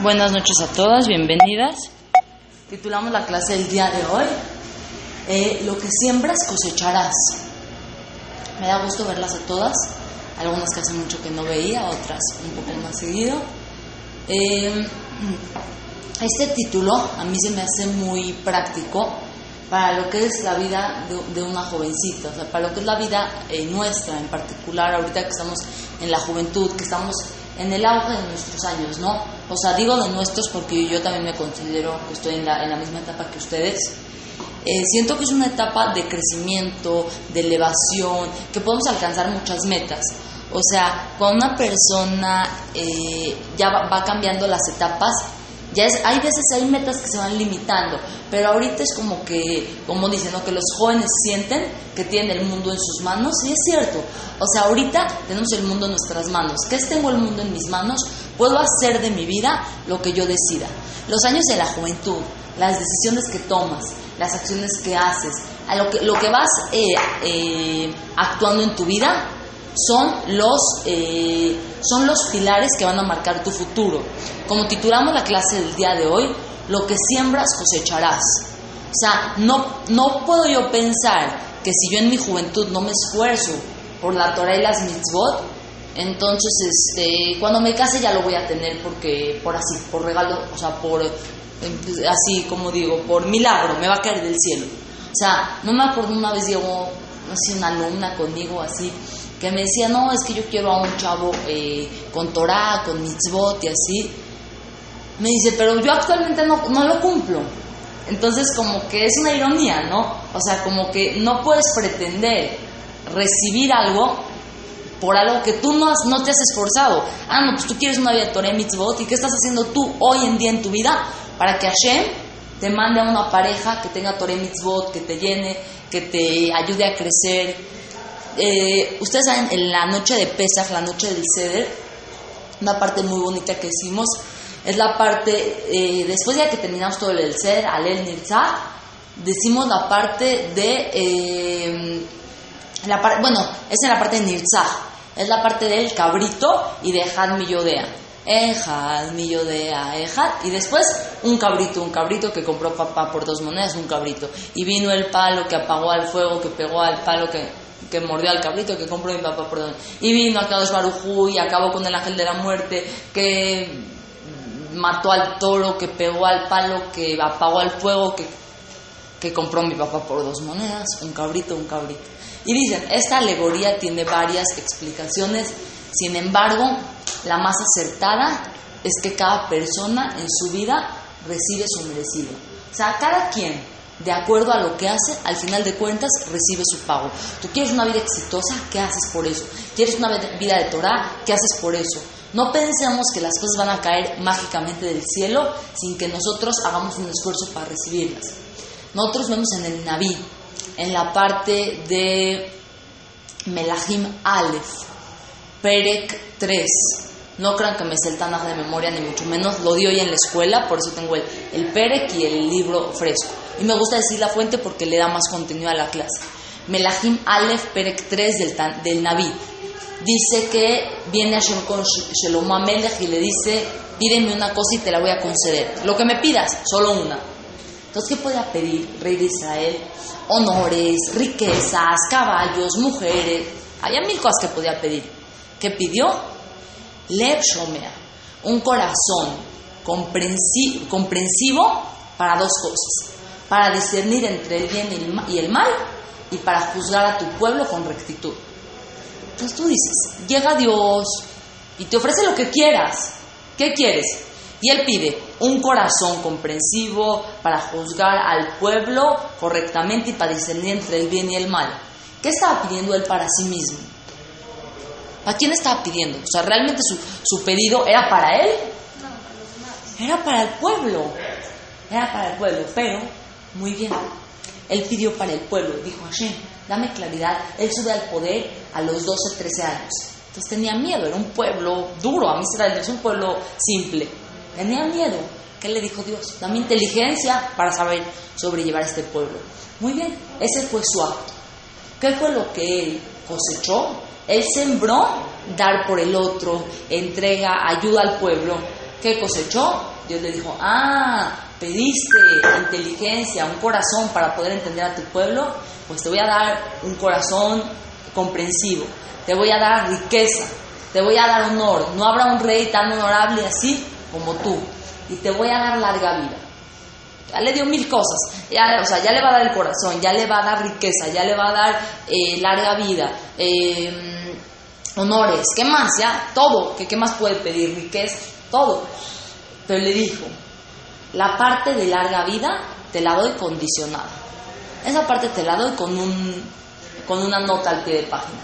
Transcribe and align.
Buenas 0.00 0.32
noches 0.32 0.56
a 0.62 0.72
todas, 0.72 1.06
bienvenidas. 1.06 1.76
Titulamos 2.70 3.12
la 3.12 3.24
clase 3.26 3.58
del 3.58 3.68
día 3.68 3.90
de 3.90 4.04
hoy, 4.06 4.24
eh, 5.28 5.62
Lo 5.64 5.78
que 5.78 5.86
siembras 5.90 6.38
cosecharás. 6.48 7.12
Me 8.58 8.66
da 8.66 8.82
gusto 8.82 9.04
verlas 9.06 9.34
a 9.34 9.38
todas, 9.40 9.76
algunas 10.40 10.70
que 10.74 10.80
hace 10.80 10.94
mucho 10.94 11.22
que 11.22 11.30
no 11.30 11.44
veía, 11.44 11.84
otras 11.84 12.20
un 12.42 12.50
poco 12.50 12.76
más 12.82 12.98
seguido. 12.98 13.36
Eh, 14.26 14.88
este 16.20 16.46
título 16.48 16.94
a 16.96 17.24
mí 17.24 17.36
se 17.40 17.50
me 17.50 17.62
hace 17.62 17.86
muy 17.86 18.32
práctico 18.32 19.12
para 19.68 20.00
lo 20.00 20.10
que 20.10 20.26
es 20.26 20.42
la 20.42 20.54
vida 20.54 21.06
de, 21.34 21.42
una 21.42 21.62
jovencita, 21.62 22.30
o 22.30 22.34
sea, 22.34 22.50
para 22.50 22.68
lo 22.68 22.74
que 22.74 22.80
es 22.80 22.86
la 22.86 22.98
vida 22.98 23.44
eh, 23.48 23.66
nuestra 23.66 24.18
en 24.18 24.26
particular, 24.26 24.94
ahorita 24.94 25.22
que 25.22 25.28
estamos 25.28 25.58
en 26.00 26.10
la 26.10 26.18
juventud, 26.18 26.72
que 26.72 26.84
estamos 26.84 27.14
en 27.58 27.72
el 27.72 27.84
auge 27.84 28.12
de 28.12 28.22
nuestros 28.28 28.64
años, 28.64 28.98
¿no? 28.98 29.24
O 29.48 29.56
sea, 29.56 29.74
digo 29.74 29.96
de 29.96 30.08
nuestros 30.10 30.48
porque 30.52 30.88
yo 30.88 31.00
también 31.02 31.24
me 31.24 31.34
considero 31.34 31.98
que 32.08 32.14
estoy 32.14 32.36
en 32.36 32.44
la, 32.44 32.62
en 32.64 32.70
la 32.70 32.76
misma 32.76 33.00
etapa 33.00 33.30
que 33.30 33.38
ustedes. 33.38 33.78
Eh, 34.64 34.82
siento 34.86 35.16
que 35.18 35.24
es 35.24 35.32
una 35.32 35.46
etapa 35.46 35.92
de 35.92 36.06
crecimiento, 36.06 37.06
de 37.34 37.40
elevación, 37.40 38.28
que 38.52 38.60
podemos 38.60 38.86
alcanzar 38.88 39.30
muchas 39.30 39.64
metas. 39.66 40.04
O 40.52 40.60
sea, 40.62 41.14
cuando 41.18 41.46
una 41.46 41.56
persona 41.56 42.48
eh, 42.74 43.36
ya 43.56 43.70
va 43.70 44.04
cambiando 44.04 44.46
las 44.46 44.60
etapas, 44.74 45.12
ya 45.74 45.86
es, 45.86 46.04
hay 46.04 46.18
veces 46.18 46.44
hay 46.54 46.66
metas 46.66 46.98
que 46.98 47.08
se 47.08 47.18
van 47.18 47.36
limitando, 47.38 47.98
pero 48.30 48.48
ahorita 48.48 48.82
es 48.82 48.94
como 48.94 49.24
que, 49.24 49.82
como 49.86 50.08
dicen, 50.08 50.32
¿no? 50.32 50.44
que 50.44 50.52
los 50.52 50.64
jóvenes 50.76 51.10
sienten 51.22 51.66
que 51.94 52.04
tienen 52.04 52.38
el 52.38 52.46
mundo 52.46 52.70
en 52.72 52.78
sus 52.78 53.02
manos, 53.02 53.32
y 53.44 53.52
es 53.52 53.58
cierto. 53.64 54.02
O 54.38 54.46
sea, 54.46 54.62
ahorita 54.62 55.06
tenemos 55.28 55.52
el 55.52 55.64
mundo 55.64 55.86
en 55.86 55.92
nuestras 55.92 56.28
manos. 56.28 56.60
¿Qué 56.68 56.76
es 56.76 56.88
tengo 56.88 57.10
el 57.10 57.18
mundo 57.18 57.42
en 57.42 57.52
mis 57.52 57.68
manos? 57.68 58.00
Puedo 58.36 58.58
hacer 58.58 59.00
de 59.00 59.10
mi 59.10 59.26
vida 59.26 59.64
lo 59.86 60.00
que 60.00 60.12
yo 60.12 60.26
decida. 60.26 60.66
Los 61.08 61.24
años 61.24 61.44
de 61.48 61.56
la 61.56 61.66
juventud, 61.66 62.20
las 62.58 62.78
decisiones 62.78 63.28
que 63.30 63.38
tomas, 63.40 63.84
las 64.18 64.34
acciones 64.34 64.72
que 64.82 64.96
haces, 64.96 65.32
a 65.68 65.76
lo 65.76 65.90
que, 65.90 66.00
lo 66.00 66.18
que 66.18 66.28
vas 66.28 66.48
eh, 66.72 66.84
eh, 67.24 67.94
actuando 68.16 68.62
en 68.62 68.74
tu 68.74 68.84
vida, 68.84 69.28
son 69.74 70.14
los, 70.28 70.60
eh, 70.84 71.56
son 71.82 72.06
los 72.06 72.18
pilares 72.30 72.70
que 72.78 72.84
van 72.84 72.98
a 72.98 73.02
marcar 73.02 73.42
tu 73.42 73.50
futuro. 73.50 74.02
Como 74.46 74.66
titulamos 74.66 75.14
la 75.14 75.24
clase 75.24 75.60
del 75.60 75.74
día 75.74 75.94
de 75.94 76.06
hoy, 76.06 76.28
lo 76.68 76.86
que 76.86 76.94
siembras 77.08 77.48
cosecharás. 77.58 78.20
O 78.90 78.94
sea, 78.94 79.34
no, 79.38 79.66
no 79.88 80.24
puedo 80.26 80.46
yo 80.46 80.70
pensar 80.70 81.38
que 81.64 81.70
si 81.72 81.94
yo 81.94 82.00
en 82.00 82.10
mi 82.10 82.16
juventud 82.16 82.68
no 82.68 82.80
me 82.80 82.90
esfuerzo 82.90 83.52
por 84.00 84.14
la 84.14 84.34
Torah 84.34 84.56
y 84.56 84.62
las 84.62 84.82
mitzvot, 84.82 85.42
entonces 85.94 86.52
este, 86.68 87.38
cuando 87.38 87.60
me 87.60 87.74
case 87.74 88.00
ya 88.00 88.12
lo 88.12 88.22
voy 88.22 88.34
a 88.34 88.46
tener 88.46 88.82
porque, 88.82 89.40
por 89.42 89.54
así, 89.54 89.76
por 89.90 90.04
regalo, 90.04 90.38
o 90.52 90.58
sea, 90.58 90.74
por, 90.80 91.02
así 91.02 92.42
como 92.48 92.70
digo, 92.70 92.98
por 93.02 93.26
milagro, 93.26 93.78
me 93.78 93.88
va 93.88 93.94
a 93.94 94.00
caer 94.00 94.22
del 94.22 94.36
cielo. 94.38 94.66
O 94.66 95.14
sea, 95.14 95.60
no 95.62 95.72
me 95.72 95.84
acuerdo 95.84 96.12
una 96.12 96.32
vez 96.32 96.46
llegó 96.46 96.88
así 97.30 97.56
una 97.56 97.68
alumna 97.68 98.14
conmigo 98.16 98.60
así 98.60 98.92
que 99.42 99.50
me 99.50 99.62
decía, 99.62 99.88
no, 99.88 100.12
es 100.12 100.20
que 100.24 100.34
yo 100.34 100.44
quiero 100.48 100.70
a 100.70 100.82
un 100.82 100.96
chavo 100.98 101.32
eh, 101.48 101.88
con 102.12 102.32
Torah, 102.32 102.84
con 102.84 103.02
mitzvot 103.02 103.62
y 103.64 103.66
así. 103.66 104.08
Me 105.18 105.30
dice, 105.30 105.56
pero 105.58 105.80
yo 105.80 105.90
actualmente 105.90 106.46
no, 106.46 106.62
no 106.68 106.84
lo 106.84 107.00
cumplo. 107.00 107.40
Entonces 108.08 108.46
como 108.56 108.86
que 108.88 109.04
es 109.04 109.12
una 109.20 109.32
ironía, 109.32 109.82
¿no? 109.90 110.00
O 110.32 110.40
sea, 110.40 110.62
como 110.62 110.92
que 110.92 111.16
no 111.16 111.42
puedes 111.42 111.64
pretender 111.74 112.56
recibir 113.12 113.72
algo 113.72 114.16
por 115.00 115.16
algo 115.16 115.42
que 115.42 115.54
tú 115.54 115.72
no, 115.72 115.88
has, 115.88 115.98
no 116.06 116.22
te 116.22 116.30
has 116.30 116.38
esforzado. 116.48 117.02
Ah, 117.28 117.44
no, 117.44 117.54
pues 117.56 117.66
tú 117.66 117.76
quieres 117.76 117.98
una 117.98 118.12
vida 118.12 118.32
Torah 118.32 118.52
mitzvot 118.52 119.00
y 119.00 119.06
¿qué 119.06 119.16
estás 119.16 119.32
haciendo 119.32 119.64
tú 119.66 119.92
hoy 119.98 120.24
en 120.24 120.38
día 120.38 120.50
en 120.50 120.62
tu 120.62 120.70
vida 120.70 121.04
para 121.36 121.58
que 121.58 121.66
Hashem 121.66 122.04
te 122.60 122.70
mande 122.70 123.00
a 123.00 123.10
una 123.10 123.28
pareja 123.28 123.82
que 123.82 123.88
tenga 123.88 124.16
Torah 124.16 124.36
mitzvot, 124.36 124.92
que 124.92 125.00
te 125.00 125.18
llene, 125.18 125.56
que 125.90 126.02
te 126.02 126.52
ayude 126.54 126.84
a 126.84 126.94
crecer, 126.94 127.56
eh, 128.36 128.98
ustedes 129.00 129.24
saben, 129.26 129.48
en 129.50 129.70
la 129.70 129.86
noche 129.86 130.16
de 130.16 130.26
Pesach, 130.26 130.70
la 130.70 130.80
noche 130.80 131.12
del 131.12 131.22
Seder, 131.34 131.68
una 132.60 132.78
parte 132.78 133.02
muy 133.02 133.20
bonita 133.20 133.54
que 133.56 133.68
hicimos 133.68 134.08
es 134.64 134.76
la 134.76 134.96
parte, 134.96 135.64
eh, 135.70 136.04
después 136.06 136.36
de 136.36 136.48
que 136.48 136.56
terminamos 136.56 136.98
todo 136.98 137.10
el 137.10 137.34
Seder, 137.36 137.66
Alel 137.66 138.04
Nirza, 138.04 138.54
decimos 139.16 139.66
la 139.66 139.88
parte 139.88 140.50
de, 140.54 140.90
eh, 140.92 142.00
la 142.86 142.98
bueno, 143.20 143.40
es 143.68 143.78
en 143.82 143.90
la 143.90 143.98
parte 143.98 144.20
de 144.20 144.26
Nirza, 144.26 144.64
es 145.16 145.28
la 145.28 145.42
parte 145.42 145.68
del 145.68 145.92
cabrito 145.94 146.76
y 146.82 146.92
de 146.92 147.02
Had 147.02 147.36
Millodea. 147.38 147.86
Ejad, 148.24 149.10
Millodea, 149.12 149.98
Ejad, 149.98 150.30
y 150.44 150.50
después 150.50 150.86
un 151.24 151.38
cabrito, 151.38 151.82
un 151.82 151.90
cabrito 151.90 152.32
que 152.32 152.44
compró 152.44 152.72
papá 152.72 153.10
por 153.10 153.24
dos 153.24 153.40
monedas, 153.42 153.74
un 153.74 153.88
cabrito. 153.88 154.30
Y 154.54 154.64
vino 154.64 154.92
el 154.92 155.06
palo 155.06 155.48
que 155.48 155.56
apagó 155.56 155.90
al 155.90 156.06
fuego, 156.06 156.40
que 156.40 156.48
pegó 156.50 156.80
al 156.80 157.02
palo, 157.02 157.28
que 157.28 157.50
que 157.90 158.00
mordió 158.00 158.30
al 158.30 158.40
cabrito 158.40 158.76
que 158.76 158.86
compró 158.86 159.12
mi 159.12 159.20
papá, 159.20 159.48
perdón. 159.48 159.74
Y 160.00 160.12
vino 160.12 160.40
a 160.40 160.48
Kadosh 160.48 160.70
Barujú 160.70 161.28
y 161.28 161.38
acabó 161.38 161.70
con 161.70 161.84
el 161.86 161.94
ángel 161.94 162.16
de 162.16 162.24
la 162.24 162.34
muerte, 162.34 162.84
que 163.12 163.70
mató 164.74 165.12
al 165.12 165.38
toro, 165.38 165.76
que 165.76 165.88
pegó 165.88 166.26
al 166.26 166.48
palo, 166.48 166.90
que 166.92 167.16
apagó 167.20 167.60
al 167.60 167.70
fuego, 167.70 168.14
que, 168.14 168.26
que 169.20 169.32
compró 169.32 169.62
mi 169.62 169.74
papá 169.74 170.00
por 170.00 170.22
dos 170.24 170.40
monedas, 170.42 170.86
un 171.02 171.12
cabrito, 171.12 171.54
un 171.54 171.66
cabrito. 171.66 172.00
Y 172.44 172.54
dicen, 172.54 172.84
esta 172.90 173.18
alegoría 173.18 173.78
tiene 173.78 174.04
varias 174.04 174.46
explicaciones, 174.56 175.52
sin 175.92 176.16
embargo, 176.16 176.64
la 177.24 177.38
más 177.38 177.56
acertada 177.60 178.42
es 178.82 178.94
que 179.02 179.14
cada 179.14 179.48
persona 179.48 180.16
en 180.18 180.26
su 180.28 180.50
vida 180.50 180.90
recibe 181.26 181.66
su 181.68 181.84
merecido. 181.84 182.30
O 182.72 182.74
sea, 182.74 182.96
cada 182.98 183.30
quien 183.30 183.71
de 184.04 184.12
acuerdo 184.12 184.52
a 184.52 184.60
lo 184.60 184.76
que 184.76 184.88
hace, 184.88 185.16
al 185.24 185.36
final 185.36 185.62
de 185.64 185.74
cuentas 185.74 186.10
recibe 186.26 186.62
su 186.64 186.78
pago. 186.78 187.10
Tú 187.40 187.48
quieres 187.48 187.72
una 187.72 187.84
vida 187.84 187.98
exitosa, 187.98 188.54
¿qué 188.70 188.80
haces 188.80 189.10
por 189.12 189.26
eso? 189.26 189.44
¿Quieres 189.76 189.96
una 189.96 190.18
vida 190.38 190.58
de 190.58 190.64
Torah? 190.64 191.22
¿Qué 191.24 191.32
haces 191.32 191.58
por 191.60 191.74
eso? 191.74 192.00
No 192.32 192.50
pensemos 192.50 193.06
que 193.12 193.20
las 193.20 193.34
cosas 193.38 193.58
van 193.58 193.68
a 193.68 193.80
caer 193.80 194.18
mágicamente 194.20 194.86
del 194.86 195.02
cielo 195.04 195.52
sin 195.74 195.98
que 195.98 196.08
nosotros 196.08 196.54
hagamos 196.64 196.96
un 196.96 197.10
esfuerzo 197.10 197.52
para 197.52 197.66
recibirlas. 197.66 198.24
Nosotros 198.94 199.28
vemos 199.28 199.48
en 199.58 199.64
el 199.66 199.84
Naví, 199.84 200.16
en 200.76 200.92
la 200.92 201.12
parte 201.12 201.84
de 201.88 202.50
Melahim 203.46 204.06
Aleph, 204.24 204.84
Perek 205.60 206.38
3. 206.38 206.66
No 207.38 207.56
crean 207.56 207.76
que 207.76 207.84
me 207.84 207.96
sé 207.96 208.10
el 208.10 208.18
de 208.18 208.54
memoria, 208.62 208.90
ni 208.90 209.00
mucho 209.00 209.24
menos. 209.26 209.60
Lo 209.60 209.74
di 209.74 209.86
hoy 209.86 210.00
en 210.00 210.08
la 210.08 210.16
escuela, 210.16 210.68
por 210.68 210.78
eso 210.78 210.90
tengo 210.94 211.16
el, 211.16 211.24
el 211.52 211.66
Perek 211.72 212.14
y 212.14 212.24
el 212.24 212.48
libro 212.48 212.92
fresco. 212.92 213.41
Y 213.60 213.64
me 213.64 213.76
gusta 213.76 213.96
decir 213.96 214.18
la 214.18 214.28
fuente 214.28 214.58
porque 214.58 214.86
le 214.86 214.98
da 214.98 215.08
más 215.08 215.28
contenido 215.30 215.68
a 215.70 215.74
la 215.74 215.90
clase. 215.90 216.20
Melahim 216.68 217.18
Aleph 217.26 217.66
Perek 217.72 218.08
3 218.08 218.38
del, 218.38 218.82
del 218.82 219.02
Naví. 219.02 219.32
Dice 220.04 220.48
que 220.50 220.84
viene 221.12 221.40
Hashem 221.40 221.64
con 221.64 221.82
Shelomo 221.82 222.56
Amelech 222.56 223.00
y 223.00 223.06
le 223.06 223.18
dice, 223.20 223.64
pídeme 223.98 224.32
una 224.32 224.52
cosa 224.52 224.74
y 224.74 224.78
te 224.78 224.90
la 224.90 225.00
voy 225.00 225.10
a 225.10 225.20
conceder. 225.20 225.82
Lo 225.84 225.96
que 225.96 226.04
me 226.04 226.20
pidas, 226.20 226.58
solo 226.68 226.92
una. 227.02 227.18
Entonces, 227.86 228.08
¿qué 228.08 228.16
podía 228.22 228.50
pedir, 228.50 228.98
rey 229.00 229.16
de 229.16 229.24
Israel? 229.26 229.78
Honores, 230.28 230.98
riquezas, 231.14 231.96
caballos, 232.10 232.76
mujeres. 232.78 233.46
Había 233.82 234.00
mil 234.06 234.16
cosas 234.16 234.38
que 234.40 234.48
podía 234.48 234.80
pedir. 234.80 235.04
¿Qué 235.60 235.70
pidió? 235.72 236.10
Lev 237.10 237.40
Shomea, 237.40 237.92
un 238.44 238.60
corazón 238.60 239.36
comprensivo 239.84 241.82
para 242.16 242.38
dos 242.38 242.50
cosas 242.62 243.12
para 243.52 243.68
discernir 243.74 244.24
entre 244.24 244.56
el 244.56 244.66
bien 244.66 244.88
y 245.28 245.38
el 245.38 245.50
mal 245.50 245.68
y 246.30 246.38
para 246.38 246.58
juzgar 246.72 247.04
a 247.04 247.18
tu 247.18 247.26
pueblo 247.32 247.68
con 247.68 247.84
rectitud. 247.84 248.32
Entonces 249.32 249.54
tú 249.54 249.68
dices, 249.68 250.26
llega 250.26 250.54
Dios 250.54 251.04
y 251.78 251.84
te 251.84 251.98
ofrece 251.98 252.22
lo 252.22 252.34
que 252.34 252.48
quieras. 252.48 253.12
¿Qué 253.58 253.74
quieres? 253.74 254.06
Y 254.62 254.70
él 254.70 254.86
pide 254.86 255.22
un 255.40 255.60
corazón 255.60 256.22
comprensivo 256.22 257.26
para 257.42 257.60
juzgar 257.60 258.16
al 258.26 258.56
pueblo 258.56 259.18
correctamente 259.38 260.08
y 260.08 260.14
para 260.14 260.32
discernir 260.32 260.78
entre 260.78 261.00
el 261.00 261.08
bien 261.08 261.30
y 261.30 261.36
el 261.36 261.48
mal. 261.48 261.78
¿Qué 262.22 262.30
estaba 262.30 262.62
pidiendo 262.62 262.94
él 262.94 263.02
para 263.02 263.26
sí 263.28 263.44
mismo? 263.50 263.76
¿A 265.26 265.36
quién 265.36 265.52
estaba 265.52 265.82
pidiendo? 265.82 266.16
O 266.16 266.26
sea, 266.26 266.40
¿realmente 266.40 266.80
su, 267.22 267.44
pedido 267.44 267.86
era 267.86 268.08
para 268.08 268.34
él? 268.34 268.50
Era 270.00 270.24
para 270.24 270.44
el 270.44 270.48
pueblo. 270.54 271.04
Era 271.90 272.10
para 272.10 272.30
el 272.30 272.38
pueblo, 272.38 272.64
pero 272.74 273.21
muy 273.54 273.74
bien. 273.74 273.92
Él 274.68 274.84
pidió 274.88 275.12
para 275.16 275.32
el 275.32 275.40
pueblo, 275.40 275.74
dijo 275.84 276.04
Hashem, 276.04 276.32
dame 276.68 276.92
claridad. 276.92 277.38
Él 277.58 277.70
sube 277.72 277.92
al 277.92 278.02
poder 278.10 278.50
a 278.72 278.80
los 278.82 279.04
12, 279.04 279.36
13 279.38 279.62
años. 279.62 279.92
Entonces 280.28 280.50
tenía 280.50 280.74
miedo, 280.76 281.06
era 281.06 281.16
un 281.16 281.26
pueblo 281.26 281.88
duro, 282.00 282.28
a 282.30 282.38
mí 282.38 282.44
es 282.80 282.88
un 282.88 282.98
pueblo 282.98 283.36
simple. 283.58 284.08
Tenía 284.56 284.84
miedo. 284.84 285.18
¿Qué 285.60 285.68
le 285.68 285.80
dijo 285.80 286.02
Dios? 286.02 286.40
Dame 286.40 286.58
inteligencia 286.58 287.52
para 287.56 287.70
saber 287.70 288.02
sobrellevar 288.34 288.82
a 288.82 288.86
este 288.86 289.02
pueblo. 289.02 289.38
Muy 289.80 289.92
bien, 289.92 290.16
ese 290.40 290.66
fue 290.66 290.80
su 290.84 291.02
acto. 291.02 291.32
¿Qué 292.00 292.14
fue 292.16 292.32
lo 292.32 292.52
que 292.52 292.82
él 292.82 293.00
cosechó? 293.28 293.90
Él 294.26 294.42
sembró 294.54 295.06
dar 295.56 295.86
por 295.86 296.00
el 296.00 296.14
otro, 296.16 296.64
entrega, 296.88 297.68
ayuda 297.68 298.02
al 298.02 298.18
pueblo. 298.18 298.56
¿Qué 299.00 299.20
cosechó? 299.20 299.82
Dios 300.12 300.20
le 300.20 300.32
dijo, 300.32 300.54
ah, 300.60 301.30
pediste 301.58 302.18
inteligencia, 302.58 303.46
un 303.46 303.54
corazón 303.54 304.10
para 304.12 304.36
poder 304.36 304.52
entender 304.52 304.84
a 304.84 304.94
tu 304.94 305.00
pueblo, 305.04 305.54
pues 305.88 306.02
te 306.02 306.10
voy 306.10 306.18
a 306.18 306.26
dar 306.26 306.62
un 306.82 306.94
corazón 306.96 307.62
comprensivo, 308.14 308.84
te 309.24 309.34
voy 309.34 309.50
a 309.50 309.58
dar 309.58 309.88
riqueza, 309.88 310.44
te 310.92 311.00
voy 311.00 311.16
a 311.16 311.26
dar 311.26 311.42
honor, 311.44 311.88
no 311.96 312.04
habrá 312.04 312.26
un 312.26 312.40
rey 312.40 312.66
tan 312.66 312.92
honorable 312.92 313.46
así 313.46 313.82
como 314.12 314.34
tú, 314.34 314.58
y 315.08 315.14
te 315.14 315.30
voy 315.30 315.48
a 315.48 315.58
dar 315.58 315.78
larga 315.78 316.20
vida. 316.20 316.36
Ya 317.30 317.40
le 317.40 317.54
dio 317.54 317.64
mil 317.64 317.88
cosas, 317.88 318.44
ya, 318.50 318.82
o 318.82 318.84
sea, 318.84 319.02
ya 319.02 319.12
le 319.12 319.22
va 319.22 319.30
a 319.30 319.38
dar 319.38 319.46
el 319.46 319.54
corazón, 319.54 319.98
ya 319.98 320.12
le 320.12 320.26
va 320.26 320.40
a 320.40 320.44
dar 320.44 320.62
riqueza, 320.62 321.08
ya 321.10 321.24
le 321.24 321.34
va 321.34 321.48
a 321.48 321.52
dar 321.52 321.80
eh, 322.06 322.36
larga 322.38 322.74
vida, 322.74 323.10
eh, 323.38 324.36
honores, 324.96 325.46
¿qué 325.56 325.64
más? 325.64 325.88
Ya, 325.98 326.28
todo, 326.34 326.76
¿qué, 326.76 326.86
¿qué 326.86 326.98
más 326.98 327.12
puede 327.12 327.36
pedir? 327.36 327.74
Riqueza, 327.74 328.18
todo. 328.50 328.82
Pero 329.72 329.84
le 329.84 329.94
dijo, 329.94 330.26
la 331.14 331.34
parte 331.38 331.72
de 331.72 331.86
larga 331.86 332.26
vida 332.26 332.60
te 332.92 333.00
la 333.00 333.14
doy 333.14 333.30
condicionada. 333.38 334.10
Esa 334.84 335.06
parte 335.06 335.30
te 335.30 335.42
la 335.42 335.56
doy 335.56 335.72
con, 335.72 335.96
un, 335.96 336.44
con 337.08 337.20
una 337.20 337.40
nota 337.40 337.70
al 337.70 337.82
pie 337.82 338.02
de 338.02 338.02
página. 338.02 338.38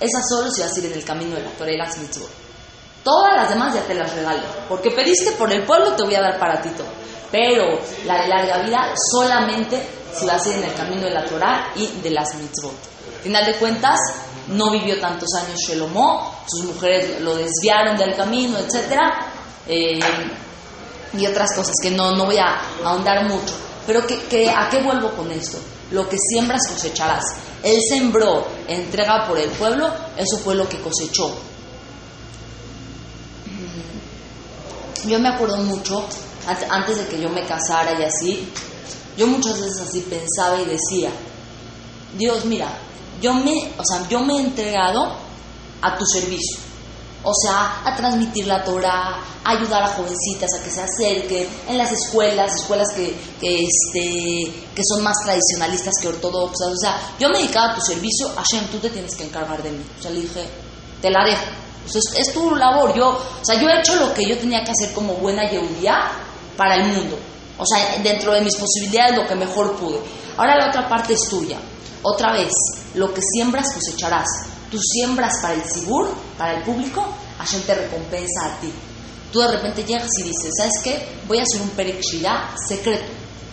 Esa 0.00 0.20
solo 0.28 0.50
si 0.50 0.60
vas 0.60 0.74
a 0.74 0.80
ir 0.80 0.86
en 0.86 0.94
el 0.94 1.04
camino 1.04 1.36
de 1.36 1.44
la 1.44 1.50
Torah 1.52 1.70
y 1.70 1.76
las 1.76 1.96
mitzvot. 1.98 2.28
Todas 3.04 3.36
las 3.36 3.50
demás 3.50 3.72
ya 3.72 3.82
te 3.82 3.94
las 3.94 4.12
regalo. 4.12 4.42
Porque 4.68 4.90
pediste 4.90 5.30
por 5.38 5.52
el 5.52 5.62
pueblo, 5.62 5.92
te 5.92 6.02
voy 6.02 6.16
a 6.16 6.20
dar 6.20 6.36
para 6.40 6.60
ti 6.60 6.70
todo. 6.70 6.88
Pero 7.30 7.78
la 8.04 8.22
de 8.22 8.26
larga 8.26 8.58
vida 8.64 8.92
solamente 9.12 9.86
si 10.12 10.26
vas 10.26 10.44
a 10.44 10.48
ir 10.48 10.56
en 10.56 10.64
el 10.64 10.74
camino 10.74 11.02
de 11.02 11.12
la 11.12 11.24
Torah 11.26 11.70
y 11.76 11.86
de 12.02 12.10
las 12.10 12.34
mitzvot. 12.34 12.74
Final 13.22 13.46
de 13.46 13.54
cuentas, 13.54 14.00
no 14.48 14.72
vivió 14.72 14.98
tantos 14.98 15.28
años 15.40 15.60
Shelomó, 15.60 16.42
sus 16.48 16.64
mujeres 16.64 17.20
lo 17.20 17.36
desviaron 17.36 17.96
del 17.96 18.16
camino, 18.16 18.58
etc. 18.58 18.98
y 21.14 21.26
otras 21.26 21.54
cosas 21.54 21.74
que 21.82 21.90
no, 21.90 22.12
no 22.12 22.26
voy 22.26 22.38
a 22.38 22.60
ahondar 22.84 23.24
mucho. 23.28 23.54
Pero 23.86 24.06
que, 24.06 24.50
¿a 24.50 24.68
qué 24.70 24.82
vuelvo 24.82 25.10
con 25.10 25.30
esto? 25.30 25.58
Lo 25.90 26.08
que 26.08 26.16
siembras 26.18 26.62
cosecharás. 26.68 27.24
Él 27.62 27.80
sembró 27.88 28.46
entrega 28.66 29.26
por 29.26 29.38
el 29.38 29.50
pueblo, 29.50 29.92
eso 30.16 30.38
fue 30.38 30.54
lo 30.54 30.68
que 30.68 30.80
cosechó. 30.80 31.34
Yo 35.06 35.18
me 35.18 35.28
acuerdo 35.28 35.56
mucho, 35.58 36.04
antes 36.70 36.98
de 36.98 37.06
que 37.08 37.20
yo 37.20 37.28
me 37.28 37.44
casara 37.44 37.98
y 37.98 38.04
así, 38.04 38.48
yo 39.16 39.26
muchas 39.26 39.60
veces 39.60 39.80
así 39.80 40.00
pensaba 40.02 40.60
y 40.60 40.64
decía, 40.64 41.10
Dios, 42.16 42.44
mira, 42.44 42.68
yo 43.20 43.34
me, 43.34 43.72
o 43.76 43.84
sea, 43.84 44.08
yo 44.08 44.20
me 44.20 44.34
he 44.34 44.40
entregado 44.40 45.16
a 45.80 45.96
tu 45.98 46.04
servicio. 46.06 46.71
O 47.24 47.32
sea, 47.34 47.82
a 47.84 47.94
transmitir 47.96 48.46
la 48.46 48.64
Torah, 48.64 49.16
a 49.44 49.50
ayudar 49.50 49.82
a 49.82 49.88
jovencitas 49.88 50.50
a 50.58 50.62
que 50.62 50.70
se 50.70 50.82
acerquen 50.82 51.48
en 51.68 51.78
las 51.78 51.92
escuelas, 51.92 52.52
escuelas 52.54 52.88
que, 52.96 53.14
que, 53.40 53.62
este, 53.62 54.52
que 54.74 54.82
son 54.84 55.04
más 55.04 55.16
tradicionalistas 55.24 55.94
que 56.00 56.08
ortodoxas. 56.08 56.68
O 56.68 56.76
sea, 56.76 57.00
yo 57.20 57.28
me 57.28 57.38
he 57.38 57.42
dedicado 57.42 57.70
a 57.70 57.74
tu 57.76 57.80
servicio, 57.80 58.28
Hashem, 58.34 58.66
tú 58.68 58.78
te 58.78 58.90
tienes 58.90 59.14
que 59.14 59.24
encargar 59.24 59.62
de 59.62 59.70
mí. 59.70 59.84
O 59.98 60.02
sea, 60.02 60.10
le 60.10 60.22
dije, 60.22 60.44
te 61.00 61.10
la 61.10 61.24
dejo. 61.24 61.44
es, 62.16 62.32
tu 62.32 62.56
labor. 62.56 62.92
Yo, 62.96 63.10
o 63.10 63.44
sea, 63.44 63.60
yo 63.60 63.68
he 63.68 63.78
hecho 63.78 63.94
lo 63.96 64.12
que 64.12 64.28
yo 64.28 64.36
tenía 64.38 64.64
que 64.64 64.72
hacer 64.72 64.92
como 64.92 65.14
buena 65.14 65.48
yehudía 65.48 66.10
para 66.56 66.74
el 66.76 66.92
mundo. 66.92 67.18
O 67.58 67.64
sea, 67.64 67.98
dentro 68.02 68.32
de 68.32 68.40
mis 68.40 68.56
posibilidades, 68.56 69.16
lo 69.16 69.26
que 69.28 69.34
mejor 69.36 69.76
pude. 69.76 70.00
Ahora 70.36 70.56
la 70.56 70.68
otra 70.68 70.88
parte 70.88 71.14
es 71.14 71.28
tuya. 71.28 71.58
Otra 72.02 72.32
vez, 72.32 72.50
lo 72.94 73.12
que 73.14 73.20
siembras 73.22 73.72
cosecharás. 73.74 74.26
Tú 74.72 74.78
siembras 74.80 75.34
para 75.42 75.52
el 75.52 75.62
Sibur, 75.62 76.08
para 76.38 76.56
el 76.56 76.64
público, 76.64 77.04
Hashem 77.36 77.60
te 77.60 77.74
recompensa 77.74 78.46
a 78.46 78.58
ti. 78.58 78.72
Tú 79.30 79.40
de 79.40 79.48
repente 79.48 79.84
llegas 79.84 80.08
y 80.18 80.22
dices, 80.22 80.50
¿sabes 80.56 80.72
qué? 80.82 81.08
Voy 81.28 81.40
a 81.40 81.42
hacer 81.42 81.60
un 81.60 81.68
Perek 81.70 82.00
secreto, 82.66 83.04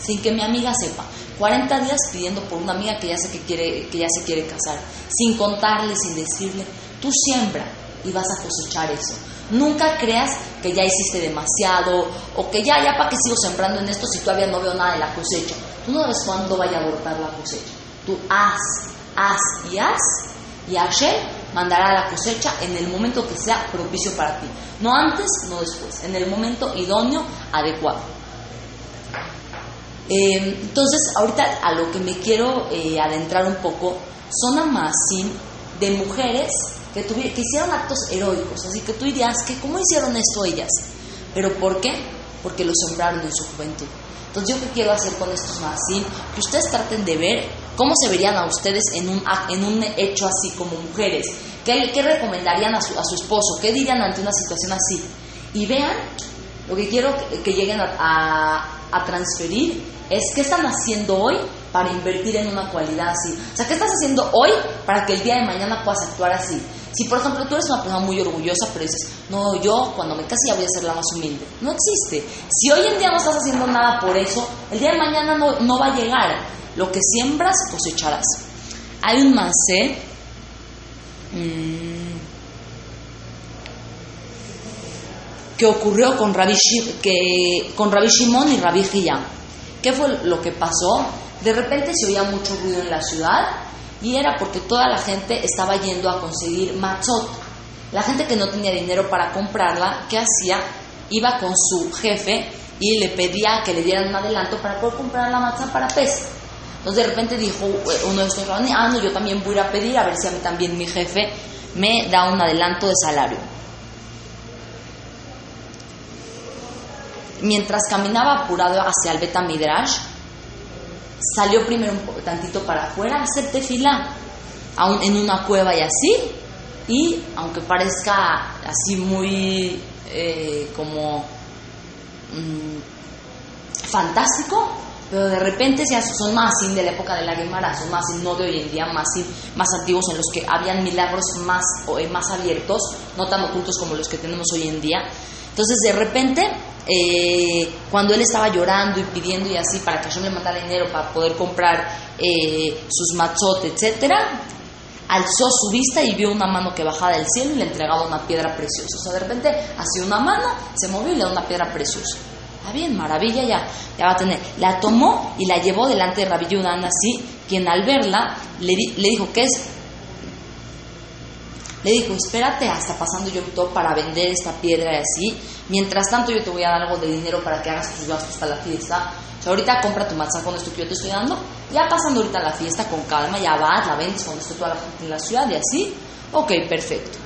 sin 0.02 0.22
que 0.22 0.32
mi 0.32 0.42
amiga 0.42 0.72
sepa. 0.74 1.04
40 1.38 1.80
días 1.82 1.98
pidiendo 2.14 2.42
por 2.44 2.62
una 2.62 2.72
amiga 2.72 2.98
que 3.02 3.10
ya, 3.10 3.18
sé 3.18 3.30
que, 3.32 3.40
quiere, 3.40 3.90
que 3.90 3.98
ya 3.98 4.08
se 4.10 4.24
quiere 4.24 4.46
casar, 4.46 4.80
sin 5.10 5.36
contarle, 5.36 5.94
sin 5.98 6.16
decirle. 6.16 6.64
Tú 7.02 7.10
siembra 7.12 7.66
y 8.06 8.12
vas 8.14 8.28
a 8.32 8.42
cosechar 8.42 8.90
eso. 8.90 9.16
Nunca 9.52 9.98
creas 9.98 10.32
que 10.62 10.72
ya 10.74 10.86
hiciste 10.86 11.20
demasiado 11.20 12.08
o 12.38 12.50
que 12.50 12.64
ya, 12.64 12.82
ya 12.82 12.98
para 12.98 13.10
qué 13.10 13.18
sigo 13.22 13.36
sembrando 13.36 13.82
en 13.82 13.90
esto 13.90 14.08
si 14.08 14.20
todavía 14.20 14.48
no 14.48 14.62
veo 14.62 14.74
nada 14.74 14.94
de 14.94 15.00
la 15.00 15.14
cosecha. 15.14 15.56
Tú 15.86 15.92
no 15.92 16.08
ves 16.08 16.24
cuándo 16.26 16.56
vaya 16.56 16.78
a 16.78 16.82
abortar 16.84 17.20
la 17.20 17.28
cosecha. 17.28 17.74
Tú 18.06 18.18
haz, 18.30 18.62
haz 19.18 19.40
y 19.70 19.78
haz 19.78 20.29
y 20.70 20.76
Hashem 20.76 21.16
mandará 21.54 21.94
la 21.94 22.10
cosecha 22.10 22.54
en 22.62 22.76
el 22.78 22.88
momento 22.88 23.28
que 23.28 23.36
sea 23.36 23.66
propicio 23.72 24.12
para 24.16 24.40
ti. 24.40 24.48
No 24.82 24.94
antes, 24.94 25.28
no 25.50 25.60
después, 25.60 26.04
en 26.04 26.16
el 26.16 26.30
momento 26.30 26.74
idóneo, 26.76 27.24
adecuado. 27.52 28.00
Eh, 30.08 30.58
entonces, 30.62 31.00
ahorita 31.18 31.60
a 31.62 31.74
lo 31.74 31.92
que 31.92 32.00
me 32.00 32.14
quiero 32.18 32.68
eh, 32.72 33.00
adentrar 33.00 33.46
un 33.46 33.56
poco 33.56 33.98
son 34.32 34.58
amasim 34.60 35.30
de 35.80 35.92
mujeres 35.92 36.52
que, 36.94 37.04
que 37.04 37.42
hicieron 37.42 37.72
actos 37.72 37.98
heroicos. 38.12 38.66
Así 38.66 38.82
que 38.82 38.94
tú 38.94 39.06
dirías, 39.06 39.44
que 39.46 39.56
¿cómo 39.60 39.80
hicieron 39.80 40.16
esto 40.16 40.46
ellas? 40.46 40.70
¿Pero 41.34 41.54
por 41.60 41.80
qué? 41.80 41.94
Porque 42.42 42.66
lo 42.66 42.74
sembraron 42.74 43.22
en 43.22 43.34
su 43.34 43.44
juventud. 43.46 43.86
Entonces, 44.30 44.56
¿yo 44.56 44.62
qué 44.62 44.72
quiero 44.74 44.92
hacer 44.94 45.14
con 45.14 45.30
estos 45.32 45.58
amasim? 45.58 46.04
Que 46.34 46.40
ustedes 46.40 46.70
traten 46.72 47.04
de 47.04 47.18
ver 47.18 47.50
¿Cómo 47.80 47.94
se 47.96 48.10
verían 48.10 48.36
a 48.36 48.46
ustedes 48.46 48.84
en 48.94 49.08
un, 49.08 49.24
en 49.48 49.64
un 49.64 49.82
hecho 49.96 50.28
así 50.28 50.54
como 50.58 50.72
mujeres? 50.82 51.26
¿Qué, 51.64 51.90
qué 51.94 52.02
recomendarían 52.02 52.76
a 52.76 52.82
su, 52.82 53.00
a 53.00 53.04
su, 53.06 53.16
esposo? 53.16 53.58
¿Qué 53.62 53.72
dirían 53.72 54.02
ante 54.02 54.20
una 54.20 54.34
situación 54.34 54.74
así? 54.74 55.02
Y 55.54 55.66
vean, 55.66 55.96
lo 56.68 56.76
que 56.76 56.90
quiero 56.90 57.16
que, 57.42 57.54
lleguen 57.54 57.80
a, 57.80 58.66
a, 58.92 59.06
transferir 59.06 59.82
es 60.10 60.24
qué 60.36 60.42
están 60.42 60.66
haciendo 60.66 61.18
hoy 61.18 61.38
para 61.72 61.90
invertir 61.90 62.36
en 62.36 62.50
una 62.50 62.70
cualidad 62.70 63.14
así. 63.18 63.34
O 63.54 63.56
sea, 63.56 63.66
¿qué 63.66 63.76
estás 63.76 63.92
haciendo 63.92 64.30
hoy 64.34 64.50
para 64.86 65.06
que 65.06 65.14
el 65.14 65.24
día 65.24 65.36
de 65.36 65.46
mañana 65.46 65.82
puedas 65.82 66.04
actuar 66.04 66.34
así? 66.34 66.62
Si, 66.94 67.06
por 67.06 67.20
ejemplo, 67.20 67.46
tú 67.48 67.56
eres 67.56 67.70
una 67.70 67.84
persona 67.84 68.06
muy 68.06 68.20
orgullosa, 68.20 68.68
pero 68.74 68.86
dices, 68.86 69.10
no, 69.30 69.62
yo 69.62 69.94
cuando 69.96 70.16
me 70.16 70.24
case 70.24 70.48
ya 70.48 70.56
voy 70.56 70.66
a 70.66 70.70
ser 70.70 70.84
la 70.84 70.94
más 70.94 71.06
humilde. 71.16 71.46
No 71.62 71.72
existe. 71.72 72.28
Si 72.50 72.72
hoy 72.72 72.88
en 72.88 72.98
día 72.98 73.12
no 73.12 73.18
estás 73.18 73.36
haciendo 73.36 73.68
nada 73.68 74.00
por 74.00 74.16
eso, 74.18 74.48
el 74.72 74.80
día 74.80 74.92
de 74.92 74.98
mañana 74.98 75.38
no, 75.38 75.60
no 75.60 75.80
va 75.80 75.88
a 75.88 75.96
llegar. 75.96 76.48
Lo 76.76 76.92
que 76.92 77.00
siembras, 77.02 77.56
cosecharás. 77.72 78.26
Hay 79.02 79.22
un 79.22 79.34
masé 79.34 79.98
mmm, 81.34 82.18
que 85.58 85.66
ocurrió 85.66 86.18
con 86.18 86.34
Rabbi, 86.34 86.56
que, 87.02 87.72
con 87.76 87.92
Rabbi 87.92 88.08
Shimon 88.08 88.52
y 88.54 88.58
Rabbi 88.58 88.82
Hiyam. 88.82 89.24
¿Qué 89.82 89.94
fue 89.94 90.08
lo 90.24 90.42
que 90.42 90.52
pasó? 90.54 91.06
De 91.44 91.54
repente 91.54 91.92
se 91.94 92.08
oía 92.08 92.24
mucho 92.24 92.56
ruido 92.64 92.82
en 92.82 92.90
la 92.90 93.02
ciudad 93.02 93.69
y 94.02 94.16
era 94.16 94.36
porque 94.38 94.60
toda 94.62 94.88
la 94.88 94.98
gente 94.98 95.44
estaba 95.44 95.76
yendo 95.78 96.10
a 96.10 96.20
conseguir 96.20 96.74
matzot. 96.76 97.30
La 97.92 98.04
gente 98.04 98.26
que 98.26 98.36
no 98.36 98.48
tenía 98.48 98.72
dinero 98.72 99.10
para 99.10 99.32
comprarla, 99.32 100.06
¿qué 100.10 100.20
hacía? 100.20 100.60
Iba 101.10 101.40
con 101.40 101.54
su 101.56 101.92
jefe 101.92 102.50
y 102.80 103.00
le 103.00 103.10
pedía 103.10 103.62
que 103.66 103.74
le 103.74 103.84
dieran 103.84 104.10
un 104.10 104.16
adelanto 104.16 104.58
para 104.58 104.80
poder 104.80 104.96
comprar 104.96 105.32
la 105.32 105.40
matzah 105.40 105.72
para 105.74 105.88
pez. 105.88 106.30
Entonces 106.80 107.04
de 107.04 107.10
repente 107.10 107.38
dijo 107.38 107.66
eh, 107.66 108.02
uno 108.10 108.22
de 108.22 108.28
estos 108.28 108.48
ah, 108.50 108.90
no, 108.90 109.02
yo 109.02 109.12
también 109.12 109.44
voy 109.44 109.58
a 109.58 109.70
pedir 109.70 109.98
a 109.98 110.06
ver 110.06 110.16
si 110.16 110.28
a 110.28 110.32
mí 110.32 110.38
también 110.42 110.78
mi 110.78 110.88
jefe 110.88 111.30
me 111.76 112.08
da 112.10 112.32
un 112.32 112.42
adelanto 112.42 112.88
de 112.88 112.94
salario. 113.04 113.38
Mientras 117.42 117.82
caminaba 117.90 118.44
apurado 118.44 118.82
hacia 118.82 119.12
el 119.12 119.18
Beta 119.18 119.42
Midrash, 119.42 119.98
salió 121.36 121.66
primero 121.66 121.94
un 121.94 122.24
tantito 122.24 122.62
para 122.62 122.84
afuera 122.84 123.20
a 123.20 123.24
hacer 123.24 123.52
tefila, 123.52 124.16
en 125.02 125.18
una 125.18 125.46
cueva 125.46 125.76
y 125.76 125.82
así, 125.82 126.16
y 126.88 127.22
aunque 127.36 127.62
parezca 127.62 128.56
así 128.66 128.96
muy 128.96 129.80
eh, 130.10 130.72
como 130.76 131.20
mm, 132.34 132.80
fantástico, 133.88 134.72
pero 135.10 135.28
de 135.28 135.40
repente 135.40 135.84
son 136.18 136.34
más 136.36 136.54
de 136.74 136.84
la 136.84 136.92
época 136.92 137.16
de 137.16 137.26
la 137.26 137.36
Gemara, 137.36 137.76
son 137.76 137.90
más 137.90 138.06
no 138.24 138.36
de 138.36 138.46
hoy 138.46 138.60
en 138.62 138.72
día, 138.72 138.86
más 138.94 139.08
más 139.56 139.68
antiguos 139.80 140.06
en 140.12 140.18
los 140.18 140.26
que 140.32 140.46
habían 140.48 140.84
milagros 140.84 141.24
más, 141.46 141.64
eh, 142.00 142.08
más 142.08 142.30
abiertos, 142.32 142.82
no 143.18 143.28
tan 143.28 143.44
ocultos 143.46 143.76
como 143.80 143.96
los 143.96 144.08
que 144.08 144.18
tenemos 144.18 144.48
hoy 144.54 144.68
en 144.68 144.82
día. 144.82 145.00
Entonces 145.50 145.78
de 145.84 145.92
repente, 145.92 146.48
eh, 146.88 147.70
cuando 147.90 148.14
él 148.14 148.22
estaba 148.22 148.50
llorando 148.50 149.00
y 149.00 149.04
pidiendo 149.04 149.50
y 149.50 149.58
así 149.58 149.80
para 149.80 150.02
que 150.02 150.10
yo 150.10 150.22
me 150.22 150.30
mandara 150.30 150.62
dinero 150.62 150.92
para 150.92 151.10
poder 151.12 151.36
comprar 151.36 151.88
eh, 152.18 152.84
sus 152.90 153.16
matzot, 153.16 153.66
etcétera, 153.66 154.42
alzó 155.08 155.50
su 155.50 155.72
vista 155.72 156.04
y 156.04 156.16
vio 156.16 156.32
una 156.32 156.48
mano 156.48 156.74
que 156.74 156.84
bajaba 156.84 157.14
del 157.14 157.26
cielo 157.28 157.54
y 157.54 157.58
le 157.58 157.66
entregaba 157.66 158.08
una 158.08 158.26
piedra 158.26 158.56
preciosa. 158.56 158.98
O 158.98 159.04
sea, 159.04 159.14
de 159.14 159.20
repente 159.20 159.50
hacía 159.50 160.06
una 160.06 160.20
mano, 160.20 160.48
se 160.76 160.88
movió 160.88 161.10
y 161.10 161.16
le 161.16 161.24
dio 161.24 161.32
una 161.32 161.48
piedra 161.48 161.72
preciosa 161.72 162.18
bien, 162.72 162.96
maravilla, 162.96 163.44
ya, 163.44 163.68
ya 163.98 164.06
va 164.06 164.12
a 164.12 164.16
tener. 164.16 164.40
La 164.60 164.80
tomó 164.80 165.36
y 165.38 165.46
la 165.46 165.58
llevó 165.58 165.88
delante 165.88 166.22
de 166.22 166.30
Rabbi 166.30 166.48
Yudan 166.48 166.84
así, 166.84 167.24
quien 167.48 167.68
al 167.68 167.86
verla 167.86 168.36
le, 168.60 168.74
le 168.98 169.10
dijo, 169.10 169.28
¿qué 169.34 169.44
es? 169.44 169.70
Le 171.84 171.92
dijo, 171.92 172.14
espérate 172.14 172.68
hasta 172.68 172.94
pasando 172.98 173.30
yo 173.30 173.42
todo 173.56 173.70
para 173.70 173.94
vender 173.94 174.28
esta 174.32 174.52
piedra 174.54 174.94
y 174.94 174.98
así. 174.98 175.38
Mientras 175.70 176.10
tanto 176.10 176.32
yo 176.32 176.44
te 176.44 176.50
voy 176.50 176.64
a 176.64 176.70
dar 176.70 176.82
algo 176.82 176.98
de 176.98 177.08
dinero 177.08 177.42
para 177.44 177.62
que 177.62 177.70
hagas 177.70 177.96
tus 177.96 178.08
gastos 178.08 178.36
para 178.38 178.56
la 178.56 178.62
fiesta. 178.62 179.14
O 179.40 179.44
sea, 179.44 179.52
ahorita 179.52 179.82
compra 179.82 180.08
tu 180.08 180.16
matzah 180.16 180.44
con 180.44 180.56
esto 180.56 180.72
que 180.74 180.82
yo 180.82 180.88
te 180.88 180.94
estoy 180.94 181.12
dando. 181.12 181.38
Ya 181.72 181.88
pasando 181.88 182.20
ahorita 182.20 182.40
la 182.42 182.52
fiesta 182.52 182.86
con 182.90 183.02
calma, 183.04 183.40
ya 183.40 183.56
vas, 183.56 183.88
la 183.88 183.96
vendes 183.96 184.24
cuando 184.24 184.42
esté 184.42 184.56
toda 184.56 184.70
la 184.70 184.82
gente 184.82 185.04
en 185.06 185.10
la 185.10 185.20
ciudad 185.20 185.50
y 185.50 185.56
así. 185.56 185.94
Ok, 186.34 186.52
perfecto. 186.68 187.18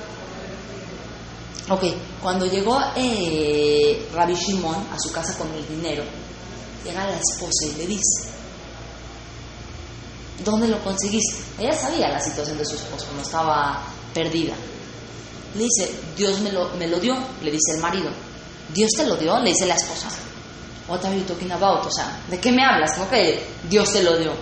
Ok, 1.70 1.82
cuando 2.22 2.44
llegó 2.44 2.78
eh, 2.94 4.06
Rabbi 4.12 4.34
Shimon 4.34 4.86
a 4.92 4.98
su 4.98 5.10
casa 5.10 5.36
con 5.36 5.50
el 5.54 5.66
dinero, 5.66 6.04
llega 6.84 7.06
la 7.06 7.16
esposa 7.16 7.66
y 7.66 7.72
le 7.78 7.86
dice, 7.86 8.28
¿dónde 10.44 10.68
lo 10.68 10.78
conseguiste? 10.84 11.42
Ella 11.58 11.74
sabía 11.74 12.10
la 12.10 12.20
situación 12.20 12.58
de 12.58 12.66
su 12.66 12.74
esposo, 12.74 13.06
no 13.16 13.22
estaba 13.22 13.82
perdida. 14.14 14.54
Le 15.54 15.64
dice, 15.64 15.92
Dios 16.16 16.40
me 16.40 16.52
lo, 16.52 16.70
me 16.76 16.86
lo 16.86 16.98
dio, 16.98 17.16
le 17.42 17.50
dice 17.50 17.72
el 17.74 17.80
marido. 17.80 18.10
¿Dios 18.72 18.90
te 18.96 19.06
lo 19.06 19.16
dio? 19.16 19.38
Le 19.40 19.50
dice 19.50 19.66
la 19.66 19.74
esposa. 19.74 20.08
What 20.88 21.04
are 21.04 21.16
you 21.16 21.24
talking 21.24 21.50
about? 21.52 21.86
O 21.86 21.90
sea, 21.90 22.20
¿de 22.28 22.38
qué 22.38 22.52
me 22.52 22.64
hablas? 22.64 22.94
¿Cómo 22.94 23.08
que 23.10 23.46
Dios 23.68 23.92
te 23.92 24.02
lo 24.02 24.16
dio? 24.18 24.32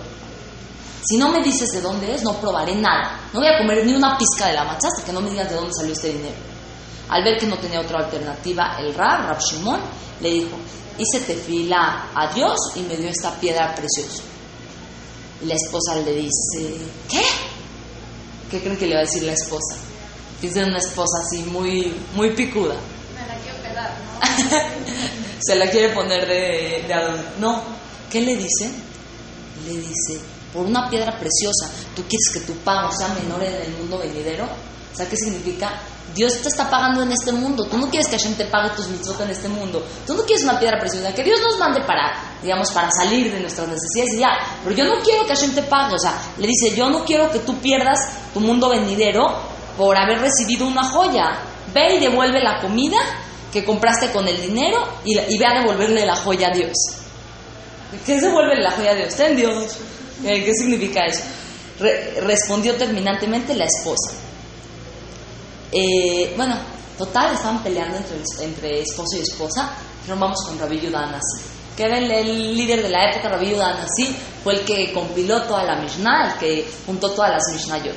Si 1.05 1.17
no 1.17 1.29
me 1.29 1.43
dices 1.43 1.69
de 1.71 1.81
dónde 1.81 2.13
es, 2.13 2.23
no 2.23 2.33
probaré 2.39 2.75
nada. 2.75 3.19
No 3.33 3.39
voy 3.39 3.49
a 3.49 3.57
comer 3.57 3.85
ni 3.85 3.93
una 3.93 4.17
pizca 4.17 4.47
de 4.47 4.53
la 4.53 4.63
macha 4.63 4.87
hasta 4.87 5.05
que 5.05 5.11
no 5.11 5.21
me 5.21 5.29
digas 5.29 5.49
de 5.49 5.55
dónde 5.55 5.73
salió 5.73 5.93
este 5.93 6.09
dinero. 6.09 6.35
Al 7.09 7.23
ver 7.23 7.37
que 7.37 7.45
no 7.45 7.57
tenía 7.57 7.81
otra 7.81 7.99
alternativa, 8.05 8.77
el 8.79 8.93
Rab, 8.93 9.27
Rab 9.27 9.39
Shimon, 9.39 9.81
le 10.21 10.29
dijo, 10.29 10.57
hice 10.97 11.19
tefila 11.25 12.09
a 12.15 12.33
Dios 12.33 12.57
y 12.75 12.81
me 12.81 12.95
dio 12.95 13.09
esta 13.09 13.31
piedra 13.39 13.75
preciosa. 13.75 14.23
Y 15.41 15.45
la 15.45 15.55
esposa 15.55 15.95
le 15.95 16.13
dice, 16.13 16.77
¿qué? 17.09 17.23
¿Qué 18.53 18.59
creen 18.59 18.77
que 18.77 18.85
le 18.85 18.93
va 18.93 19.01
a 19.01 19.05
decir 19.05 19.23
la 19.23 19.33
esposa? 19.33 19.77
Dice 20.39 20.63
una 20.63 20.77
esposa 20.77 21.17
así 21.25 21.41
muy, 21.45 21.91
muy 22.13 22.35
picuda. 22.35 22.75
Me 23.15 23.27
la 23.27 23.35
quiero 23.41 23.57
quedar, 23.63 23.97
¿no? 24.05 25.39
Se 25.43 25.55
la 25.55 25.71
quiere 25.71 25.89
poner 25.89 26.27
de, 26.27 26.83
de 26.85 26.93
adorno. 26.93 27.23
No, 27.39 27.63
¿qué 28.11 28.21
le 28.21 28.35
dice? 28.35 28.69
Le 29.65 29.77
dice, 29.77 30.19
por 30.53 30.67
una 30.67 30.87
piedra 30.87 31.17
preciosa, 31.17 31.71
¿tú 31.95 32.03
quieres 32.03 32.29
que 32.31 32.41
tu 32.41 32.55
pago 32.59 32.91
sea 32.95 33.07
menor 33.07 33.41
en 33.41 33.55
el 33.55 33.71
mundo 33.71 33.97
venidero? 33.97 34.47
O 34.93 34.95
sea, 34.95 35.09
¿qué 35.09 35.15
significa? 35.17 35.73
Dios 36.13 36.41
te 36.43 36.49
está 36.49 36.69
pagando 36.69 37.01
en 37.01 37.11
este 37.11 37.31
mundo. 37.31 37.65
Tú 37.65 37.77
no 37.77 37.89
quieres 37.89 38.07
que 38.07 38.17
Hashem 38.17 38.35
te 38.35 38.45
pague 38.45 38.69
tus 38.75 38.87
mitzvot 38.89 39.19
en 39.21 39.31
este 39.31 39.47
mundo. 39.47 39.83
Tú 40.05 40.13
no 40.13 40.21
quieres 40.23 40.43
una 40.43 40.59
piedra 40.59 40.77
preciosa. 40.79 41.11
Que 41.13 41.23
Dios 41.23 41.39
nos 41.41 41.57
mande 41.57 41.81
para, 41.81 42.13
digamos, 42.43 42.69
para 42.71 42.89
salir 42.91 43.31
de 43.33 43.39
nuestras 43.39 43.67
necesidades 43.67 44.13
y 44.13 44.17
ya. 44.19 44.29
Pero 44.63 44.75
yo 44.75 44.85
no 44.85 45.01
quiero 45.01 45.25
que 45.25 45.33
Hashem 45.33 45.55
te 45.55 45.63
pague. 45.63 45.95
O 45.95 45.99
sea, 45.99 46.13
le 46.37 46.45
dice, 46.47 46.75
yo 46.75 46.89
no 46.89 47.03
quiero 47.03 47.31
que 47.31 47.39
tú 47.39 47.57
pierdas 47.57 47.99
tu 48.33 48.39
mundo 48.41 48.69
venidero 48.69 49.35
por 49.77 49.97
haber 49.97 50.19
recibido 50.19 50.67
una 50.67 50.83
joya. 50.83 51.39
Ve 51.73 51.95
y 51.95 51.99
devuelve 51.99 52.39
la 52.43 52.61
comida 52.61 52.97
que 53.51 53.65
compraste 53.65 54.11
con 54.11 54.27
el 54.27 54.39
dinero 54.39 54.87
y, 55.03 55.17
y 55.17 55.37
ve 55.39 55.45
a 55.47 55.59
devolverle 55.61 56.05
la 56.05 56.15
joya 56.15 56.49
a 56.49 56.55
Dios. 56.55 56.73
¿Qué 58.05 58.15
es 58.17 58.23
la 58.23 58.71
joya 58.71 58.91
a 58.91 58.95
Dios? 58.95 59.15
Ten 59.15 59.35
Dios. 59.35 59.77
Eh, 60.23 60.43
¿Qué 60.43 60.53
significa 60.53 61.05
eso? 61.05 61.21
Re- 61.79 62.21
respondió 62.21 62.75
terminantemente 62.75 63.55
la 63.55 63.65
esposa. 63.65 64.11
Eh, 65.73 66.33
bueno, 66.37 66.55
total, 66.97 67.33
estaban 67.33 67.63
peleando 67.63 67.97
entre, 67.97 68.17
entre 68.45 68.81
esposo 68.81 69.17
y 69.17 69.21
esposa, 69.21 69.71
pero 70.05 70.19
vamos 70.19 70.39
con 70.45 70.59
Rabbi 70.59 70.79
Yudan 70.79 71.11
Nasi, 71.11 71.43
que 71.75 71.83
era 71.83 71.97
el, 71.97 72.11
el 72.11 72.55
líder 72.55 72.83
de 72.83 72.89
la 72.89 73.09
época, 73.09 73.29
Rabbi 73.29 73.49
Yudan 73.49 73.77
Nasi, 73.79 74.15
fue 74.43 74.53
el 74.53 74.59
que 74.61 74.93
compiló 74.93 75.41
toda 75.43 75.63
la 75.63 75.75
Mishnah, 75.77 76.33
el 76.33 76.39
que 76.39 76.67
juntó 76.85 77.09
todas 77.11 77.31
las 77.31 77.43
Mishnayot. 77.51 77.95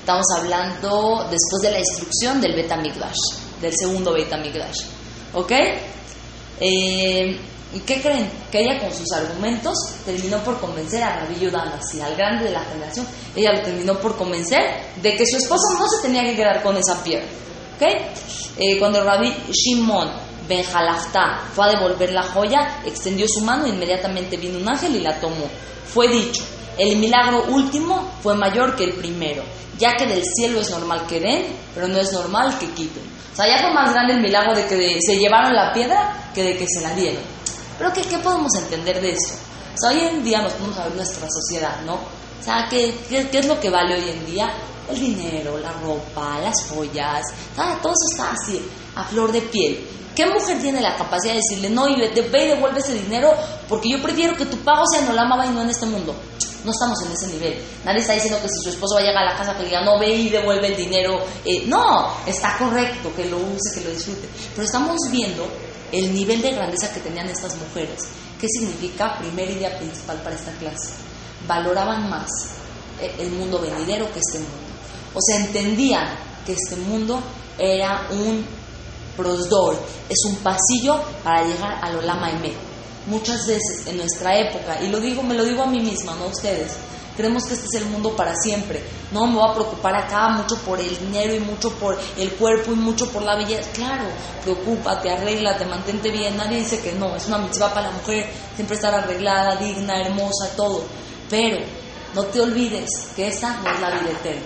Estamos 0.00 0.26
hablando 0.36 1.28
después 1.30 1.62
de 1.62 1.70
la 1.70 1.78
instrucción 1.78 2.40
del 2.40 2.56
Bet 2.56 2.72
HaMikdash, 2.72 3.60
del 3.60 3.72
segundo 3.76 4.12
Bet 4.12 4.32
HaMikdash. 4.32 4.80
¿Ok? 5.34 5.52
Eh, 6.58 7.38
¿Y 7.74 7.80
qué 7.80 8.02
creen? 8.02 8.30
Que 8.50 8.60
ella 8.60 8.78
con 8.80 8.92
sus 8.92 9.10
argumentos 9.12 9.74
terminó 10.04 10.38
por 10.44 10.60
convencer 10.60 11.02
a 11.02 11.20
Rabbi 11.20 11.40
Yudan 11.40 11.70
Nasi, 11.70 12.00
al 12.00 12.14
grande 12.16 12.44
de 12.44 12.50
la 12.50 12.64
generación, 12.64 13.06
ella 13.34 13.52
lo 13.52 13.62
terminó 13.62 13.98
por 13.98 14.16
convencer 14.16 14.60
de 15.00 15.16
que 15.16 15.26
su 15.26 15.38
esposo 15.38 15.78
no 15.78 15.88
se 15.88 16.02
tenía 16.02 16.22
que 16.22 16.36
quedar 16.36 16.62
con 16.62 16.76
esa 16.76 17.02
piedra. 17.02 17.26
¿Ok? 17.76 17.82
Eh, 18.58 18.78
cuando 18.78 19.02
Rabbi 19.02 19.32
Shimon 19.50 20.10
Ben 20.46 20.64
Jalafta 20.64 21.40
fue 21.54 21.66
a 21.66 21.70
devolver 21.70 22.12
la 22.12 22.22
joya, 22.22 22.82
extendió 22.84 23.26
su 23.26 23.40
mano 23.40 23.64
e 23.64 23.70
inmediatamente 23.70 24.36
vino 24.36 24.58
un 24.58 24.68
ángel 24.68 24.96
y 24.96 25.00
la 25.00 25.18
tomó. 25.18 25.48
Fue 25.86 26.08
dicho, 26.08 26.42
el 26.76 26.96
milagro 26.96 27.44
último 27.48 28.12
fue 28.22 28.34
mayor 28.34 28.76
que 28.76 28.84
el 28.84 28.94
primero, 28.94 29.42
ya 29.78 29.94
que 29.96 30.06
del 30.06 30.22
cielo 30.24 30.60
es 30.60 30.70
normal 30.70 31.06
que 31.06 31.20
den, 31.20 31.46
pero 31.74 31.88
no 31.88 31.98
es 31.98 32.12
normal 32.12 32.58
que 32.58 32.70
quiten. 32.70 33.02
O 33.32 33.36
sea, 33.36 33.46
ya 33.46 33.62
fue 33.62 33.72
más 33.72 33.92
grande 33.92 34.14
el 34.14 34.20
milagro 34.20 34.54
de 34.54 34.66
que 34.66 34.98
se 35.00 35.16
llevaron 35.16 35.54
la 35.54 35.72
piedra 35.72 36.30
que 36.34 36.42
de 36.42 36.56
que 36.56 36.66
se 36.66 36.82
la 36.82 36.94
dieron. 36.94 37.22
Pero 37.78 37.92
¿qué, 37.92 38.02
qué 38.02 38.18
podemos 38.18 38.54
entender 38.56 39.00
de 39.00 39.12
esto? 39.12 39.34
O 39.74 39.78
sea, 39.78 39.90
hoy 39.90 40.00
en 40.00 40.24
día 40.24 40.42
nos 40.42 40.52
podemos 40.52 40.76
ver 40.76 40.94
nuestra 40.94 41.28
sociedad, 41.30 41.80
¿no? 41.86 41.94
O 41.94 42.44
sea, 42.44 42.66
¿qué, 42.68 42.94
qué, 43.08 43.28
qué 43.28 43.38
es 43.38 43.46
lo 43.46 43.58
que 43.60 43.70
vale 43.70 43.94
hoy 43.94 44.10
en 44.10 44.26
día? 44.26 44.52
El 44.90 44.98
dinero, 44.98 45.58
la 45.58 45.72
ropa, 45.72 46.38
las 46.40 46.54
joyas, 46.68 47.22
¿sabes? 47.54 47.80
todo 47.80 47.92
eso 47.92 48.12
está 48.12 48.32
así, 48.32 48.60
a 48.96 49.04
flor 49.04 49.32
de 49.32 49.40
piel. 49.42 49.86
¿Qué 50.14 50.26
mujer 50.26 50.60
tiene 50.60 50.82
la 50.82 50.94
capacidad 50.96 51.32
de 51.32 51.40
decirle, 51.40 51.70
no, 51.70 51.88
y 51.88 51.98
ve 51.98 52.10
ve 52.30 52.44
y 52.44 52.48
devuelve 52.48 52.80
ese 52.80 52.94
dinero 52.94 53.32
porque 53.68 53.88
yo 53.88 54.02
prefiero 54.02 54.36
que 54.36 54.44
tu 54.44 54.58
pago 54.58 54.82
sea 54.92 55.02
en 55.02 55.08
Olama 55.08 55.46
y 55.46 55.50
no 55.50 55.62
en 55.62 55.70
este 55.70 55.86
mundo? 55.86 56.14
No 56.64 56.70
estamos 56.70 56.98
en 57.06 57.12
ese 57.12 57.26
nivel. 57.28 57.60
Nadie 57.84 58.00
está 58.00 58.12
diciendo 58.12 58.38
que 58.40 58.48
si 58.48 58.62
su 58.62 58.68
esposo 58.68 58.96
va 58.96 59.00
a 59.00 59.20
a 59.20 59.32
la 59.32 59.36
casa 59.36 59.56
que 59.56 59.64
diga, 59.64 59.82
no, 59.82 59.98
ve 59.98 60.14
y 60.14 60.28
devuelve 60.28 60.68
el 60.68 60.76
dinero. 60.76 61.24
Eh, 61.44 61.64
no, 61.66 62.14
está 62.26 62.56
correcto 62.58 63.10
que 63.16 63.24
lo 63.24 63.38
use, 63.38 63.74
que 63.74 63.80
lo 63.80 63.90
disfrute. 63.90 64.28
Pero 64.54 64.64
estamos 64.64 64.96
viendo 65.10 65.46
el 65.92 66.14
nivel 66.14 66.40
de 66.42 66.52
grandeza 66.52 66.92
que 66.92 67.00
tenían 67.00 67.28
estas 67.28 67.54
mujeres. 67.56 68.08
¿Qué 68.40 68.48
significa? 68.48 69.18
Primer 69.18 69.50
idea 69.50 69.78
principal 69.78 70.16
para 70.22 70.34
esta 70.34 70.52
clase. 70.52 70.94
Valoraban 71.46 72.08
más 72.08 72.28
eh, 73.00 73.14
el 73.18 73.30
mundo 73.30 73.60
venidero 73.60 74.10
que 74.12 74.18
este 74.18 74.38
mundo. 74.38 74.56
O 75.14 75.20
sea, 75.20 75.36
entendían 75.36 76.08
que 76.46 76.52
este 76.52 76.76
mundo 76.76 77.22
era 77.58 78.08
un 78.10 78.44
prosdor, 79.16 79.76
es 80.08 80.18
un 80.24 80.36
pasillo 80.36 81.00
para 81.22 81.44
llegar 81.44 81.78
al 81.82 81.96
Olama 81.96 82.30
Emet. 82.30 82.54
Muchas 83.06 83.46
veces 83.46 83.86
en 83.86 83.98
nuestra 83.98 84.38
época, 84.38 84.80
y 84.82 84.88
lo 84.88 85.00
digo, 85.00 85.22
me 85.22 85.34
lo 85.34 85.44
digo 85.44 85.62
a 85.62 85.66
mí 85.66 85.80
misma, 85.80 86.14
no 86.14 86.24
a 86.24 86.28
ustedes, 86.28 86.72
creemos 87.16 87.44
que 87.44 87.54
este 87.54 87.66
es 87.66 87.82
el 87.82 87.88
mundo 87.88 88.14
para 88.16 88.34
siempre. 88.36 88.82
No 89.10 89.26
me 89.26 89.36
voy 89.36 89.50
a 89.50 89.54
preocupar 89.54 89.94
acá 89.94 90.28
mucho 90.30 90.56
por 90.58 90.80
el 90.80 90.98
dinero 90.98 91.34
y 91.34 91.40
mucho 91.40 91.70
por 91.72 91.98
el 92.16 92.32
cuerpo 92.32 92.72
y 92.72 92.76
mucho 92.76 93.10
por 93.10 93.22
la 93.22 93.36
belleza. 93.36 93.70
Claro, 93.72 94.04
preocúpate, 94.42 95.10
arréglate, 95.10 95.64
mantente 95.66 96.10
bien. 96.10 96.36
Nadie 96.36 96.58
dice 96.58 96.80
que 96.80 96.92
no, 96.92 97.14
es 97.16 97.26
una 97.26 97.38
mitzvah 97.38 97.72
para 97.72 97.88
la 97.88 97.92
mujer 97.92 98.30
siempre 98.54 98.76
estar 98.76 98.94
arreglada, 98.94 99.56
digna, 99.56 100.00
hermosa, 100.00 100.48
todo. 100.56 100.84
Pero 101.28 101.64
no 102.14 102.24
te 102.24 102.40
olvides 102.40 102.88
que 103.16 103.28
esta 103.28 103.56
no 103.56 103.70
es 103.70 103.80
la 103.80 103.90
vida 103.90 104.10
eterna. 104.10 104.42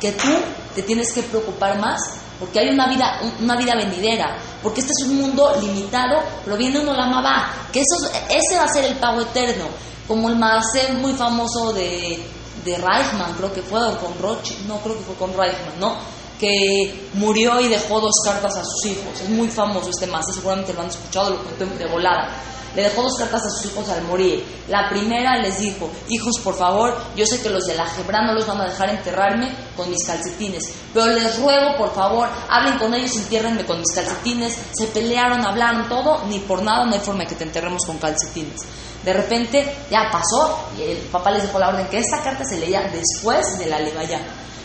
Que 0.00 0.12
tú 0.12 0.28
te 0.74 0.82
tienes 0.82 1.12
que 1.12 1.22
preocupar 1.22 1.78
más 1.78 2.00
porque 2.40 2.58
hay 2.58 2.70
una 2.70 2.88
vida, 2.88 3.20
una 3.38 3.54
vida 3.54 3.76
venidera, 3.76 4.38
porque 4.62 4.80
este 4.80 4.92
es 4.98 5.06
un 5.06 5.20
mundo 5.20 5.52
limitado, 5.60 6.22
pero 6.42 6.56
viene 6.56 6.80
uno 6.80 6.94
la 6.94 7.06
va, 7.20 7.52
que 7.70 7.80
eso, 7.80 8.10
ese 8.30 8.56
va 8.56 8.64
a 8.64 8.68
ser 8.68 8.86
el 8.86 8.96
pago 8.96 9.20
eterno, 9.20 9.66
como 10.10 10.28
el 10.28 10.34
más 10.34 10.64
muy 11.00 11.12
famoso 11.12 11.72
de, 11.72 12.20
de 12.64 12.76
Reichman, 12.76 13.32
creo 13.34 13.52
que 13.52 13.62
fue, 13.62 13.80
o 13.80 13.96
con 13.96 14.18
Rothschild, 14.18 14.66
no 14.66 14.78
creo 14.78 14.98
que 14.98 15.04
fue 15.04 15.14
con 15.14 15.32
Reichman, 15.32 15.78
¿no? 15.78 15.98
Que 16.36 17.08
murió 17.14 17.60
y 17.60 17.68
dejó 17.68 18.00
dos 18.00 18.14
cartas 18.24 18.56
a 18.56 18.64
sus 18.64 18.86
hijos, 18.86 19.20
es 19.20 19.28
muy 19.28 19.46
famoso 19.46 19.88
este 19.90 20.08
más, 20.08 20.26
seguramente 20.34 20.74
lo 20.74 20.80
han 20.80 20.88
escuchado, 20.88 21.30
lo 21.30 21.44
conté 21.44 21.64
de 21.64 21.86
volada. 21.86 22.28
Le 22.74 22.82
dejó 22.82 23.02
dos 23.02 23.16
cartas 23.18 23.42
a 23.44 23.50
sus 23.50 23.66
hijos 23.66 23.88
al 23.88 24.02
morir. 24.02 24.44
La 24.68 24.88
primera 24.88 25.36
les 25.38 25.60
dijo, 25.60 25.88
hijos, 26.08 26.40
por 26.42 26.56
favor, 26.56 26.96
yo 27.16 27.24
sé 27.24 27.40
que 27.40 27.50
los 27.50 27.66
de 27.66 27.76
la 27.76 27.86
Jebra 27.86 28.26
no 28.26 28.32
los 28.32 28.46
van 28.48 28.60
a 28.62 28.64
dejar 28.64 28.90
enterrarme 28.90 29.54
con 29.76 29.88
mis 29.90 30.04
calcetines, 30.04 30.72
pero 30.92 31.06
les 31.06 31.38
ruego, 31.38 31.76
por 31.78 31.94
favor, 31.94 32.28
hablen 32.48 32.78
con 32.78 32.92
ellos, 32.94 33.14
entiérrenme 33.16 33.64
con 33.64 33.78
mis 33.78 33.92
calcetines. 33.92 34.58
Se 34.72 34.88
pelearon, 34.88 35.44
hablaron 35.46 35.88
todo, 35.88 36.24
ni 36.26 36.40
por 36.40 36.62
nada 36.62 36.84
no 36.86 36.94
hay 36.94 37.00
forma 37.00 37.22
de 37.22 37.28
que 37.28 37.36
te 37.36 37.44
enterremos 37.44 37.82
con 37.86 37.98
calcetines. 37.98 38.60
De 39.04 39.12
repente 39.12 39.76
ya 39.90 40.10
pasó 40.12 40.68
y 40.78 40.82
el 40.82 40.98
papá 40.98 41.30
les 41.30 41.42
dejó 41.42 41.58
la 41.58 41.68
orden 41.68 41.86
que 41.88 41.98
esta 41.98 42.22
carta 42.22 42.44
se 42.44 42.58
leía 42.58 42.82
después 42.92 43.58
de 43.58 43.66
la 43.66 43.78
levaya. 43.78 44.20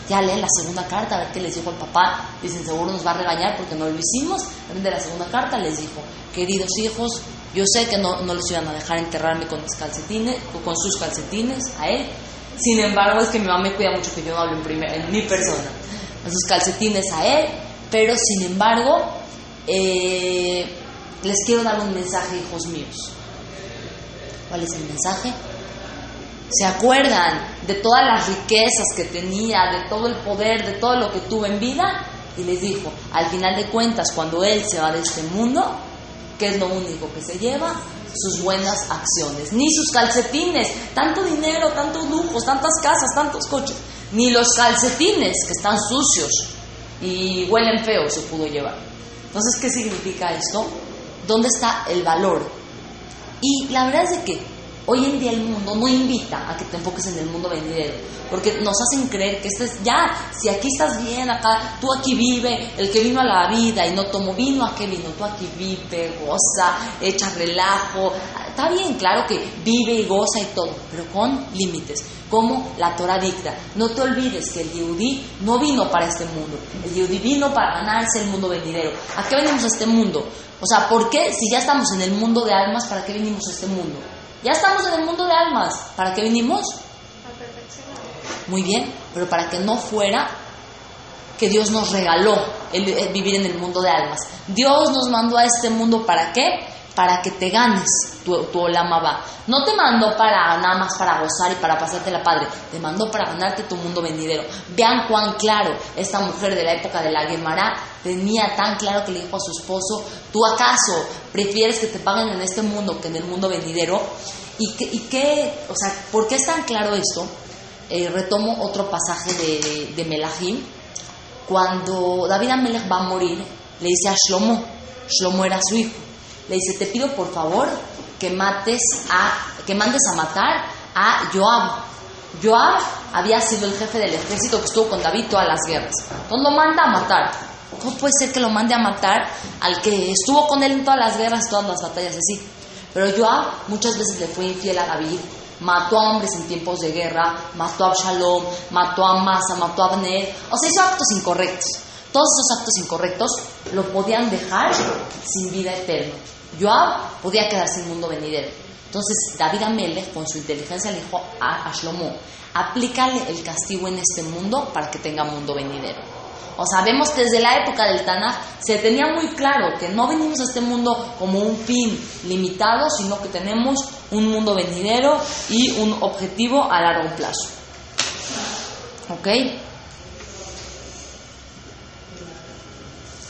Ya 0.08 0.20
leen 0.20 0.40
la 0.40 0.48
segunda 0.60 0.86
carta, 0.86 1.16
a 1.16 1.18
ver 1.20 1.32
qué 1.32 1.40
les 1.40 1.54
dijo 1.54 1.70
el 1.70 1.76
papá. 1.76 2.28
Dicen, 2.42 2.64
seguro 2.64 2.92
nos 2.92 3.04
va 3.04 3.12
a 3.12 3.14
regañar 3.14 3.56
porque 3.56 3.74
no 3.74 3.88
lo 3.88 3.98
hicimos. 3.98 4.42
De 4.72 4.90
la 4.90 5.00
segunda 5.00 5.26
carta 5.26 5.58
les 5.58 5.78
dijo, 5.78 6.00
queridos 6.34 6.70
hijos, 6.78 7.22
yo 7.54 7.64
sé 7.66 7.88
que 7.88 7.96
no, 7.98 8.20
no 8.20 8.34
los 8.34 8.50
iban 8.50 8.68
a 8.68 8.72
dejar 8.74 8.98
enterrarme 8.98 9.46
con 9.46 9.62
mis 9.62 9.74
calcetines, 9.74 10.36
con 10.64 10.76
sus 10.76 10.96
calcetines, 10.98 11.64
a 11.80 11.88
él. 11.88 12.06
Sin 12.58 12.78
embargo, 12.80 13.20
es 13.22 13.28
que 13.28 13.38
mi 13.38 13.46
mamá 13.46 13.62
me 13.64 13.74
cuida 13.74 13.90
mucho 13.96 14.14
que 14.14 14.22
yo 14.22 14.32
no 14.32 14.40
hable 14.40 14.58
en, 14.58 14.62
primer, 14.62 14.92
en 14.92 15.10
mi 15.10 15.22
persona. 15.22 15.70
Con 16.22 16.30
sus 16.30 16.44
calcetines 16.46 17.06
a 17.12 17.26
él, 17.26 17.46
pero 17.90 18.14
sin 18.16 18.42
embargo, 18.42 19.12
eh, 19.66 20.66
les 21.22 21.36
quiero 21.46 21.62
dar 21.62 21.80
un 21.80 21.94
mensaje, 21.94 22.36
hijos 22.36 22.66
míos. 22.66 23.15
¿Cuál 24.48 24.62
es 24.62 24.72
el 24.74 24.84
mensaje? 24.84 25.32
se 26.50 26.64
acuerdan 26.64 27.56
de 27.66 27.74
todas 27.74 28.04
las 28.06 28.28
riquezas 28.28 28.86
que 28.94 29.04
tenía, 29.04 29.58
de 29.72 29.88
todo 29.88 30.06
el 30.06 30.14
poder, 30.16 30.64
de 30.64 30.72
todo 30.74 30.96
lo 30.96 31.12
que 31.12 31.20
tuvo 31.20 31.46
en 31.46 31.58
vida, 31.58 32.06
y 32.36 32.44
les 32.44 32.60
dijo, 32.60 32.92
al 33.12 33.28
final 33.30 33.56
de 33.56 33.68
cuentas, 33.70 34.12
cuando 34.12 34.44
él 34.44 34.62
se 34.68 34.80
va 34.80 34.92
de 34.92 35.00
este 35.00 35.22
mundo, 35.24 35.74
¿qué 36.38 36.48
es 36.48 36.60
lo 36.60 36.68
único 36.68 37.12
que 37.12 37.22
se 37.22 37.38
lleva? 37.38 37.74
Sus 38.14 38.42
buenas 38.42 38.88
acciones, 38.90 39.52
ni 39.52 39.66
sus 39.72 39.90
calcetines, 39.90 40.68
tanto 40.94 41.24
dinero, 41.24 41.70
tantos 41.70 42.08
lujos, 42.08 42.44
tantas 42.44 42.72
casas, 42.82 43.08
tantos 43.14 43.46
coches, 43.46 43.76
ni 44.12 44.30
los 44.30 44.48
calcetines 44.56 45.36
que 45.46 45.52
están 45.52 45.76
sucios 45.78 46.30
y 47.02 47.46
huelen 47.50 47.84
feo 47.84 48.08
se 48.08 48.20
pudo 48.22 48.46
llevar. 48.46 48.78
Entonces, 49.26 49.60
¿qué 49.60 49.68
significa 49.68 50.30
esto? 50.30 50.66
¿Dónde 51.26 51.48
está 51.48 51.84
el 51.90 52.02
valor? 52.02 52.65
Y 53.40 53.68
la 53.68 53.86
verdad 53.86 54.04
es 54.04 54.18
que 54.20 54.55
hoy 54.86 55.04
en 55.04 55.20
día 55.20 55.32
el 55.32 55.40
mundo 55.40 55.74
no 55.74 55.88
invita 55.88 56.50
a 56.50 56.56
que 56.56 56.64
te 56.64 56.76
enfoques 56.76 57.06
en 57.06 57.18
el 57.18 57.26
mundo 57.26 57.48
venidero, 57.48 57.94
porque 58.30 58.60
nos 58.62 58.74
hacen 58.80 59.08
creer 59.08 59.40
que 59.40 59.48
este 59.48 59.70
ya, 59.84 60.30
si 60.32 60.48
aquí 60.48 60.68
estás 60.68 61.04
bien, 61.04 61.28
acá, 61.28 61.78
tú 61.80 61.88
aquí 61.98 62.14
vive, 62.14 62.72
el 62.76 62.90
que 62.90 63.00
vino 63.00 63.20
a 63.20 63.24
la 63.24 63.48
vida 63.48 63.86
y 63.86 63.94
no 63.94 64.06
tomó 64.06 64.32
vino, 64.32 64.64
¿a 64.64 64.74
qué 64.74 64.86
vino? 64.86 65.10
Tú 65.10 65.24
aquí 65.24 65.48
vive, 65.58 66.18
goza, 66.24 66.78
echa 67.00 67.30
relajo, 67.30 68.12
está 68.48 68.70
bien, 68.70 68.94
claro 68.94 69.26
que 69.26 69.36
vive 69.64 69.92
y 69.94 70.06
goza 70.06 70.40
y 70.40 70.54
todo, 70.54 70.70
pero 70.90 71.04
con 71.12 71.46
límites, 71.54 72.04
como 72.30 72.72
la 72.78 72.94
Torah 72.96 73.18
dicta. 73.18 73.54
No 73.74 73.88
te 73.90 74.02
olvides 74.02 74.50
que 74.50 74.62
el 74.62 74.72
Yehudi 74.72 75.24
no 75.40 75.58
vino 75.58 75.90
para 75.90 76.06
este 76.06 76.24
mundo, 76.26 76.58
el 76.84 76.94
Yehudi 76.94 77.18
vino 77.18 77.52
para 77.52 77.80
ganarse 77.80 78.22
el 78.22 78.28
mundo 78.28 78.48
venidero. 78.48 78.92
¿A 79.16 79.28
qué 79.28 79.36
venimos 79.36 79.64
a 79.64 79.66
este 79.66 79.86
mundo? 79.86 80.26
O 80.60 80.66
sea, 80.66 80.88
¿por 80.88 81.10
qué 81.10 81.32
si 81.34 81.50
ya 81.50 81.58
estamos 81.58 81.92
en 81.92 82.02
el 82.02 82.12
mundo 82.12 82.44
de 82.44 82.52
almas, 82.52 82.86
para 82.86 83.04
qué 83.04 83.12
venimos 83.12 83.42
a 83.48 83.52
este 83.52 83.66
mundo? 83.66 83.98
Ya 84.46 84.52
estamos 84.52 84.86
en 84.86 85.00
el 85.00 85.04
mundo 85.04 85.26
de 85.26 85.32
almas, 85.32 85.90
¿para 85.96 86.14
qué 86.14 86.22
venimos? 86.22 86.64
Muy 88.46 88.62
bien, 88.62 88.94
pero 89.12 89.28
para 89.28 89.50
que 89.50 89.58
no 89.58 89.76
fuera 89.76 90.30
que 91.36 91.48
Dios 91.48 91.72
nos 91.72 91.90
regaló 91.90 92.36
el, 92.72 92.88
el 92.88 93.08
vivir 93.12 93.34
en 93.34 93.46
el 93.46 93.58
mundo 93.58 93.82
de 93.82 93.90
almas. 93.90 94.20
Dios 94.46 94.92
nos 94.92 95.08
mandó 95.08 95.36
a 95.36 95.46
este 95.46 95.68
mundo 95.68 96.06
para 96.06 96.32
qué? 96.32 96.60
Para 96.96 97.22
que 97.22 97.30
te 97.30 97.50
ganes 97.50 97.86
tu, 98.24 98.44
tu 98.44 98.58
olama 98.58 98.98
va. 99.00 99.24
No 99.46 99.62
te 99.64 99.76
mandó 99.76 100.16
para 100.16 100.56
nada 100.56 100.78
más 100.78 100.98
para 100.98 101.20
gozar 101.20 101.52
y 101.52 101.56
para 101.56 101.78
pasarte 101.78 102.10
la 102.10 102.22
padre, 102.22 102.48
te 102.72 102.80
mandó 102.80 103.08
para 103.10 103.26
ganarte 103.26 103.62
tu 103.64 103.76
mundo 103.76 104.02
venidero. 104.02 104.42
Vean 104.74 105.06
cuán 105.06 105.34
claro 105.34 105.76
esta 105.94 106.20
mujer 106.20 106.54
de 106.54 106.64
la 106.64 106.72
época 106.72 107.02
de 107.02 107.12
la 107.12 107.26
Gemara 107.28 107.76
tenía 108.02 108.56
tan 108.56 108.76
claro 108.76 109.04
que 109.04 109.12
le 109.12 109.22
dijo 109.22 109.36
a 109.36 109.40
su 109.40 109.52
esposo, 109.52 110.04
¿tú 110.32 110.44
acaso 110.44 111.06
prefieres 111.32 111.78
que 111.78 111.86
te 111.86 111.98
paguen 111.98 112.30
en 112.30 112.40
este 112.40 112.62
mundo 112.62 113.00
que 113.00 113.08
en 113.08 113.16
el 113.16 113.24
mundo 113.24 113.48
venidero? 113.48 114.02
¿Y 114.58 114.72
qué, 115.10 115.66
o 115.68 115.74
sea, 115.76 115.94
por 116.10 116.26
qué 116.26 116.36
es 116.36 116.46
tan 116.46 116.62
claro 116.62 116.94
esto? 116.94 117.26
Eh, 117.90 118.08
retomo 118.08 118.64
otro 118.64 118.90
pasaje 118.90 119.32
de 119.94 120.04
Melahim. 120.06 120.64
Cuando 121.46 122.26
David 122.26 122.50
Amelech 122.50 122.90
va 122.90 122.98
a 122.98 123.02
morir, 123.04 123.44
le 123.80 123.88
dice 123.88 124.08
a 124.08 124.14
Shlomo, 124.14 124.64
Shlomo 125.08 125.44
era 125.44 125.60
su 125.62 125.76
hijo, 125.76 125.92
le 126.48 126.54
dice, 126.56 126.78
te 126.78 126.86
pido 126.86 127.14
por 127.14 127.32
favor 127.32 127.68
que 128.18 128.30
mates 128.30 128.80
a, 129.10 129.32
que 129.66 129.74
mandes 129.74 130.02
a 130.12 130.16
matar 130.16 130.64
a 130.94 131.30
Joab. 131.32 131.84
Joab 132.42 132.80
había 133.12 133.40
sido 133.40 133.66
el 133.66 133.74
jefe 133.76 133.98
del 133.98 134.14
ejército 134.14 134.58
que 134.58 134.66
estuvo 134.66 134.88
con 134.88 135.02
David 135.02 135.26
todas 135.30 135.46
las 135.46 135.60
guerras. 135.66 135.94
Entonces 136.10 136.42
lo 136.42 136.50
manda 136.50 136.84
a 136.84 136.90
matar. 136.90 137.32
¿Cómo 137.82 137.96
puede 137.96 138.12
ser 138.18 138.32
que 138.32 138.40
lo 138.40 138.48
mande 138.48 138.74
a 138.74 138.78
matar 138.78 139.26
al 139.60 139.80
que 139.82 140.12
estuvo 140.12 140.46
con 140.46 140.62
él 140.62 140.72
en 140.72 140.84
todas 140.84 141.00
las 141.00 141.18
guerras, 141.18 141.48
todas 141.50 141.66
las 141.66 141.82
batallas 141.82 142.16
así? 142.16 142.40
Pero 142.94 143.12
Joab 143.16 143.68
muchas 143.68 143.98
veces 143.98 144.18
le 144.20 144.28
fue 144.28 144.46
infiel 144.46 144.78
a 144.78 144.86
David, 144.86 145.18
mató 145.60 145.98
a 145.98 146.12
hombres 146.12 146.30
en 146.34 146.46
tiempos 146.46 146.80
de 146.80 146.92
guerra, 146.92 147.34
mató 147.54 147.86
a 147.86 147.88
Absalom, 147.88 148.44
mató 148.70 149.04
a 149.04 149.22
Masa, 149.22 149.56
mató 149.58 149.82
a 149.82 149.94
Abner, 149.94 150.34
o 150.50 150.56
sea, 150.56 150.70
hizo 150.70 150.82
actos 150.82 151.10
incorrectos. 151.12 151.82
Todos 152.12 152.28
esos 152.38 152.58
actos 152.58 152.76
incorrectos 152.78 153.30
lo 153.74 153.82
podían 153.92 154.30
dejar 154.30 154.72
sin 154.74 155.50
vida 155.50 155.74
eterna. 155.74 156.14
Joab 156.60 157.20
podía 157.22 157.48
quedar 157.48 157.68
sin 157.68 157.88
mundo 157.88 158.08
venidero. 158.08 158.48
Entonces 158.86 159.36
David 159.38 159.62
Amelech 159.62 160.12
con 160.12 160.26
su 160.26 160.38
inteligencia 160.38 160.90
le 160.90 161.00
dijo 161.00 161.20
a, 161.40 161.68
a 161.68 161.72
Shlomo, 161.72 162.12
aplícale 162.54 163.22
el 163.28 163.42
castigo 163.42 163.88
en 163.88 163.98
este 163.98 164.22
mundo 164.22 164.70
para 164.72 164.90
que 164.90 164.98
tenga 164.98 165.24
mundo 165.24 165.54
venidero. 165.54 166.00
O 166.58 166.64
sea, 166.64 166.82
vemos 166.82 167.10
que 167.10 167.22
desde 167.22 167.40
la 167.40 167.62
época 167.62 167.84
del 167.84 168.04
Tanaj 168.04 168.34
se 168.60 168.78
tenía 168.78 169.08
muy 169.14 169.28
claro 169.28 169.78
que 169.78 169.90
no 169.90 170.08
venimos 170.08 170.40
a 170.40 170.44
este 170.44 170.62
mundo 170.62 171.14
como 171.18 171.40
un 171.40 171.56
fin 171.58 171.98
limitado, 172.24 172.88
sino 172.90 173.20
que 173.20 173.28
tenemos 173.28 173.78
un 174.10 174.30
mundo 174.30 174.54
venidero 174.54 175.20
y 175.50 175.72
un 175.80 175.98
objetivo 176.00 176.64
a 176.64 176.80
largo 176.80 177.14
plazo. 177.14 177.50
¿Ok? 179.10 179.28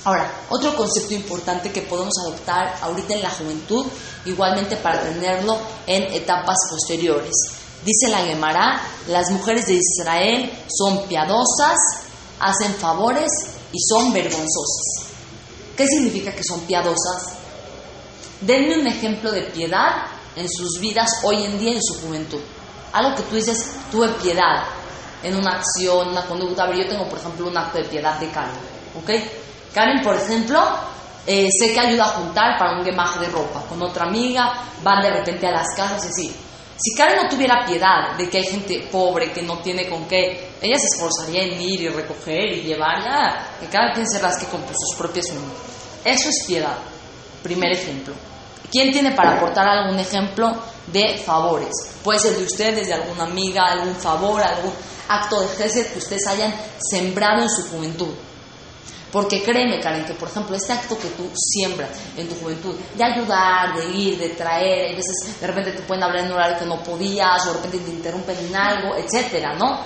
Ahora, 0.06 0.30
otro 0.50 0.76
concepto 0.76 1.14
importante 1.14 1.72
que 1.72 1.82
podemos 1.82 2.14
adoptar 2.24 2.76
ahorita 2.80 3.14
en 3.14 3.22
la 3.22 3.30
juventud, 3.30 3.86
igualmente 4.24 4.76
para 4.76 5.02
tenerlo 5.02 5.58
en 5.84 6.04
etapas 6.14 6.56
posteriores. 6.70 7.32
Dice 7.84 8.06
la 8.06 8.18
Gemara, 8.18 8.80
las 9.08 9.32
mujeres 9.32 9.66
de 9.66 9.74
Israel 9.74 10.52
son 10.72 11.08
piadosas, 11.08 11.76
hacen 12.38 12.72
favores 12.76 13.32
y 13.72 13.80
son 13.80 14.12
vergonzosas. 14.12 15.08
¿Qué 15.76 15.88
significa 15.88 16.30
que 16.30 16.44
son 16.44 16.60
piadosas? 16.60 17.38
Denme 18.42 18.78
un 18.78 18.86
ejemplo 18.86 19.32
de 19.32 19.42
piedad 19.46 20.06
en 20.36 20.48
sus 20.48 20.78
vidas 20.78 21.10
hoy 21.24 21.42
en 21.42 21.58
día 21.58 21.72
en 21.72 21.82
su 21.82 22.00
juventud. 22.00 22.40
Algo 22.92 23.16
que 23.16 23.22
tú 23.24 23.34
dices, 23.34 23.58
tuve 23.90 24.08
piedad 24.22 24.66
en 25.24 25.34
una 25.34 25.56
acción, 25.56 26.10
una 26.10 26.24
conducta. 26.26 26.62
A 26.62 26.68
ver, 26.68 26.84
yo 26.84 26.88
tengo, 26.88 27.08
por 27.08 27.18
ejemplo, 27.18 27.48
un 27.48 27.58
acto 27.58 27.78
de 27.78 27.84
piedad 27.86 28.20
de 28.20 28.30
Karen. 28.30 28.54
¿Ok? 29.02 29.10
Karen, 29.76 30.02
por 30.02 30.16
ejemplo, 30.16 30.58
eh, 31.26 31.48
sé 31.50 31.74
que 31.74 31.78
ayuda 31.78 32.04
a 32.06 32.08
juntar 32.08 32.58
para 32.58 32.78
un 32.78 32.82
gemaje 32.82 33.20
de 33.20 33.28
ropa. 33.28 33.62
Con 33.68 33.82
otra 33.82 34.06
amiga, 34.06 34.54
van 34.82 35.02
de 35.02 35.10
repente 35.10 35.46
a 35.46 35.50
las 35.50 35.66
casas 35.76 36.02
y 36.06 36.08
así. 36.08 36.36
Si 36.78 36.94
Karen 36.96 37.22
no 37.22 37.28
tuviera 37.28 37.62
piedad 37.66 38.16
de 38.16 38.26
que 38.30 38.38
hay 38.38 38.44
gente 38.44 38.88
pobre 38.90 39.32
que 39.32 39.42
no 39.42 39.58
tiene 39.58 39.86
con 39.86 40.06
qué, 40.08 40.54
ella 40.62 40.78
se 40.78 40.86
esforzaría 40.86 41.42
en 41.42 41.60
ir 41.60 41.82
y 41.82 41.88
recoger 41.90 42.54
y 42.54 42.62
llevar, 42.62 43.04
ya, 43.04 43.50
que 43.60 43.66
cada 43.66 43.92
quien 43.92 44.08
se 44.08 44.18
rasque 44.18 44.46
con 44.46 44.62
sus 44.66 44.96
propias 44.96 45.26
uñas. 45.26 45.52
Eso 46.06 46.30
es 46.30 46.44
piedad. 46.46 46.78
Primer 47.42 47.72
ejemplo. 47.72 48.14
¿Quién 48.72 48.90
tiene 48.90 49.12
para 49.12 49.36
aportar 49.36 49.68
algún 49.68 49.98
ejemplo 49.98 50.56
de 50.86 51.18
favores? 51.18 51.74
Puede 52.02 52.18
ser 52.18 52.34
de 52.34 52.44
ustedes, 52.44 52.88
de 52.88 52.94
alguna 52.94 53.24
amiga, 53.24 53.66
algún 53.66 53.94
favor, 53.94 54.40
algún 54.42 54.72
acto 55.06 55.42
de 55.42 55.48
gesed 55.48 55.92
que 55.92 55.98
ustedes 55.98 56.26
hayan 56.28 56.54
sembrado 56.78 57.42
en 57.42 57.50
su 57.50 57.68
juventud. 57.68 58.14
Porque 59.12 59.42
créeme, 59.42 59.80
Karen, 59.80 60.04
que 60.04 60.14
por 60.14 60.28
ejemplo 60.28 60.56
este 60.56 60.72
acto 60.72 60.98
que 60.98 61.08
tú 61.10 61.30
siembras 61.34 61.90
en 62.16 62.28
tu 62.28 62.34
juventud, 62.36 62.74
de 62.96 63.04
ayudar, 63.04 63.76
de 63.76 63.86
ir, 63.90 64.18
de 64.18 64.30
traer, 64.30 64.92
a 64.92 64.96
veces 64.96 65.40
de 65.40 65.46
repente 65.46 65.72
te 65.72 65.82
pueden 65.82 66.02
hablar 66.02 66.24
en 66.24 66.26
un 66.26 66.32
horario 66.32 66.58
que 66.58 66.66
no 66.66 66.82
podías, 66.82 67.46
o 67.46 67.52
de 67.52 67.54
repente 67.54 67.78
te 67.78 67.90
interrumpen 67.90 68.36
en 68.38 68.56
algo, 68.56 68.96
etcétera, 68.96 69.54
¿no? 69.54 69.80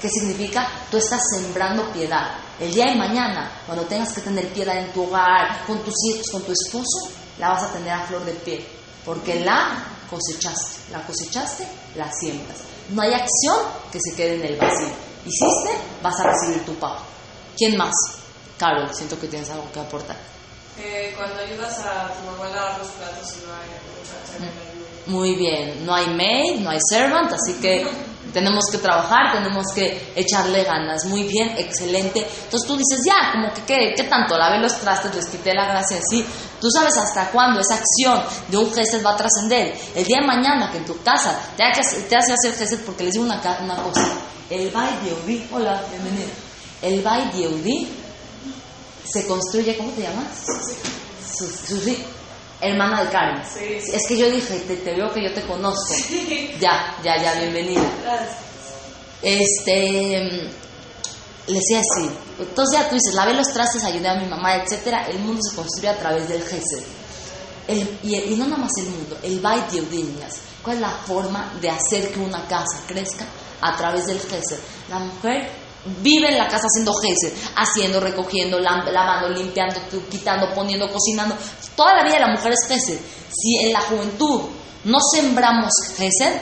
¿Qué 0.00 0.08
significa? 0.10 0.68
Tú 0.90 0.98
estás 0.98 1.22
sembrando 1.34 1.90
piedad. 1.90 2.34
El 2.60 2.72
día 2.72 2.86
de 2.86 2.96
mañana, 2.96 3.50
cuando 3.64 3.84
tengas 3.84 4.12
que 4.12 4.20
tener 4.20 4.46
piedad 4.48 4.76
en 4.76 4.92
tu 4.92 5.04
hogar, 5.04 5.64
con 5.66 5.82
tus 5.82 5.94
hijos, 6.10 6.26
con 6.30 6.42
tu 6.42 6.52
esposo, 6.52 7.10
la 7.38 7.50
vas 7.50 7.62
a 7.64 7.72
tener 7.72 7.90
a 7.90 8.06
flor 8.06 8.24
de 8.24 8.32
piel. 8.32 8.64
Porque 9.04 9.40
la 9.40 9.84
cosechaste, 10.10 10.92
la 10.92 11.02
cosechaste, 11.02 11.66
la 11.96 12.10
siembras. 12.12 12.58
No 12.90 13.02
hay 13.02 13.14
acción 13.14 13.56
que 13.90 13.98
se 14.00 14.14
quede 14.14 14.36
en 14.36 14.44
el 14.44 14.56
vacío. 14.56 14.88
Hiciste, 15.24 15.70
vas 16.02 16.20
a 16.20 16.24
recibir 16.24 16.64
tu 16.64 16.74
pago. 16.74 17.00
¿Quién 17.56 17.76
más? 17.76 17.94
Carol, 18.58 18.92
siento 18.94 19.18
que 19.18 19.26
tienes 19.28 19.50
algo 19.50 19.70
que 19.72 19.80
aportar. 19.80 20.16
Eh, 20.78 21.14
cuando 21.16 21.40
ayudas 21.40 21.78
a 21.80 22.12
tu 22.12 22.26
mamá 22.30 22.46
a 22.46 22.54
lavar 22.56 22.78
los 22.78 22.88
platos 22.88 23.34
y 23.36 23.46
no 23.46 23.52
hay 23.54 23.68
mucha 23.96 24.32
gente 24.32 24.52
que 24.52 24.70
ayude. 24.70 24.86
Muy 25.06 25.34
bien, 25.34 25.86
no 25.86 25.94
hay 25.94 26.06
maid, 26.08 26.60
no 26.60 26.70
hay 26.70 26.78
servant, 26.90 27.32
así 27.32 27.54
que 27.60 27.86
tenemos 28.34 28.64
que 28.70 28.76
trabajar, 28.78 29.32
tenemos 29.32 29.66
que 29.74 30.12
echarle 30.14 30.64
ganas. 30.64 31.04
Muy 31.06 31.22
bien, 31.24 31.54
excelente. 31.56 32.20
Entonces 32.44 32.66
tú 32.68 32.76
dices, 32.76 33.00
ya, 33.06 33.32
como 33.32 33.52
que, 33.54 33.62
¿qué, 33.62 33.94
qué 33.96 34.02
tanto? 34.04 34.36
Lavé 34.36 34.58
los 34.58 34.78
trastes, 34.78 35.14
les 35.14 35.26
quité 35.28 35.54
la 35.54 35.66
gracia, 35.66 35.98
sí. 36.10 36.24
Tú 36.60 36.68
sabes 36.70 36.94
hasta 36.98 37.30
cuándo 37.30 37.60
esa 37.60 37.74
acción 37.76 38.22
de 38.48 38.56
un 38.58 38.72
gesed 38.74 39.04
va 39.04 39.12
a 39.12 39.16
trascender. 39.16 39.74
El 39.94 40.04
día 40.04 40.18
de 40.20 40.26
mañana 40.26 40.70
que 40.70 40.78
en 40.78 40.84
tu 40.84 41.00
casa 41.02 41.38
te, 41.56 41.62
hace- 41.62 42.02
te 42.02 42.16
hace 42.16 42.32
hacer 42.34 42.54
gesed, 42.54 42.80
porque 42.84 43.04
les 43.04 43.12
digo 43.14 43.24
una, 43.24 43.40
una 43.62 43.76
cosa. 43.82 44.06
El 44.50 44.70
Bay 44.70 44.90
Yehudi, 45.04 45.48
hola, 45.52 45.82
bienvenida. 45.90 46.32
El 46.82 47.00
Bay 47.02 47.30
Yehudi 47.34 47.88
se 49.12 49.26
construye, 49.26 49.76
¿cómo 49.76 49.90
te 49.92 50.02
llamas? 50.02 50.26
Su- 51.36 51.46
Susi, 51.66 52.04
hermana 52.60 53.04
de 53.04 53.10
Karen. 53.10 53.42
Sí, 53.44 53.80
sí. 53.84 53.92
Es 53.94 54.02
que 54.08 54.16
yo 54.16 54.30
dije, 54.30 54.58
te, 54.66 54.76
te 54.76 54.94
veo 54.94 55.12
que 55.12 55.22
yo 55.22 55.32
te 55.34 55.42
conozco. 55.42 55.94
Ya, 56.60 56.96
ya, 57.04 57.20
ya, 57.22 57.34
bienvenida. 57.40 57.82
Gracias. 58.02 58.36
Este, 59.22 60.20
mm, 60.22 61.50
le 61.50 61.54
decía 61.54 61.80
así. 61.80 62.10
Entonces 62.38 62.78
ya 62.78 62.88
tú 62.88 62.94
dices, 62.94 63.14
lavé 63.14 63.34
los 63.34 63.48
trastes, 63.52 63.82
ayudé 63.84 64.08
a 64.08 64.14
mi 64.16 64.26
mamá, 64.28 64.56
etcétera. 64.56 65.06
El 65.08 65.18
mundo 65.20 65.40
se 65.48 65.56
construye 65.56 65.88
a 65.88 65.98
través 65.98 66.28
del 66.28 66.42
Gesed. 66.42 66.84
El- 67.68 67.98
y, 68.02 68.14
y 68.16 68.36
no 68.36 68.46
nada 68.46 68.58
más 68.62 68.72
el 68.78 68.86
mundo, 68.86 69.18
el 69.22 69.40
Bait 69.40 69.68
Yehudi, 69.70 70.02
niñas. 70.04 70.34
¿Cuál 70.62 70.76
es 70.76 70.82
la 70.82 70.90
forma 70.90 71.52
de 71.60 71.70
hacer 71.70 72.12
que 72.12 72.20
una 72.20 72.46
casa 72.48 72.80
crezca? 72.86 73.24
A 73.60 73.76
través 73.76 74.06
del 74.06 74.20
gesed. 74.20 74.58
La 74.90 74.98
mujer 74.98 75.50
vive 76.02 76.28
en 76.28 76.38
la 76.38 76.48
casa 76.48 76.66
haciendo 76.66 76.92
gesed, 76.94 77.32
haciendo, 77.56 78.00
recogiendo, 78.00 78.58
lavando, 78.58 79.28
limpiando, 79.28 79.80
quitando, 80.10 80.52
poniendo, 80.54 80.90
cocinando. 80.90 81.36
Toda 81.74 81.96
la 81.96 82.04
vida 82.04 82.18
la 82.20 82.34
mujer 82.34 82.52
es. 82.52 83.00
Si 83.30 83.56
en 83.58 83.72
la 83.72 83.80
juventud 83.80 84.42
no 84.84 84.98
sembramos 85.12 85.72
gesed, 85.96 86.40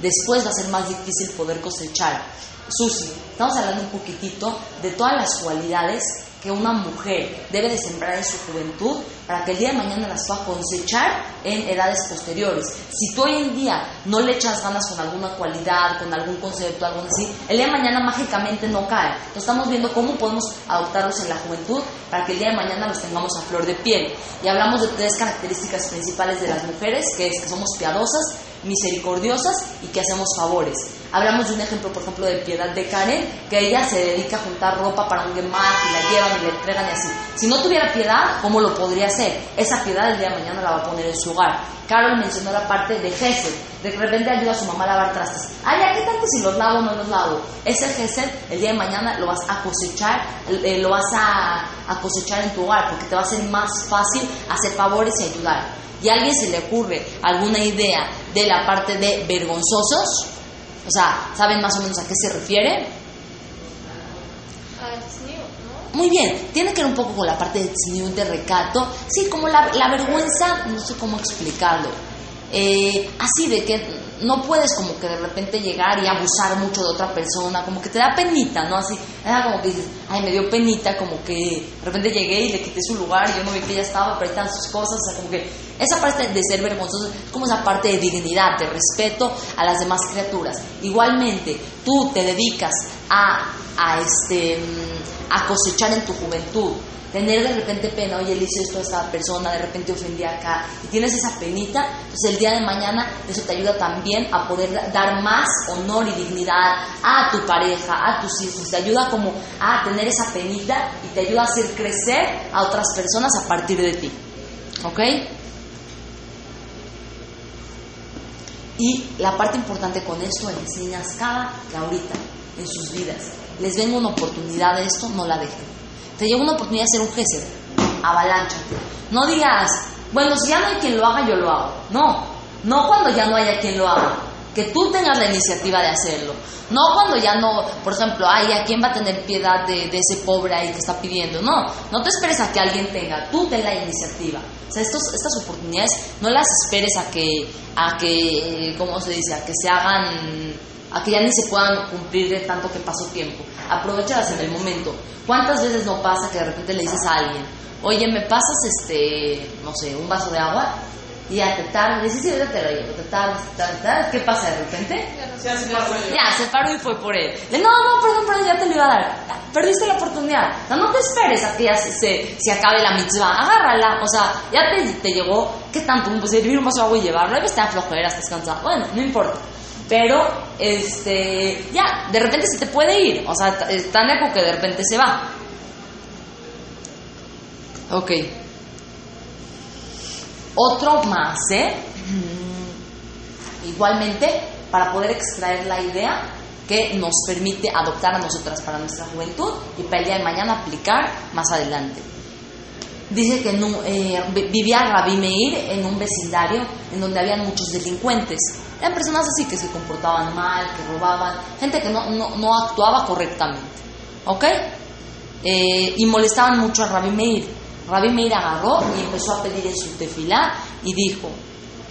después 0.00 0.44
va 0.44 0.50
a 0.50 0.54
ser 0.54 0.68
más 0.68 0.88
difícil 0.88 1.30
poder 1.30 1.60
cosechar. 1.60 2.22
Susi, 2.68 3.10
estamos 3.32 3.56
hablando 3.56 3.82
un 3.82 3.88
poquitito 3.88 4.58
de 4.82 4.90
todas 4.90 5.14
las 5.14 5.36
cualidades 5.42 6.02
que 6.42 6.50
una 6.50 6.72
mujer 6.72 7.46
debe 7.50 7.68
de 7.68 7.78
sembrar 7.78 8.14
en 8.14 8.24
su 8.24 8.36
juventud 8.46 8.98
para 9.26 9.44
que 9.44 9.52
el 9.52 9.58
día 9.58 9.72
de 9.72 9.78
mañana 9.78 10.08
las 10.08 10.26
pueda 10.26 10.44
cosechar 10.44 11.24
en 11.44 11.68
edades 11.68 11.98
posteriores. 12.08 12.64
Si 12.90 13.14
tú 13.14 13.24
hoy 13.24 13.42
en 13.42 13.56
día 13.56 13.82
no 14.04 14.20
le 14.20 14.32
echas 14.32 14.62
ganas 14.62 14.88
con 14.88 15.00
alguna 15.00 15.28
cualidad, 15.30 15.98
con 15.98 16.12
algún 16.12 16.36
concepto, 16.36 16.86
algo 16.86 17.02
así, 17.02 17.28
el 17.48 17.56
día 17.56 17.66
de 17.66 17.72
mañana 17.72 18.00
mágicamente 18.00 18.68
no 18.68 18.86
cae. 18.86 19.12
Entonces 19.12 19.42
estamos 19.42 19.68
viendo 19.68 19.92
cómo 19.92 20.16
podemos 20.16 20.44
adoptarlos 20.68 21.20
en 21.20 21.28
la 21.28 21.36
juventud 21.36 21.82
para 22.10 22.24
que 22.24 22.32
el 22.32 22.38
día 22.38 22.50
de 22.50 22.56
mañana 22.56 22.88
los 22.88 23.00
tengamos 23.00 23.36
a 23.36 23.42
flor 23.42 23.66
de 23.66 23.74
piel. 23.74 24.12
Y 24.42 24.48
hablamos 24.48 24.80
de 24.80 24.88
tres 24.88 25.16
características 25.18 25.88
principales 25.88 26.40
de 26.40 26.48
las 26.48 26.64
mujeres, 26.64 27.04
que 27.16 27.28
es 27.28 27.42
que 27.42 27.48
somos 27.48 27.68
piadosas, 27.78 28.38
misericordiosas 28.64 29.66
y 29.82 29.86
que 29.88 30.00
hacemos 30.00 30.28
favores. 30.36 30.76
Hablamos 31.10 31.48
de 31.48 31.54
un 31.54 31.60
ejemplo, 31.60 31.90
por 31.90 32.02
ejemplo, 32.02 32.26
de 32.26 32.36
piedad 32.38 32.68
de 32.74 32.86
Karen, 32.86 33.26
que 33.48 33.58
ella 33.58 33.88
se 33.88 33.98
dedica 33.98 34.36
a 34.36 34.40
juntar 34.40 34.78
ropa 34.78 35.08
para 35.08 35.24
un 35.24 35.34
gemar 35.34 35.72
y 35.88 35.92
la 35.92 36.10
llevan 36.10 36.38
y 36.38 36.42
la 36.42 36.48
entregan 36.50 36.86
y 36.86 36.90
así. 36.90 37.08
Si 37.36 37.46
no 37.46 37.62
tuviera 37.62 37.92
piedad, 37.92 38.40
¿cómo 38.42 38.60
lo 38.60 38.74
podría 38.74 39.06
hacer? 39.06 39.40
Esa 39.56 39.82
piedad 39.84 40.10
el 40.10 40.18
día 40.18 40.28
de 40.28 40.36
mañana 40.36 40.60
la 40.60 40.70
va 40.72 40.76
a 40.78 40.84
poner 40.84 41.06
en 41.06 41.18
su 41.18 41.30
hogar. 41.30 41.60
Carol 41.88 42.18
mencionó 42.18 42.52
la 42.52 42.68
parte 42.68 42.98
de 42.98 43.10
Gesed, 43.10 43.54
de 43.82 43.90
repente 43.92 44.28
ayuda 44.28 44.52
a 44.52 44.54
su 44.54 44.66
mamá 44.66 44.84
a 44.84 44.88
lavar 44.88 45.12
trastes. 45.14 45.48
Ay, 45.64 45.80
¿a 45.80 45.94
qué 45.94 46.02
tanto 46.02 46.26
si 46.26 46.42
los 46.42 46.54
lavo 46.58 46.80
o 46.80 46.82
no 46.82 46.94
los 46.94 47.08
lavo? 47.08 47.40
Ese 47.64 47.88
Gesed 47.88 48.28
el 48.50 48.60
día 48.60 48.72
de 48.72 48.76
mañana 48.76 49.18
lo 49.18 49.28
vas 49.28 49.40
a 49.48 49.62
cosechar, 49.62 50.20
eh, 50.50 50.78
lo 50.82 50.90
vas 50.90 51.10
a, 51.14 51.64
a 51.88 52.00
cosechar 52.02 52.42
en 52.44 52.54
tu 52.54 52.64
hogar, 52.64 52.90
porque 52.90 53.06
te 53.06 53.14
va 53.14 53.22
a 53.22 53.24
ser 53.24 53.42
más 53.44 53.70
fácil 53.88 54.28
hacer 54.50 54.72
favores 54.72 55.14
y 55.20 55.24
ayudar. 55.32 55.87
¿Y 56.02 56.08
a 56.08 56.14
alguien 56.14 56.34
se 56.34 56.50
le 56.50 56.58
ocurre 56.58 57.04
alguna 57.22 57.58
idea 57.58 58.08
de 58.32 58.46
la 58.46 58.64
parte 58.66 58.96
de 58.98 59.24
vergonzosos? 59.26 60.26
O 60.86 60.90
sea, 60.90 61.32
¿saben 61.36 61.60
más 61.60 61.76
o 61.78 61.82
menos 61.82 61.98
a 61.98 62.06
qué 62.06 62.14
se 62.14 62.32
refiere? 62.32 62.86
Muy 65.94 66.10
bien, 66.10 66.48
tiene 66.52 66.72
que 66.72 66.82
ver 66.82 66.90
un 66.90 66.96
poco 66.96 67.12
con 67.14 67.26
la 67.26 67.36
parte 67.36 67.58
de 67.64 68.10
de 68.10 68.24
recato. 68.24 68.88
Sí, 69.08 69.28
como 69.28 69.48
la, 69.48 69.72
la 69.74 69.90
vergüenza, 69.90 70.66
no 70.66 70.80
sé 70.80 70.94
cómo 70.94 71.18
explicarlo. 71.18 71.88
Eh, 72.52 73.10
así 73.18 73.48
de 73.48 73.64
que 73.64 74.07
no 74.22 74.42
puedes 74.42 74.74
como 74.74 74.98
que 74.98 75.08
de 75.08 75.16
repente 75.16 75.60
llegar 75.60 76.02
y 76.02 76.06
abusar 76.06 76.56
mucho 76.58 76.82
de 76.82 76.88
otra 76.88 77.12
persona, 77.14 77.64
como 77.64 77.80
que 77.80 77.88
te 77.88 77.98
da 77.98 78.14
penita, 78.14 78.68
¿no? 78.68 78.76
Así, 78.76 78.98
era 79.24 79.44
como 79.44 79.62
que 79.62 79.68
dices, 79.68 79.86
ay, 80.08 80.22
me 80.22 80.30
dio 80.30 80.48
penita, 80.50 80.96
como 80.96 81.22
que 81.24 81.34
de 81.34 81.84
repente 81.84 82.10
llegué 82.10 82.40
y 82.42 82.52
le 82.52 82.62
quité 82.62 82.80
su 82.82 82.94
lugar 82.96 83.28
y 83.30 83.38
yo 83.38 83.44
no 83.44 83.52
vi 83.52 83.60
que 83.60 83.72
ella 83.72 83.82
estaba, 83.82 84.18
pero 84.18 84.30
están 84.30 84.48
sus 84.48 84.70
cosas, 84.72 84.98
o 84.98 85.10
sea, 85.10 85.16
como 85.16 85.30
que 85.30 85.48
esa 85.78 86.00
parte 86.00 86.26
de 86.26 86.40
ser 86.42 86.62
vergonzoso 86.62 87.06
es 87.06 87.30
como 87.30 87.46
esa 87.46 87.62
parte 87.62 87.88
de 87.88 87.98
dignidad, 87.98 88.58
de 88.58 88.66
respeto 88.66 89.32
a 89.56 89.64
las 89.64 89.78
demás 89.78 90.00
criaturas. 90.10 90.56
Igualmente, 90.82 91.58
tú 91.84 92.10
te 92.12 92.24
dedicas 92.24 92.72
a, 93.08 93.52
a, 93.76 94.00
este, 94.00 94.58
mm, 94.58 95.32
a 95.32 95.46
cosechar 95.46 95.92
en 95.92 96.04
tu 96.04 96.12
juventud 96.14 96.72
tener 97.12 97.42
de 97.42 97.54
repente 97.54 97.88
pena, 97.88 98.18
oye, 98.18 98.34
le 98.34 98.44
hice 98.44 98.62
esto 98.62 98.78
a 98.78 98.82
esta 98.82 99.10
persona, 99.10 99.52
de 99.52 99.58
repente 99.58 99.92
ofendí 99.92 100.24
acá, 100.24 100.66
y 100.84 100.88
tienes 100.88 101.14
esa 101.14 101.38
penita, 101.38 101.86
entonces 102.02 102.30
el 102.32 102.38
día 102.38 102.52
de 102.52 102.60
mañana 102.60 103.10
eso 103.28 103.42
te 103.42 103.52
ayuda 103.52 103.76
también 103.78 104.28
a 104.32 104.46
poder 104.46 104.70
dar 104.92 105.22
más 105.22 105.48
honor 105.68 106.06
y 106.08 106.12
dignidad 106.12 106.76
a 107.02 107.30
tu 107.30 107.44
pareja, 107.46 107.94
a 107.94 108.20
tus 108.20 108.42
hijos, 108.42 108.70
te 108.70 108.76
ayuda 108.76 109.08
como 109.10 109.32
a 109.60 109.84
tener 109.84 110.08
esa 110.08 110.32
penita 110.32 110.90
y 111.04 111.14
te 111.14 111.20
ayuda 111.20 111.42
a 111.42 111.44
hacer 111.44 111.66
crecer 111.74 112.50
a 112.52 112.62
otras 112.62 112.86
personas 112.94 113.32
a 113.42 113.48
partir 113.48 113.80
de 113.80 113.94
ti. 113.94 114.10
¿Ok? 114.84 115.00
Y 118.80 119.04
la 119.18 119.36
parte 119.36 119.56
importante 119.56 120.04
con 120.04 120.20
esto, 120.22 120.50
enseñas 120.50 121.16
cada 121.18 121.52
ahorita 121.76 122.14
en 122.58 122.66
sus 122.66 122.92
vidas 122.92 123.32
les 123.60 123.76
venga 123.76 123.98
una 123.98 124.10
oportunidad 124.10 124.76
de 124.76 124.84
esto, 124.84 125.08
no 125.10 125.26
la 125.26 125.38
dejen 125.38 125.77
te 126.18 126.26
llega 126.26 126.42
una 126.42 126.52
oportunidad 126.52 126.84
de 126.84 126.98
hacer 126.98 127.08
un 127.08 127.14
gesed, 127.14 127.48
avalancha. 128.02 128.56
No 129.10 129.26
digas, 129.26 129.70
bueno, 130.12 130.36
si 130.36 130.50
ya 130.50 130.60
no 130.60 130.66
hay 130.66 130.74
quien 130.76 130.96
lo 130.96 131.06
haga, 131.06 131.26
yo 131.26 131.36
lo 131.36 131.50
hago. 131.50 131.72
No, 131.90 132.26
no 132.64 132.88
cuando 132.88 133.10
ya 133.10 133.26
no 133.26 133.36
haya 133.36 133.60
quien 133.60 133.78
lo 133.78 133.88
haga. 133.88 134.16
Que 134.54 134.64
tú 134.64 134.90
tengas 134.90 135.16
la 135.18 135.26
iniciativa 135.26 135.80
de 135.80 135.88
hacerlo. 135.88 136.34
No 136.70 136.80
cuando 136.92 137.16
ya 137.16 137.36
no, 137.36 137.64
por 137.82 137.94
ejemplo, 137.94 138.26
ay, 138.28 138.52
¿a 138.52 138.64
quién 138.64 138.82
va 138.82 138.88
a 138.88 138.92
tener 138.92 139.24
piedad 139.24 139.66
de, 139.66 139.84
ese 139.84 140.22
pobre 140.24 140.54
ahí 140.54 140.70
que 140.72 140.78
está 140.78 141.00
pidiendo? 141.00 141.40
No, 141.40 141.66
no 141.90 142.02
te 142.02 142.10
esperes 142.10 142.40
a 142.40 142.52
que 142.52 142.60
alguien 142.60 142.86
tenga, 142.92 143.30
tú 143.30 143.46
ten 143.48 143.64
la 143.64 143.74
iniciativa. 143.74 144.40
O 144.68 144.72
sea, 144.72 144.82
estos, 144.82 145.00
estas 145.14 145.42
oportunidades 145.44 145.90
no 146.20 146.28
las 146.28 146.46
esperes 146.64 146.94
a 146.98 147.10
que, 147.10 147.48
a 147.74 147.96
que, 147.96 148.74
¿cómo 148.76 149.00
se 149.00 149.12
dice? 149.12 149.34
A 149.34 149.44
que 149.46 149.52
se 149.54 149.68
hagan, 149.68 150.52
a 150.90 151.02
que 151.02 151.10
ya 151.10 151.20
ni 151.20 151.30
se 151.32 151.48
puedan 151.48 151.88
cumplir 151.90 152.30
de 152.30 152.40
tanto 152.40 152.70
que 152.72 152.78
pasó 152.80 153.06
tiempo 153.12 153.44
aprovechadas 153.68 154.32
en 154.32 154.40
el 154.40 154.50
momento. 154.50 154.94
¿Cuántas 155.26 155.62
veces 155.62 155.84
no 155.84 156.00
pasa 156.02 156.30
que 156.32 156.38
de 156.38 156.46
repente 156.46 156.72
le 156.72 156.82
dices 156.82 157.04
a 157.06 157.14
alguien, 157.16 157.44
oye, 157.82 158.06
¿me 158.10 158.22
pasas 158.22 158.56
este, 158.64 159.46
no 159.62 159.72
sé, 159.74 159.94
un 159.94 160.08
vaso 160.08 160.30
de 160.30 160.38
agua? 160.38 160.74
Y 161.30 161.36
ya 161.36 161.54
te 161.56 161.64
tardas, 161.64 162.02
dices, 162.02 162.22
sí, 162.22 162.30
te 162.30 162.62
lo 162.62 162.70
llevo, 162.70 162.94
te 162.94 163.02
tardas, 163.02 163.42
te 163.54 163.62
tardas, 163.62 164.08
¿qué 164.10 164.20
pasa 164.20 164.50
de 164.50 164.58
repente? 164.60 165.08
Ya, 165.44 165.56
se, 165.56 165.66
paró, 165.66 165.94
ya, 166.10 166.32
se 166.32 166.44
paró 166.46 166.74
y 166.74 166.78
fue 166.78 166.98
por 166.98 167.14
él. 167.14 167.38
Le, 167.50 167.58
no, 167.58 167.68
no, 167.68 168.00
perdón, 168.00 168.26
perdón, 168.26 168.46
ya 168.46 168.58
te 168.58 168.66
lo 168.66 168.74
iba 168.74 168.84
a 168.84 168.88
dar. 168.88 169.28
Perdiste 169.52 169.86
la 169.86 169.94
oportunidad. 169.94 170.56
No, 170.70 170.76
no 170.76 170.90
te 170.90 170.98
esperes 170.98 171.44
a 171.44 171.54
que 171.56 171.64
ya 171.64 171.74
se, 171.74 171.92
se, 172.38 172.52
acabe 172.52 172.82
la 172.82 172.92
mitzvah, 172.92 173.42
agárrala. 173.42 174.00
O 174.02 174.08
sea, 174.08 174.32
ya 174.50 174.60
te, 174.70 174.90
te 174.94 175.10
llegó, 175.10 175.54
¿qué 175.70 175.82
tanto? 175.82 176.10
Pues 176.18 176.30
servir 176.30 176.58
un 176.58 176.64
vaso 176.64 176.80
de 176.80 176.86
agua 176.86 176.98
y 176.98 177.02
llevarlo, 177.02 177.36
a 177.36 177.38
está 177.40 177.66
flojera, 177.66 178.08
estás 178.08 178.28
cansado. 178.30 178.62
Bueno, 178.62 178.86
no 178.94 179.02
importa. 179.02 179.38
Pero, 179.88 180.28
este, 180.58 181.64
ya, 181.72 182.08
de 182.12 182.20
repente 182.20 182.46
se 182.46 182.58
te 182.58 182.66
puede 182.66 183.00
ir. 183.00 183.24
O 183.26 183.34
sea, 183.34 183.56
tan 183.90 184.06
lejos 184.06 184.32
que 184.34 184.40
de 184.40 184.52
repente 184.52 184.82
se 184.84 184.98
va. 184.98 185.30
Ok. 187.90 188.10
Otro 190.54 191.02
más, 191.04 191.38
¿eh? 191.52 191.74
Igualmente, 193.66 194.42
para 194.70 194.92
poder 194.92 195.12
extraer 195.12 195.66
la 195.66 195.80
idea 195.80 196.34
que 196.68 196.94
nos 196.98 197.12
permite 197.26 197.70
adoptar 197.74 198.14
a 198.14 198.18
nosotras 198.18 198.60
para 198.60 198.78
nuestra 198.78 199.06
juventud 199.06 199.54
y 199.78 199.82
para 199.84 200.00
el 200.00 200.04
día 200.04 200.18
de 200.18 200.24
mañana 200.24 200.60
aplicar 200.60 201.10
más 201.32 201.50
adelante. 201.50 202.02
Dice 203.10 203.42
que 203.42 203.50
eh, 203.86 204.22
vivía 204.52 204.80
Rabí 204.80 205.16
Meir 205.16 205.54
en 205.70 205.84
un 205.84 205.98
vecindario 205.98 206.60
en 206.92 207.00
donde 207.00 207.18
habían 207.18 207.40
muchos 207.40 207.68
delincuentes. 207.72 208.38
Eran 208.78 208.92
personas 208.92 209.26
así 209.26 209.48
que 209.48 209.56
se 209.56 209.70
comportaban 209.70 210.34
mal, 210.34 210.66
que 210.76 210.92
robaban, 210.92 211.38
gente 211.58 211.80
que 211.80 211.88
no, 211.88 212.10
no, 212.10 212.64
actuaba 212.64 213.06
correctamente. 213.06 213.66
¿Ok? 214.26 214.44
Eh, 215.42 215.94
y 215.96 216.04
molestaban 216.04 216.58
mucho 216.58 216.84
a 216.84 216.88
Rabbi 216.88 217.10
Meir. 217.10 217.48
Rabbi 217.88 218.10
Meir 218.10 218.34
agarró 218.34 218.80
y 218.98 219.00
empezó 219.04 219.34
a 219.34 219.42
pedir 219.42 219.66
en 219.66 219.76
su 219.76 219.88
tefilá 219.96 220.52
y 220.84 220.92
dijo, 220.92 221.30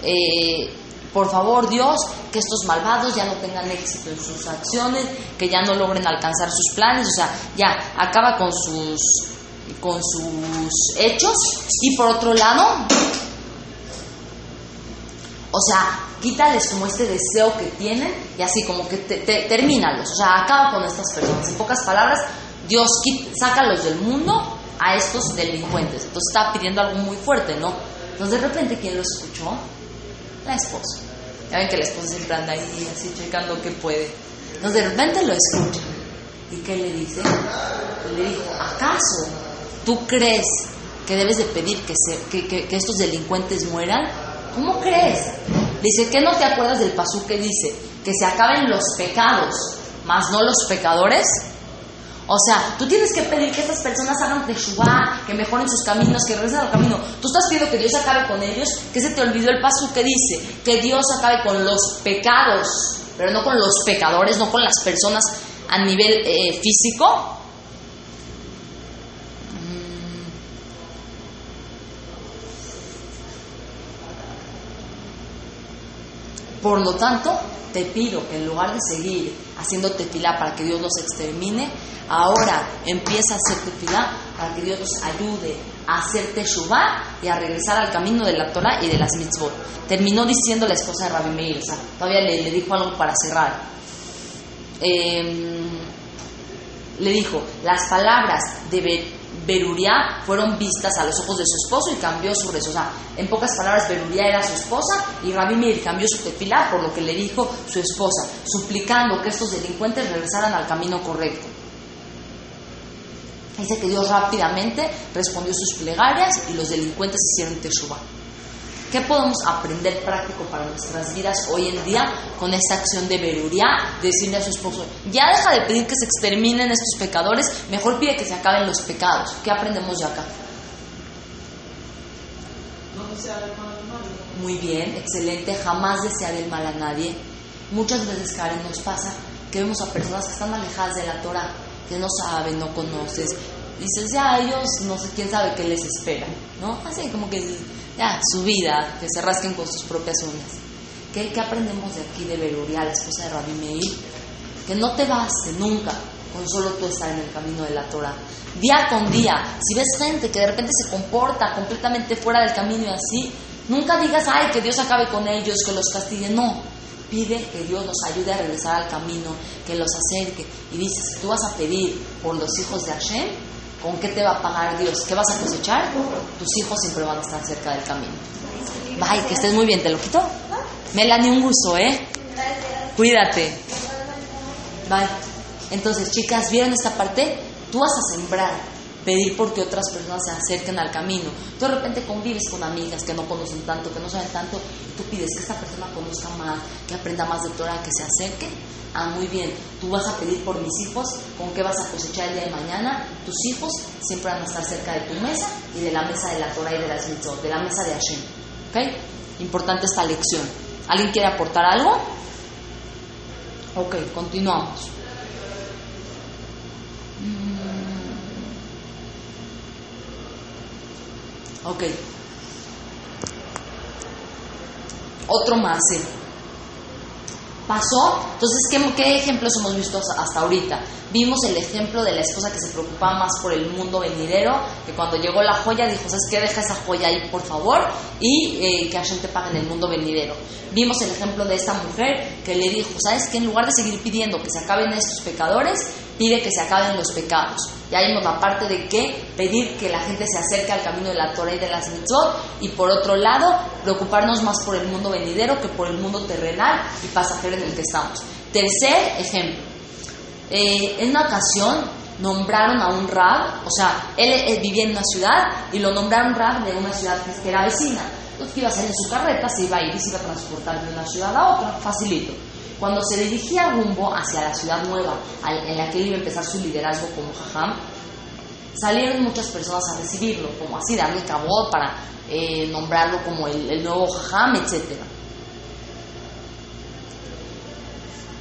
eh, 0.04 0.72
por 1.12 1.28
favor 1.28 1.68
Dios, 1.68 1.96
que 2.30 2.38
estos 2.38 2.64
malvados 2.64 3.12
ya 3.16 3.24
no 3.24 3.32
tengan 3.34 3.68
éxito 3.70 4.10
en 4.10 4.20
sus 4.20 4.46
acciones, 4.46 5.04
que 5.36 5.48
ya 5.48 5.62
no 5.62 5.74
logren 5.74 6.06
alcanzar 6.06 6.48
sus 6.48 6.76
planes, 6.76 7.08
o 7.08 7.10
sea, 7.10 7.34
ya 7.56 7.76
acaba 7.96 8.36
con 8.36 8.52
sus 8.52 9.00
con 9.80 10.00
sus 10.02 10.96
hechos 10.98 11.34
y 11.80 11.96
por 11.96 12.08
otro 12.08 12.34
lado, 12.34 12.86
o 15.50 15.60
sea, 15.60 16.08
quítales 16.20 16.68
como 16.70 16.86
este 16.86 17.04
deseo 17.04 17.56
que 17.56 17.66
tienen 17.78 18.12
y 18.36 18.42
así 18.42 18.64
como 18.64 18.88
que 18.88 18.96
te, 18.98 19.18
termínalos, 19.48 20.10
o 20.10 20.16
sea, 20.16 20.42
acaba 20.42 20.72
con 20.72 20.84
estas 20.84 21.12
personas. 21.14 21.48
En 21.48 21.54
pocas 21.54 21.84
palabras, 21.84 22.20
Dios 22.68 22.88
sácalos 23.38 23.84
del 23.84 23.96
mundo 24.00 24.58
a 24.78 24.96
estos 24.96 25.34
delincuentes. 25.34 26.04
Entonces 26.04 26.28
está 26.28 26.52
pidiendo 26.52 26.80
algo 26.80 26.98
muy 27.02 27.16
fuerte, 27.16 27.56
¿no? 27.56 27.72
Entonces 28.12 28.40
de 28.40 28.48
repente, 28.48 28.78
¿quién 28.80 28.96
lo 28.96 29.02
escuchó? 29.02 29.56
La 30.44 30.54
esposa. 30.54 31.00
Ya 31.50 31.58
ven 31.58 31.68
que 31.68 31.76
la 31.78 31.84
esposa 31.84 32.08
siempre 32.08 32.36
anda 32.36 32.52
ahí 32.52 32.88
así 32.94 33.12
checando 33.16 33.60
qué 33.62 33.70
puede. 33.70 34.10
Entonces 34.54 34.82
de 34.82 34.88
repente 34.88 35.22
lo 35.24 35.32
escucha. 35.32 35.80
¿Y 36.50 36.56
qué 36.56 36.76
le 36.76 36.92
dice? 36.92 37.22
Le 38.16 38.28
dijo, 38.28 38.42
¿acaso 38.58 39.47
¿Tú 39.88 40.06
crees 40.06 40.44
que 41.06 41.16
debes 41.16 41.38
de 41.38 41.44
pedir 41.44 41.78
que, 41.80 42.76
estos 42.76 42.96
delincuentes 42.98 43.64
mueran? 43.70 44.04
¿Cómo 44.54 44.80
crees? 44.80 45.18
Dice, 45.82 46.10
¿qué 46.10 46.20
no 46.20 46.36
te 46.36 46.44
acuerdas 46.44 46.80
del 46.80 46.90
pasú 46.90 47.24
que 47.26 47.38
dice? 47.38 47.74
Que 48.04 48.12
se 48.12 48.26
acaben 48.26 48.68
los 48.68 48.82
pecados, 48.98 49.54
más 50.04 50.30
no 50.30 50.42
los 50.42 50.66
pecadores. 50.68 51.24
O 52.26 52.36
sea, 52.38 52.76
tú 52.78 52.86
tienes 52.86 53.14
que 53.14 53.22
pedir 53.22 53.50
que 53.50 53.62
estas 53.62 53.80
personas 53.80 54.20
hagan 54.20 54.46
teshuva, 54.46 55.22
que 55.26 55.32
mejoren 55.32 55.66
sus 55.66 55.82
caminos, 55.86 56.22
que 56.26 56.34
regresen 56.34 56.60
al 56.60 56.70
camino. 56.70 56.98
Tú 57.22 57.28
estás 57.28 57.48
pidiendo 57.48 57.70
que 57.70 57.78
Dios 57.78 57.94
acabe 57.94 58.28
con 58.28 58.42
ellos, 58.42 58.68
que 58.92 59.00
se 59.00 59.08
te 59.12 59.22
olvidó 59.22 59.48
el 59.48 59.62
paso 59.62 59.90
que 59.94 60.04
dice, 60.04 60.60
que 60.66 60.82
Dios 60.82 61.02
acabe 61.18 61.42
con 61.42 61.64
los 61.64 61.80
pecados, 62.04 62.68
pero 63.16 63.32
no 63.32 63.42
con 63.42 63.58
los 63.58 63.72
pecadores, 63.86 64.36
no 64.36 64.50
con 64.50 64.62
las 64.62 64.74
personas 64.84 65.24
a 65.70 65.82
nivel 65.82 66.12
eh, 66.26 66.60
físico. 66.60 67.37
Por 76.68 76.82
lo 76.82 76.94
tanto, 76.96 77.34
te 77.72 77.82
pido 77.86 78.28
que 78.28 78.36
en 78.36 78.46
lugar 78.46 78.74
de 78.74 78.78
seguir 78.94 79.34
haciendo 79.58 79.90
tefilá 79.92 80.38
para 80.38 80.54
que 80.54 80.64
Dios 80.64 80.78
los 80.82 80.92
extermine, 80.98 81.66
ahora 82.10 82.68
empieza 82.84 83.32
a 83.32 83.36
hacer 83.38 83.64
tefilá 83.64 84.12
para 84.36 84.54
que 84.54 84.60
Dios 84.60 84.78
los 84.78 85.02
ayude 85.02 85.56
a 85.86 86.00
hacer 86.00 86.34
teshuvah 86.34 87.20
y 87.22 87.28
a 87.28 87.38
regresar 87.38 87.78
al 87.78 87.90
camino 87.90 88.22
de 88.26 88.36
la 88.36 88.52
Torah 88.52 88.84
y 88.84 88.88
de 88.88 88.98
las 88.98 89.16
mitzvot. 89.16 89.50
Terminó 89.88 90.26
diciendo 90.26 90.68
la 90.68 90.74
esposa 90.74 91.06
de 91.06 91.10
Rabbi 91.14 91.30
Meir, 91.30 91.56
o 91.56 91.62
sea, 91.62 91.78
todavía 91.98 92.20
le, 92.20 92.50
dijo 92.50 92.74
algo 92.74 92.98
para 92.98 93.14
cerrar. 93.16 93.62
Eh, 94.82 95.62
le 96.98 97.12
dijo, 97.12 97.42
las 97.64 97.88
palabras 97.88 98.42
de 98.70 98.82
Beruria 99.48 100.20
fueron 100.26 100.58
vistas 100.58 100.98
a 100.98 101.06
los 101.06 101.18
ojos 101.20 101.38
de 101.38 101.44
su 101.46 101.56
esposo 101.64 101.90
y 101.90 101.96
cambió 101.96 102.34
su 102.34 102.52
rezo. 102.52 102.68
O 102.68 102.72
sea, 102.74 102.92
en 103.16 103.26
pocas 103.28 103.56
palabras, 103.56 103.88
Beruria 103.88 104.28
era 104.28 104.42
su 104.42 104.52
esposa 104.52 105.02
y 105.24 105.32
Rabbi 105.32 105.56
Meir 105.56 105.82
cambió 105.82 106.06
su 106.06 106.18
tefilá 106.18 106.68
por 106.70 106.82
lo 106.82 106.92
que 106.92 107.00
le 107.00 107.14
dijo 107.14 107.50
su 107.66 107.80
esposa, 107.80 108.28
suplicando 108.44 109.22
que 109.22 109.30
estos 109.30 109.52
delincuentes 109.52 110.06
regresaran 110.10 110.52
al 110.52 110.66
camino 110.66 111.02
correcto. 111.02 111.46
Dice 113.56 113.78
que 113.78 113.88
Dios 113.88 114.06
rápidamente 114.06 114.86
respondió 115.14 115.54
sus 115.54 115.78
plegarias 115.78 116.42
y 116.50 116.52
los 116.52 116.68
delincuentes 116.68 117.18
hicieron 117.32 117.54
teshuvah. 117.56 118.17
¿Qué 118.90 119.02
podemos 119.02 119.36
aprender 119.46 120.02
práctico 120.02 120.44
para 120.44 120.64
nuestras 120.64 121.14
vidas 121.14 121.36
hoy 121.52 121.68
en 121.68 121.84
día 121.84 122.10
con 122.38 122.54
esta 122.54 122.74
acción 122.74 123.06
de 123.06 123.18
Beruria? 123.18 123.66
De 124.00 124.08
decirle 124.08 124.38
a 124.38 124.42
su 124.42 124.48
esposo, 124.48 124.86
ya 125.12 125.26
deja 125.28 125.52
de 125.52 125.60
pedir 125.66 125.86
que 125.86 125.94
se 125.94 126.06
exterminen 126.06 126.70
estos 126.70 126.98
pecadores, 126.98 127.46
mejor 127.70 128.00
pide 128.00 128.16
que 128.16 128.24
se 128.24 128.32
acaben 128.32 128.66
los 128.66 128.80
pecados. 128.82 129.32
¿Qué 129.44 129.50
aprendemos 129.50 129.98
de 129.98 130.04
acá? 130.06 130.24
No 132.96 133.14
desear 133.14 133.42
el 133.42 133.50
mal 133.58 133.76
al 133.76 133.84
mal. 133.88 134.00
Muy 134.40 134.56
bien, 134.56 134.96
excelente, 134.96 135.54
jamás 135.62 136.00
desear 136.02 136.32
el 136.32 136.48
mal 136.48 136.66
a 136.66 136.72
nadie. 136.72 137.14
Muchas 137.72 138.06
veces, 138.06 138.32
Karen, 138.32 138.62
nos 138.62 138.78
pasa 138.78 139.12
que 139.52 139.60
vemos 139.60 139.82
a 139.82 139.92
personas 139.92 140.24
que 140.24 140.32
están 140.32 140.54
alejadas 140.54 140.96
de 140.96 141.06
la 141.06 141.20
Torah, 141.20 141.50
que 141.90 141.98
no 141.98 142.06
saben, 142.08 142.58
no 142.58 142.74
conoces. 142.74 143.28
Dices, 143.78 144.10
ya 144.14 144.38
ellos, 144.38 144.64
no 144.84 144.98
sé 144.98 145.10
quién 145.14 145.30
sabe 145.30 145.54
qué 145.54 145.64
les 145.64 145.84
espera, 145.84 146.26
¿no? 146.62 146.78
Así 146.86 147.06
como 147.10 147.28
que 147.28 147.58
ya, 147.98 148.20
su 148.32 148.44
vida, 148.44 148.96
que 149.00 149.06
se 149.12 149.20
rasquen 149.20 149.54
con 149.54 149.66
sus 149.66 149.82
propias 149.82 150.16
uñas. 150.22 150.52
¿Qué, 151.12 151.32
qué 151.32 151.40
aprendemos 151.40 151.94
de 151.96 152.02
aquí 152.02 152.24
de 152.24 152.36
Beruria, 152.36 152.84
la 152.84 152.92
esposa 152.92 153.24
de 153.24 153.30
Rabbi 153.30 153.52
Meir? 153.54 153.98
Que 154.66 154.74
no 154.76 154.92
te 154.92 155.04
baste 155.04 155.52
nunca 155.58 155.92
con 156.32 156.48
solo 156.48 156.70
tú 156.74 156.86
estar 156.86 157.10
en 157.10 157.18
el 157.18 157.30
camino 157.32 157.64
de 157.64 157.70
la 157.70 157.82
Torah. 157.88 158.14
Día 158.60 158.86
con 158.88 159.10
día, 159.10 159.58
si 159.60 159.74
ves 159.74 159.98
gente 159.98 160.30
que 160.30 160.40
de 160.40 160.46
repente 160.46 160.70
se 160.72 160.90
comporta 160.90 161.54
completamente 161.54 162.14
fuera 162.14 162.40
del 162.40 162.54
camino 162.54 162.84
y 162.84 162.88
así, 162.88 163.32
nunca 163.68 164.00
digas, 164.00 164.24
ay, 164.28 164.50
que 164.52 164.60
Dios 164.60 164.78
acabe 164.78 165.08
con 165.08 165.26
ellos, 165.26 165.56
que 165.64 165.72
los 165.72 165.86
castigue. 165.92 166.28
No, 166.30 166.62
pide 167.10 167.42
que 167.52 167.64
Dios 167.64 167.84
nos 167.84 167.96
ayude 168.06 168.32
a 168.32 168.36
regresar 168.36 168.82
al 168.82 168.88
camino, 168.88 169.34
que 169.66 169.74
los 169.74 169.88
acerque. 169.88 170.46
Y 170.72 170.76
dices, 170.76 171.18
tú 171.20 171.28
vas 171.28 171.44
a 171.50 171.56
pedir 171.56 171.98
por 172.22 172.36
los 172.36 172.50
hijos 172.60 172.84
de 172.84 172.92
Hashem, 172.92 173.28
¿con 173.82 173.96
qué 173.98 174.08
te 174.08 174.22
va 174.22 174.32
a 174.32 174.42
pagar 174.42 174.78
Dios? 174.78 175.04
¿Qué 175.06 175.14
vas 175.14 175.28
a 175.30 175.38
cosechar? 175.40 175.92
Tus 176.38 176.48
hijos 176.58 176.78
siempre 176.80 177.04
van 177.04 177.18
a 177.18 177.20
estar 177.20 177.44
cerca 177.44 177.74
del 177.74 177.84
camino. 177.84 178.12
Bye, 178.98 179.24
que 179.26 179.34
estés 179.34 179.54
muy 179.54 179.66
bien, 179.66 179.82
¿te 179.82 179.90
lo 179.90 180.00
quito? 180.00 180.20
Melanie, 180.94 181.30
un 181.30 181.42
gusto, 181.42 181.76
¿eh? 181.76 182.08
Cuídate. 182.96 183.56
Bye. 184.88 185.06
Entonces, 185.70 186.10
chicas, 186.10 186.50
¿vieron 186.50 186.72
esta 186.72 186.90
parte? 186.90 187.38
Tú 187.70 187.78
vas 187.78 187.92
a 187.92 188.16
sembrar, 188.16 188.52
pedir 189.04 189.36
porque 189.36 189.60
otras 189.60 189.84
personas 189.92 190.22
se 190.24 190.32
acerquen 190.32 190.78
al 190.78 190.90
camino. 190.90 191.30
Tú 191.58 191.66
de 191.66 191.74
repente 191.74 192.02
convives 192.04 192.48
con 192.50 192.62
amigas 192.62 193.04
que 193.04 193.14
no 193.14 193.28
conocen 193.28 193.60
tanto, 193.62 193.92
que 193.92 194.00
no 194.00 194.08
saben 194.08 194.28
tanto, 194.28 194.56
y 194.56 194.96
tú 194.96 195.04
pides 195.04 195.28
que 195.34 195.42
esta 195.42 195.54
persona 195.54 195.86
conozca 195.94 196.30
más, 196.30 196.58
que 196.88 196.94
aprenda 196.94 197.24
más 197.26 197.42
de 197.42 197.50
Torah, 197.50 197.80
que 197.82 197.90
se 197.92 198.02
acerque. 198.02 198.48
Ah, 198.94 199.10
muy 199.10 199.26
bien. 199.26 199.52
Tú 199.80 199.90
vas 199.90 200.06
a 200.08 200.16
pedir 200.16 200.44
por 200.44 200.60
mis 200.60 200.72
hijos, 200.86 201.06
¿con 201.36 201.50
qué 201.52 201.62
vas 201.62 201.78
a 201.78 201.90
cosechar 201.90 202.28
el 202.28 202.34
día 202.34 202.44
de 202.44 202.50
mañana? 202.50 203.06
Tus 203.24 203.34
hijos 203.46 203.70
siempre 204.00 204.32
van 204.32 204.42
a 204.42 204.44
estar 204.44 204.64
cerca 204.64 204.92
de 204.94 205.00
tu 205.02 205.14
mesa 205.20 205.46
y 205.76 205.80
de 205.80 205.92
la 205.92 206.02
mesa 206.02 206.32
de 206.32 206.40
la 206.40 206.52
Torah 206.52 206.74
y 206.74 206.80
de 206.80 206.88
las 206.88 207.08
mitzvot, 207.08 207.42
de 207.42 207.48
la 207.48 207.60
mesa 207.60 207.84
de 207.84 207.92
Hashem. 207.92 208.20
¿Ok? 208.70 209.40
Importante 209.40 209.86
esta 209.86 210.04
lección. 210.04 210.42
¿Alguien 210.88 211.12
quiere 211.12 211.28
aportar 211.28 211.64
algo? 211.64 211.98
Ok, 213.76 213.96
continuamos. 214.14 214.88
Ok. 221.64 221.84
Otro 225.28 225.56
más. 225.56 225.78
¿eh? 225.94 226.17
Pasó, 227.68 228.24
entonces, 228.32 228.60
¿qué, 228.70 228.94
¿qué, 228.96 229.16
ejemplos 229.18 229.52
hemos 229.60 229.76
visto 229.76 229.98
hasta 229.98 230.40
ahorita? 230.40 230.80
Vimos 231.12 231.38
el 231.44 231.58
ejemplo 231.58 232.02
de 232.02 232.12
la 232.12 232.22
esposa 232.22 232.50
que 232.50 232.58
se 232.58 232.72
preocupaba 232.72 233.18
más 233.18 233.32
por 233.42 233.52
el 233.52 233.68
mundo 233.72 234.00
venidero, 234.00 234.58
que 234.86 234.92
cuando 234.92 235.18
llegó 235.18 235.42
la 235.42 235.52
joya 235.52 235.86
dijo, 235.86 236.04
¿sabes 236.08 236.26
qué? 236.30 236.40
Deja 236.40 236.62
esa 236.62 236.74
joya 236.86 237.08
ahí, 237.08 237.28
por 237.30 237.42
favor, 237.42 237.80
y 238.20 238.56
eh, 238.56 238.88
que 238.90 238.96
Hashem 238.96 239.18
te 239.18 239.28
pague 239.28 239.50
en 239.50 239.56
el 239.58 239.66
mundo 239.66 239.86
venidero. 239.86 240.34
Vimos 240.72 240.96
el 241.02 241.10
ejemplo 241.10 241.44
de 241.44 241.56
esta 241.56 241.74
mujer 241.74 242.40
que 242.42 242.54
le 242.54 242.70
dijo, 242.70 242.88
¿sabes 243.04 243.28
qué? 243.28 243.36
En 243.36 243.44
lugar 243.44 243.66
de 243.66 243.72
seguir 243.72 244.00
pidiendo 244.00 244.38
que 244.42 244.48
se 244.50 244.60
acaben 244.60 244.90
estos 244.94 245.20
pecadores, 245.22 245.78
pide 246.18 246.42
que 246.42 246.50
se 246.50 246.60
acaben 246.60 246.96
los 246.96 247.12
pecados. 247.12 247.56
Ya 247.90 248.00
vimos 248.02 248.22
la 248.22 248.38
parte 248.38 248.66
de 248.66 248.86
que 248.86 249.32
pedir 249.36 249.76
que 249.78 249.88
la 249.88 250.00
gente 250.00 250.24
se 250.26 250.38
acerque 250.38 250.72
al 250.72 250.82
camino 250.82 251.08
de 251.08 251.14
la 251.14 251.32
Torah 251.32 251.54
y 251.54 251.58
de 251.58 251.70
las 251.70 251.88
mitzvot, 251.88 252.60
y 252.60 252.68
por 252.68 252.90
otro 252.90 253.16
lado, 253.16 253.56
preocuparnos 253.82 254.42
más 254.42 254.56
por 254.66 254.76
el 254.76 254.86
mundo 254.88 255.10
venidero 255.10 255.58
que 255.60 255.68
por 255.68 255.88
el 255.88 255.96
mundo 255.96 256.20
terrenal 256.26 256.82
y 257.02 257.06
pasajero 257.08 257.56
en 257.56 257.62
el 257.62 257.74
que 257.74 257.82
estamos. 257.82 258.22
Tercer 258.52 259.18
ejemplo. 259.18 259.62
Eh, 260.50 260.96
en 260.98 261.10
una 261.10 261.22
ocasión 261.22 261.84
nombraron 262.18 262.80
a 262.80 262.88
un 262.88 263.06
rab, 263.08 263.66
o 263.66 263.70
sea, 263.70 264.12
él, 264.16 264.32
él, 264.32 264.60
vivía 264.60 264.84
en 264.84 264.90
una 264.90 265.02
ciudad 265.04 265.44
y 265.72 265.78
lo 265.78 265.92
nombraron 265.92 266.34
rab 266.34 266.64
de 266.64 266.76
una 266.76 266.92
ciudad 266.92 267.16
que 267.42 267.48
era 267.48 267.64
vecina. 267.64 268.00
Entonces, 268.32 268.54
que 268.54 268.60
iba 268.60 268.68
a 268.68 268.72
salir 268.72 268.90
en 268.90 268.94
su 268.94 269.10
carreta, 269.10 269.48
se 269.48 269.64
iba 269.64 269.76
a 269.76 269.82
ir 269.82 269.94
y 269.94 270.00
se 270.00 270.10
iba 270.10 270.18
a 270.18 270.22
transportar 270.22 270.84
de 270.84 270.92
una 270.92 271.06
ciudad 271.06 271.36
a 271.36 271.56
otra, 271.56 271.72
facilito. 271.72 272.32
Cuando 272.78 273.00
se 273.02 273.24
dirigía 273.24 273.70
rumbo 273.70 274.14
hacia 274.14 274.42
la 274.42 274.54
ciudad 274.54 274.84
nueva, 274.84 275.14
en 275.46 275.76
la 275.76 275.90
que 275.90 275.98
él 275.98 276.06
iba 276.06 276.16
a 276.16 276.18
empezar 276.20 276.44
su 276.44 276.58
liderazgo 276.58 277.08
como 277.14 277.32
jajam, 277.32 277.74
salieron 278.80 279.24
muchas 279.24 279.46
personas 279.46 279.82
a 279.92 280.00
recibirlo, 280.00 280.48
como 280.58 280.78
así, 280.78 280.94
darle 280.94 281.24
cabot 281.24 281.70
para 281.70 281.96
eh, 282.28 282.68
nombrarlo 282.68 283.22
como 283.24 283.48
el, 283.48 283.68
el 283.70 283.82
nuevo 283.82 284.06
jajam, 284.06 284.56
etcétera. 284.56 285.04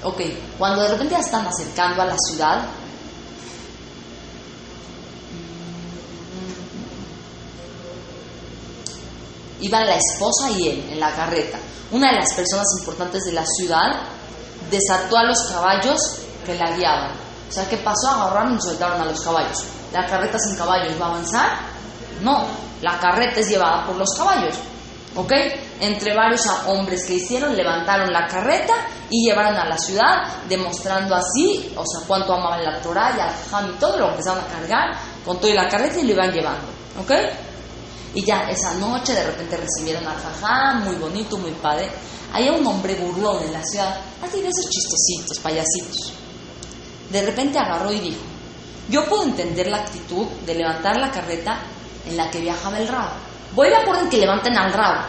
Ok, 0.03 0.21
cuando 0.59 0.83
de 0.83 0.89
repente 0.89 1.15
ya 1.15 1.21
están 1.21 1.47
acercando 1.47 2.03
a 2.03 2.05
la 2.05 2.15
ciudad, 2.17 2.67
iban 9.59 9.87
la 9.87 9.95
esposa 9.97 10.51
y 10.51 10.69
él 10.69 10.89
en 10.91 10.99
la 10.99 11.13
carreta. 11.15 11.57
Una 11.91 12.11
de 12.11 12.17
las 12.17 12.33
personas 12.33 12.67
importantes 12.79 13.23
de 13.23 13.31
la 13.31 13.45
ciudad 13.45 14.16
desató 14.69 15.17
a 15.17 15.23
los 15.23 15.38
caballos 15.51 15.99
que 16.45 16.56
la 16.56 16.71
guiaban. 16.71 17.12
O 17.49 17.51
sea, 17.51 17.67
¿qué 17.69 17.77
pasó? 17.77 18.10
Agarraron 18.10 18.58
y 18.58 18.62
soltaron 18.62 19.01
a 19.01 19.06
los 19.06 19.21
caballos. 19.21 19.63
¿La 19.93 20.06
carreta 20.06 20.38
sin 20.39 20.56
caballos 20.56 20.99
va 21.01 21.06
a 21.06 21.10
avanzar? 21.10 21.60
No, 22.21 22.45
la 22.82 22.99
carreta 22.99 23.39
es 23.39 23.49
llevada 23.49 23.86
por 23.86 23.95
los 23.95 24.10
caballos. 24.17 24.56
¿Ok? 25.15 25.32
Entre 25.80 26.15
varios 26.15 26.45
hombres 26.67 27.06
que 27.06 27.13
hicieron, 27.13 27.56
levantaron 27.56 28.12
la 28.12 28.27
carreta 28.27 28.73
y 29.10 29.27
llevaron 29.27 29.56
a 29.56 29.65
la 29.65 29.77
ciudad, 29.77 30.27
demostrando 30.47 31.15
así, 31.15 31.73
o 31.75 31.84
sea, 31.86 32.06
cuánto 32.06 32.34
amaban 32.34 32.63
la 32.63 32.80
Torah 32.82 33.13
y 33.15 33.19
al 33.19 33.32
Jam 33.49 33.71
y 33.73 33.80
todo, 33.80 33.97
lo 33.97 34.10
empezaron 34.10 34.43
a 34.43 34.47
cargar 34.47 34.95
con 35.25 35.39
todo 35.39 35.49
y 35.49 35.56
la 35.56 35.67
carreta 35.67 35.99
y 35.99 36.03
lo 36.03 36.13
iban 36.13 36.32
llevando. 36.32 36.67
¿Ok? 36.99 37.12
Y 38.13 38.25
ya 38.25 38.49
esa 38.49 38.73
noche 38.75 39.13
de 39.13 39.25
repente 39.25 39.57
recibieron 39.57 40.05
al 40.07 40.17
Jajam, 40.17 40.85
muy 40.85 40.95
bonito, 40.95 41.37
muy 41.37 41.51
padre. 41.51 41.89
Había 42.33 42.53
un 42.53 42.65
hombre 42.65 42.95
burlón 42.95 43.43
en 43.43 43.53
la 43.53 43.63
ciudad, 43.63 43.99
así 44.21 44.41
de 44.41 44.49
esos 44.49 44.69
chistositos, 44.69 45.39
payasitos. 45.39 46.13
De 47.09 47.21
repente 47.25 47.57
agarró 47.57 47.91
y 47.91 47.99
dijo, 47.99 48.21
yo 48.89 49.05
puedo 49.05 49.23
entender 49.23 49.67
la 49.67 49.77
actitud 49.77 50.25
de 50.45 50.55
levantar 50.55 50.97
la 50.97 51.11
carreta 51.11 51.61
en 52.05 52.17
la 52.17 52.29
que 52.29 52.39
viajaba 52.39 52.79
el 52.79 52.87
rabo. 52.87 53.11
Voy 53.53 53.69
de 53.69 53.75
acuerdo 53.75 54.03
en 54.03 54.09
que 54.09 54.17
levanten 54.17 54.57
al 54.57 54.73
rabo, 54.73 55.01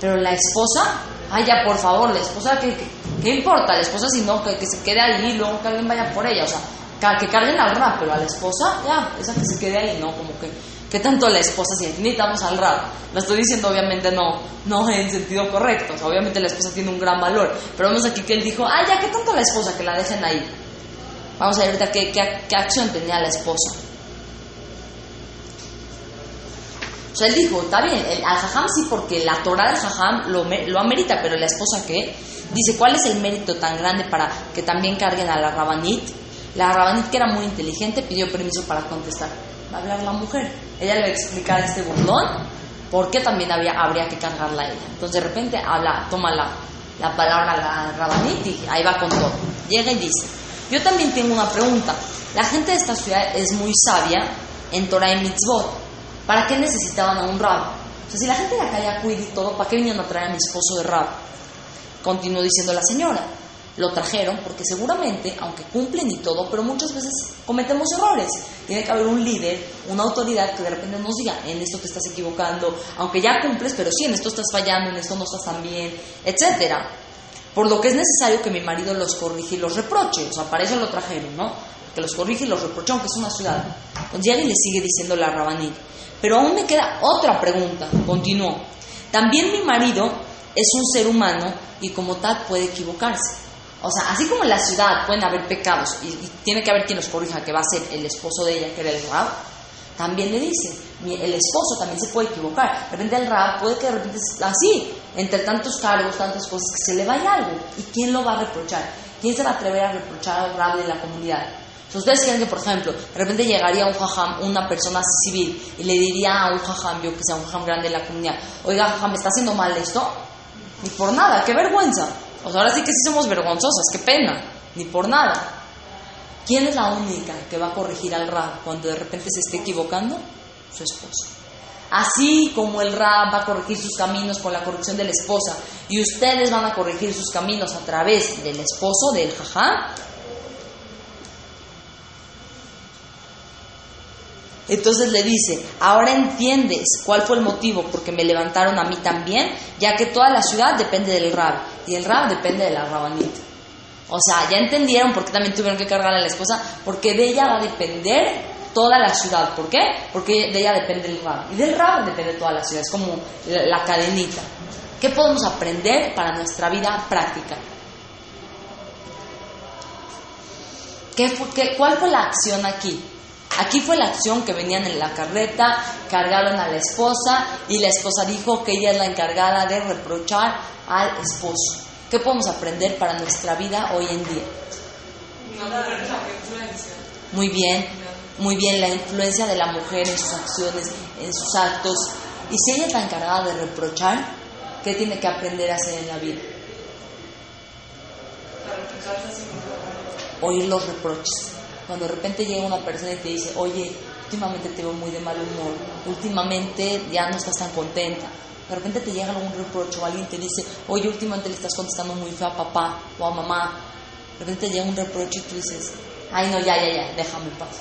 pero 0.00 0.16
la 0.16 0.32
esposa, 0.32 1.00
ay 1.30 1.44
ya 1.44 1.64
por 1.66 1.76
favor, 1.76 2.12
la 2.12 2.20
esposa, 2.20 2.58
¿qué, 2.58 2.76
qué, 3.22 3.36
importa? 3.36 3.74
La 3.74 3.80
esposa 3.80 4.06
si 4.08 4.22
no, 4.22 4.42
que, 4.42 4.56
que, 4.56 4.66
se 4.66 4.82
quede 4.82 5.00
ahí 5.00 5.34
luego 5.34 5.60
que 5.60 5.68
alguien 5.68 5.88
vaya 5.88 6.12
por 6.12 6.26
ella, 6.26 6.44
o 6.44 6.46
sea, 6.46 7.18
que 7.18 7.28
carguen 7.28 7.58
al 7.58 7.74
rabo, 7.76 7.96
pero 8.00 8.12
a 8.12 8.18
la 8.18 8.24
esposa, 8.24 8.80
ya, 8.84 9.14
esa 9.18 9.34
que 9.34 9.44
se 9.44 9.58
quede 9.58 9.78
ahí, 9.78 9.98
no, 10.00 10.14
como 10.16 10.38
que 10.38 10.50
¿Qué 10.90 11.00
tanto 11.00 11.28
la 11.28 11.40
esposa 11.40 11.74
si 11.78 11.86
necesitamos 11.86 12.42
al 12.42 12.56
rab? 12.56 12.80
Lo 13.12 13.20
estoy 13.20 13.36
diciendo 13.38 13.68
obviamente 13.68 14.10
no, 14.10 14.40
no 14.64 14.88
en 14.88 15.10
sentido 15.10 15.50
correcto. 15.50 15.94
Obviamente 16.06 16.40
la 16.40 16.46
esposa 16.46 16.70
tiene 16.72 16.88
un 16.88 16.98
gran 16.98 17.20
valor. 17.20 17.54
Pero 17.76 17.90
vemos 17.90 18.06
aquí 18.06 18.22
que 18.22 18.34
él 18.34 18.42
dijo, 18.42 18.64
ah, 18.64 18.86
ya, 18.88 18.98
¿qué 18.98 19.08
tanto 19.08 19.34
la 19.34 19.42
esposa? 19.42 19.76
Que 19.76 19.84
la 19.84 19.98
dejen 19.98 20.24
ahí. 20.24 20.42
Vamos 21.38 21.56
a 21.56 21.60
ver 21.60 21.68
ahorita 21.68 21.92
qué, 21.92 22.10
qué, 22.10 22.56
acción 22.56 22.88
tenía 22.88 23.20
la 23.20 23.28
esposa. 23.28 23.74
O 27.12 27.16
sea, 27.16 27.28
él 27.28 27.34
dijo, 27.34 27.60
está 27.62 27.82
bien, 27.82 28.04
el, 28.08 28.24
al 28.24 28.36
jajam 28.36 28.66
sí, 28.74 28.86
porque 28.88 29.24
la 29.24 29.42
Torah 29.42 29.72
del 29.72 29.80
jajam 29.80 30.30
lo, 30.30 30.44
lo 30.44 30.80
amerita, 30.80 31.20
pero 31.20 31.36
la 31.36 31.46
esposa 31.46 31.84
qué? 31.86 32.14
Dice, 32.54 32.78
¿cuál 32.78 32.94
es 32.94 33.04
el 33.06 33.20
mérito 33.20 33.56
tan 33.56 33.76
grande 33.76 34.04
para 34.04 34.30
que 34.54 34.62
también 34.62 34.96
carguen 34.96 35.28
a 35.28 35.38
la 35.38 35.50
rabanit? 35.50 36.02
La 36.54 36.72
rabanit, 36.72 37.10
que 37.10 37.16
era 37.18 37.26
muy 37.26 37.44
inteligente, 37.44 38.02
pidió 38.02 38.30
permiso 38.32 38.64
para 38.66 38.82
contestar. 38.82 39.28
Va 39.72 39.78
a 39.78 39.80
hablar 39.82 40.02
la 40.02 40.12
mujer. 40.12 40.50
Ella 40.80 40.94
le 40.94 41.00
va 41.00 41.06
a 41.06 41.10
explicar 41.10 41.60
a 41.60 41.64
este 41.64 41.82
burlón 41.82 42.26
por 42.90 43.10
qué 43.10 43.20
también 43.20 43.52
había, 43.52 43.72
habría 43.72 44.08
que 44.08 44.18
cargarla 44.18 44.62
a 44.62 44.66
ella. 44.66 44.80
Entonces 44.92 45.22
de 45.22 45.28
repente 45.28 45.58
habla, 45.58 46.06
toma 46.10 46.34
la, 46.34 46.48
la 47.00 47.14
palabra 47.14 47.56
la 47.56 47.92
rabanit 47.96 48.46
y 48.46 48.66
ahí 48.68 48.82
va 48.82 48.98
con 48.98 49.08
todo. 49.10 49.30
Llega 49.68 49.92
y 49.92 49.96
dice, 49.96 50.26
yo 50.70 50.82
también 50.82 51.12
tengo 51.12 51.34
una 51.34 51.48
pregunta. 51.50 51.94
La 52.34 52.44
gente 52.44 52.70
de 52.72 52.76
esta 52.76 52.94
ciudad 52.94 53.36
es 53.36 53.52
muy 53.52 53.72
sabia 53.74 54.28
en 54.72 54.88
Torah 54.88 55.12
y 55.12 55.20
Mitzvot. 55.20 55.88
¿Para 56.26 56.46
qué 56.46 56.58
necesitaban 56.58 57.18
a 57.18 57.24
un 57.24 57.38
rab? 57.38 57.62
O 57.62 58.10
sea, 58.10 58.20
si 58.20 58.26
la 58.26 58.34
gente 58.34 58.54
de 58.54 58.60
acá 58.60 58.80
ya 58.80 59.00
cuida 59.00 59.20
y 59.20 59.30
todo, 59.34 59.56
¿para 59.56 59.68
qué 59.68 59.76
vinieron 59.76 60.04
a 60.04 60.08
traer 60.08 60.28
a 60.28 60.30
mi 60.30 60.36
esposo 60.36 60.76
de 60.76 60.82
rab? 60.84 61.06
Continuó 62.02 62.42
diciendo 62.42 62.72
la 62.72 62.82
señora. 62.82 63.20
Lo 63.78 63.92
trajeron 63.92 64.38
porque 64.42 64.64
seguramente, 64.64 65.36
aunque 65.40 65.62
cumplen 65.64 66.10
y 66.10 66.16
todo, 66.16 66.50
pero 66.50 66.62
muchas 66.62 66.92
veces 66.92 67.12
cometemos 67.46 67.86
errores. 67.96 68.28
Tiene 68.66 68.84
que 68.84 68.90
haber 68.90 69.06
un 69.06 69.24
líder, 69.24 69.64
una 69.88 70.02
autoridad 70.02 70.54
que 70.56 70.64
de 70.64 70.70
repente 70.70 70.98
nos 70.98 71.14
diga, 71.14 71.38
en 71.46 71.62
esto 71.62 71.78
te 71.78 71.86
estás 71.86 72.02
equivocando, 72.10 72.76
aunque 72.96 73.20
ya 73.20 73.40
cumples, 73.40 73.74
pero 73.76 73.90
sí, 73.92 74.04
en 74.04 74.14
esto 74.14 74.28
estás 74.30 74.46
fallando, 74.52 74.90
en 74.90 74.96
esto 74.96 75.14
no 75.14 75.22
estás 75.24 75.44
tan 75.44 75.62
bien, 75.62 75.94
etcétera. 76.24 76.90
Por 77.54 77.68
lo 77.68 77.80
que 77.80 77.88
es 77.88 77.94
necesario 77.94 78.42
que 78.42 78.50
mi 78.50 78.60
marido 78.60 78.94
los 78.94 79.14
corrija 79.14 79.54
y 79.54 79.58
los 79.58 79.76
reproche. 79.76 80.28
O 80.28 80.32
sea, 80.32 80.44
para 80.44 80.64
eso 80.64 80.76
lo 80.76 80.88
trajeron, 80.88 81.36
¿no? 81.36 81.52
Que 81.94 82.00
los 82.00 82.14
corrige 82.14 82.44
y 82.44 82.48
los 82.48 82.60
reproche, 82.60 82.92
aunque 82.92 83.06
es 83.06 83.16
una 83.16 83.30
ciudad. 83.30 83.64
Entonces 83.96 84.24
ya 84.24 84.34
le 84.36 84.52
sigue 84.54 84.80
diciendo 84.80 85.16
la 85.16 85.30
rabanil. 85.30 85.72
Pero 86.20 86.38
aún 86.38 86.54
me 86.54 86.66
queda 86.66 86.98
otra 87.02 87.40
pregunta. 87.40 87.88
Continuó. 88.06 88.56
También 89.10 89.52
mi 89.52 89.62
marido 89.62 90.06
es 90.54 90.68
un 90.74 90.86
ser 90.86 91.06
humano 91.06 91.52
y 91.80 91.90
como 91.90 92.16
tal 92.16 92.44
puede 92.48 92.64
equivocarse. 92.64 93.47
O 93.82 93.90
sea, 93.90 94.10
así 94.12 94.26
como 94.26 94.42
en 94.42 94.50
la 94.50 94.58
ciudad 94.58 95.06
pueden 95.06 95.22
haber 95.24 95.46
pecados 95.46 95.98
y, 96.02 96.08
tiene 96.44 96.62
que 96.62 96.70
haber 96.70 96.84
quien 96.84 96.96
los 96.96 97.06
corrija, 97.08 97.44
que 97.44 97.52
va 97.52 97.60
a 97.60 97.64
ser 97.64 97.82
el 97.92 98.04
esposo 98.04 98.44
de 98.44 98.58
ella, 98.58 98.74
que 98.74 98.80
era 98.80 98.90
el 98.90 99.02
Rab, 99.08 99.28
también 99.96 100.32
le 100.32 100.40
dice, 100.40 100.76
el 101.04 101.34
esposo 101.34 101.76
también 101.78 102.00
se 102.00 102.08
puede 102.08 102.28
equivocar. 102.28 102.88
De 102.90 102.96
repente 102.96 103.16
el 103.16 103.26
Rab 103.26 103.60
puede 103.60 103.76
que 103.78 103.86
de 103.86 103.92
repente 103.92 104.18
así, 104.42 104.92
entre 105.16 105.40
tantos 105.40 105.76
cargos, 105.76 106.16
tantas 106.16 106.46
cosas, 106.46 106.68
se 106.84 106.94
le 106.94 107.04
vaya 107.04 107.34
algo. 107.34 107.52
¿Y 107.76 107.82
quién 107.82 108.12
lo 108.12 108.24
va 108.24 108.34
a 108.34 108.40
reprochar? 108.40 108.82
¿Quién 109.20 109.36
se 109.36 109.42
va 109.42 109.50
a 109.50 109.54
atrever 109.54 109.84
a 109.84 109.92
reprochar 109.92 110.50
al 110.50 110.56
Rab 110.56 110.78
de 110.78 110.88
la 110.88 111.00
comunidad? 111.00 111.46
Si 111.90 111.96
ustedes 111.96 112.20
creen 112.20 112.38
que, 112.38 112.46
por 112.46 112.58
ejemplo, 112.58 112.92
de 112.92 113.18
repente 113.18 113.46
llegaría 113.46 113.86
un 113.86 113.94
jajam, 113.94 114.42
una 114.42 114.68
persona 114.68 115.00
civil, 115.24 115.74
y 115.78 115.84
le 115.84 115.94
diría 115.94 116.42
a 116.42 116.52
un 116.52 116.58
jajam, 116.58 117.02
yo 117.02 117.16
que 117.16 117.24
sea 117.24 117.36
un 117.36 117.44
jajam 117.44 117.64
grande 117.64 117.88
de 117.88 117.98
la 117.98 118.06
comunidad, 118.06 118.34
oiga, 118.64 118.90
jajam, 118.90 119.10
¿me 119.10 119.16
está 119.16 119.30
haciendo 119.30 119.54
mal 119.54 119.74
esto? 119.76 120.06
Ni 120.82 120.90
por 120.90 121.12
nada, 121.12 121.42
qué 121.44 121.54
vergüenza. 121.54 122.08
O 122.44 122.50
sea, 122.50 122.60
ahora 122.60 122.74
sí 122.74 122.82
que 122.82 122.92
sí 122.92 122.98
somos 123.04 123.28
vergonzosas, 123.28 123.84
qué 123.92 123.98
pena, 123.98 124.42
ni 124.74 124.84
por 124.84 125.08
nada. 125.08 125.58
¿Quién 126.46 126.66
es 126.66 126.74
la 126.74 126.92
única 126.92 127.34
que 127.50 127.58
va 127.58 127.68
a 127.68 127.74
corregir 127.74 128.14
al 128.14 128.26
Rab 128.26 128.62
cuando 128.64 128.88
de 128.88 128.94
repente 128.94 129.26
se 129.30 129.40
esté 129.40 129.58
equivocando? 129.58 130.16
Su 130.74 130.82
esposo. 130.82 131.26
Así 131.90 132.52
como 132.54 132.80
el 132.80 132.92
Rab 132.92 133.32
va 133.34 133.42
a 133.42 133.44
corregir 133.44 133.76
sus 133.76 133.96
caminos 133.96 134.38
con 134.38 134.52
la 134.52 134.62
corrección 134.62 134.96
de 134.96 135.04
la 135.04 135.10
esposa 135.10 135.56
y 135.88 136.00
ustedes 136.00 136.50
van 136.50 136.64
a 136.64 136.74
corregir 136.74 137.12
sus 137.14 137.30
caminos 137.30 137.74
a 137.74 137.80
través 137.80 138.42
del 138.42 138.60
esposo, 138.60 139.10
del 139.12 139.34
jajá, 139.34 139.94
Entonces 144.68 145.10
le 145.10 145.22
dice, 145.22 145.64
ahora 145.80 146.12
entiendes 146.12 146.84
cuál 147.04 147.22
fue 147.22 147.36
el 147.36 147.42
motivo 147.42 147.84
porque 147.90 148.12
me 148.12 148.24
levantaron 148.24 148.78
a 148.78 148.84
mí 148.84 148.96
también, 148.96 149.50
ya 149.78 149.96
que 149.96 150.06
toda 150.06 150.30
la 150.30 150.42
ciudad 150.42 150.76
depende 150.76 151.12
del 151.12 151.32
rab 151.32 151.54
y 151.86 151.94
el 151.94 152.04
rab 152.04 152.28
depende 152.28 152.64
de 152.64 152.70
la 152.70 152.84
rabanita. 152.84 153.40
O 154.10 154.18
sea, 154.20 154.48
ya 154.50 154.58
entendieron 154.58 155.12
por 155.12 155.24
qué 155.24 155.32
también 155.32 155.54
tuvieron 155.54 155.78
que 155.78 155.86
cargar 155.86 156.14
a 156.14 156.20
la 156.20 156.26
esposa, 156.26 156.62
porque 156.84 157.14
de 157.14 157.28
ella 157.28 157.46
va 157.46 157.58
a 157.58 157.62
depender 157.62 158.58
toda 158.74 158.98
la 158.98 159.12
ciudad. 159.14 159.54
¿Por 159.54 159.68
qué? 159.68 159.80
Porque 160.12 160.50
de 160.52 160.60
ella 160.60 160.72
depende 160.72 161.08
el 161.08 161.20
rab 161.22 161.52
y 161.52 161.56
del 161.56 161.76
rab 161.76 162.04
depende 162.04 162.34
toda 162.34 162.52
la 162.52 162.64
ciudad, 162.64 162.82
es 162.82 162.90
como 162.90 163.16
la, 163.46 163.84
cadenita. 163.84 164.42
¿Qué 165.00 165.10
podemos 165.10 165.44
aprender 165.44 166.14
para 166.14 166.34
nuestra 166.34 166.68
vida 166.68 167.04
práctica? 167.08 167.56
¿Qué, 171.16 171.74
¿Cuál 171.76 171.98
fue 171.98 172.10
la 172.10 172.22
acción 172.24 172.64
aquí? 172.64 173.02
Aquí 173.58 173.80
fue 173.80 173.96
la 173.96 174.06
acción 174.06 174.44
que 174.44 174.52
venían 174.52 174.86
en 174.86 175.00
la 175.00 175.12
carreta, 175.12 175.84
cargaron 176.08 176.56
a 176.60 176.68
la 176.68 176.76
esposa 176.76 177.44
y 177.68 177.80
la 177.80 177.88
esposa 177.88 178.24
dijo 178.24 178.62
que 178.62 178.70
ella 178.70 178.92
es 178.92 178.98
la 178.98 179.06
encargada 179.06 179.66
de 179.66 179.80
reprochar 179.80 180.60
al 180.86 181.10
esposo. 181.20 181.82
¿Qué 182.08 182.20
podemos 182.20 182.46
aprender 182.46 182.96
para 182.98 183.18
nuestra 183.18 183.56
vida 183.56 183.94
hoy 183.96 184.06
en 184.08 184.24
día? 184.28 184.44
Muy 187.32 187.48
bien, 187.48 187.84
muy 188.38 188.54
bien, 188.54 188.80
la 188.80 188.90
influencia 188.90 189.44
de 189.44 189.56
la 189.56 189.72
mujer 189.72 190.08
en 190.08 190.16
sus 190.16 190.34
acciones, 190.34 190.92
en 191.20 191.34
sus 191.34 191.52
actos. 191.56 191.96
Y 192.52 192.56
si 192.56 192.76
ella 192.76 192.86
es 192.86 192.92
la 192.92 193.02
encargada 193.02 193.42
de 193.42 193.54
reprochar, 193.54 194.24
¿qué 194.84 194.94
tiene 194.94 195.18
que 195.18 195.26
aprender 195.26 195.72
a 195.72 195.74
hacer 195.74 195.98
en 195.98 196.06
la 196.06 196.18
vida? 196.18 196.40
Oír 200.42 200.66
los 200.66 200.86
reproches 200.86 201.57
cuando 201.88 202.06
de 202.06 202.14
repente 202.14 202.44
llega 202.44 202.66
una 202.66 202.84
persona 202.84 203.12
y 203.12 203.16
te 203.16 203.30
dice, 203.30 203.52
oye, 203.56 203.90
últimamente 204.24 204.68
te 204.68 204.82
veo 204.82 204.92
muy 204.92 205.10
de 205.10 205.20
mal 205.20 205.36
humor, 205.36 205.72
últimamente 206.06 207.02
ya 207.10 207.30
no 207.30 207.38
estás 207.38 207.54
tan 207.56 207.70
contenta. 207.70 208.26
De 208.68 208.74
repente 208.74 209.00
te 209.00 209.10
llega 209.10 209.30
algún 209.30 209.50
reproche 209.54 209.98
o 209.98 210.04
alguien 210.04 210.26
te 210.26 210.36
dice, 210.36 210.62
oye, 210.88 211.08
últimamente 211.08 211.48
le 211.48 211.54
estás 211.54 211.74
contestando 211.74 212.14
muy 212.14 212.30
feo 212.30 212.48
a 212.48 212.56
papá 212.56 213.00
o 213.18 213.24
a 213.24 213.30
mamá. 213.30 213.80
De 214.38 214.44
repente 214.44 214.68
te 214.68 214.72
llega 214.74 214.84
un 214.84 214.94
reproche 214.94 215.38
y 215.38 215.42
tú 215.42 215.56
dices, 215.56 215.92
ay 216.30 216.50
no, 216.50 216.60
ya, 216.60 216.76
ya, 216.76 216.92
ya, 216.94 217.14
déjame 217.16 217.46
en 217.46 217.56
paz. 217.56 217.76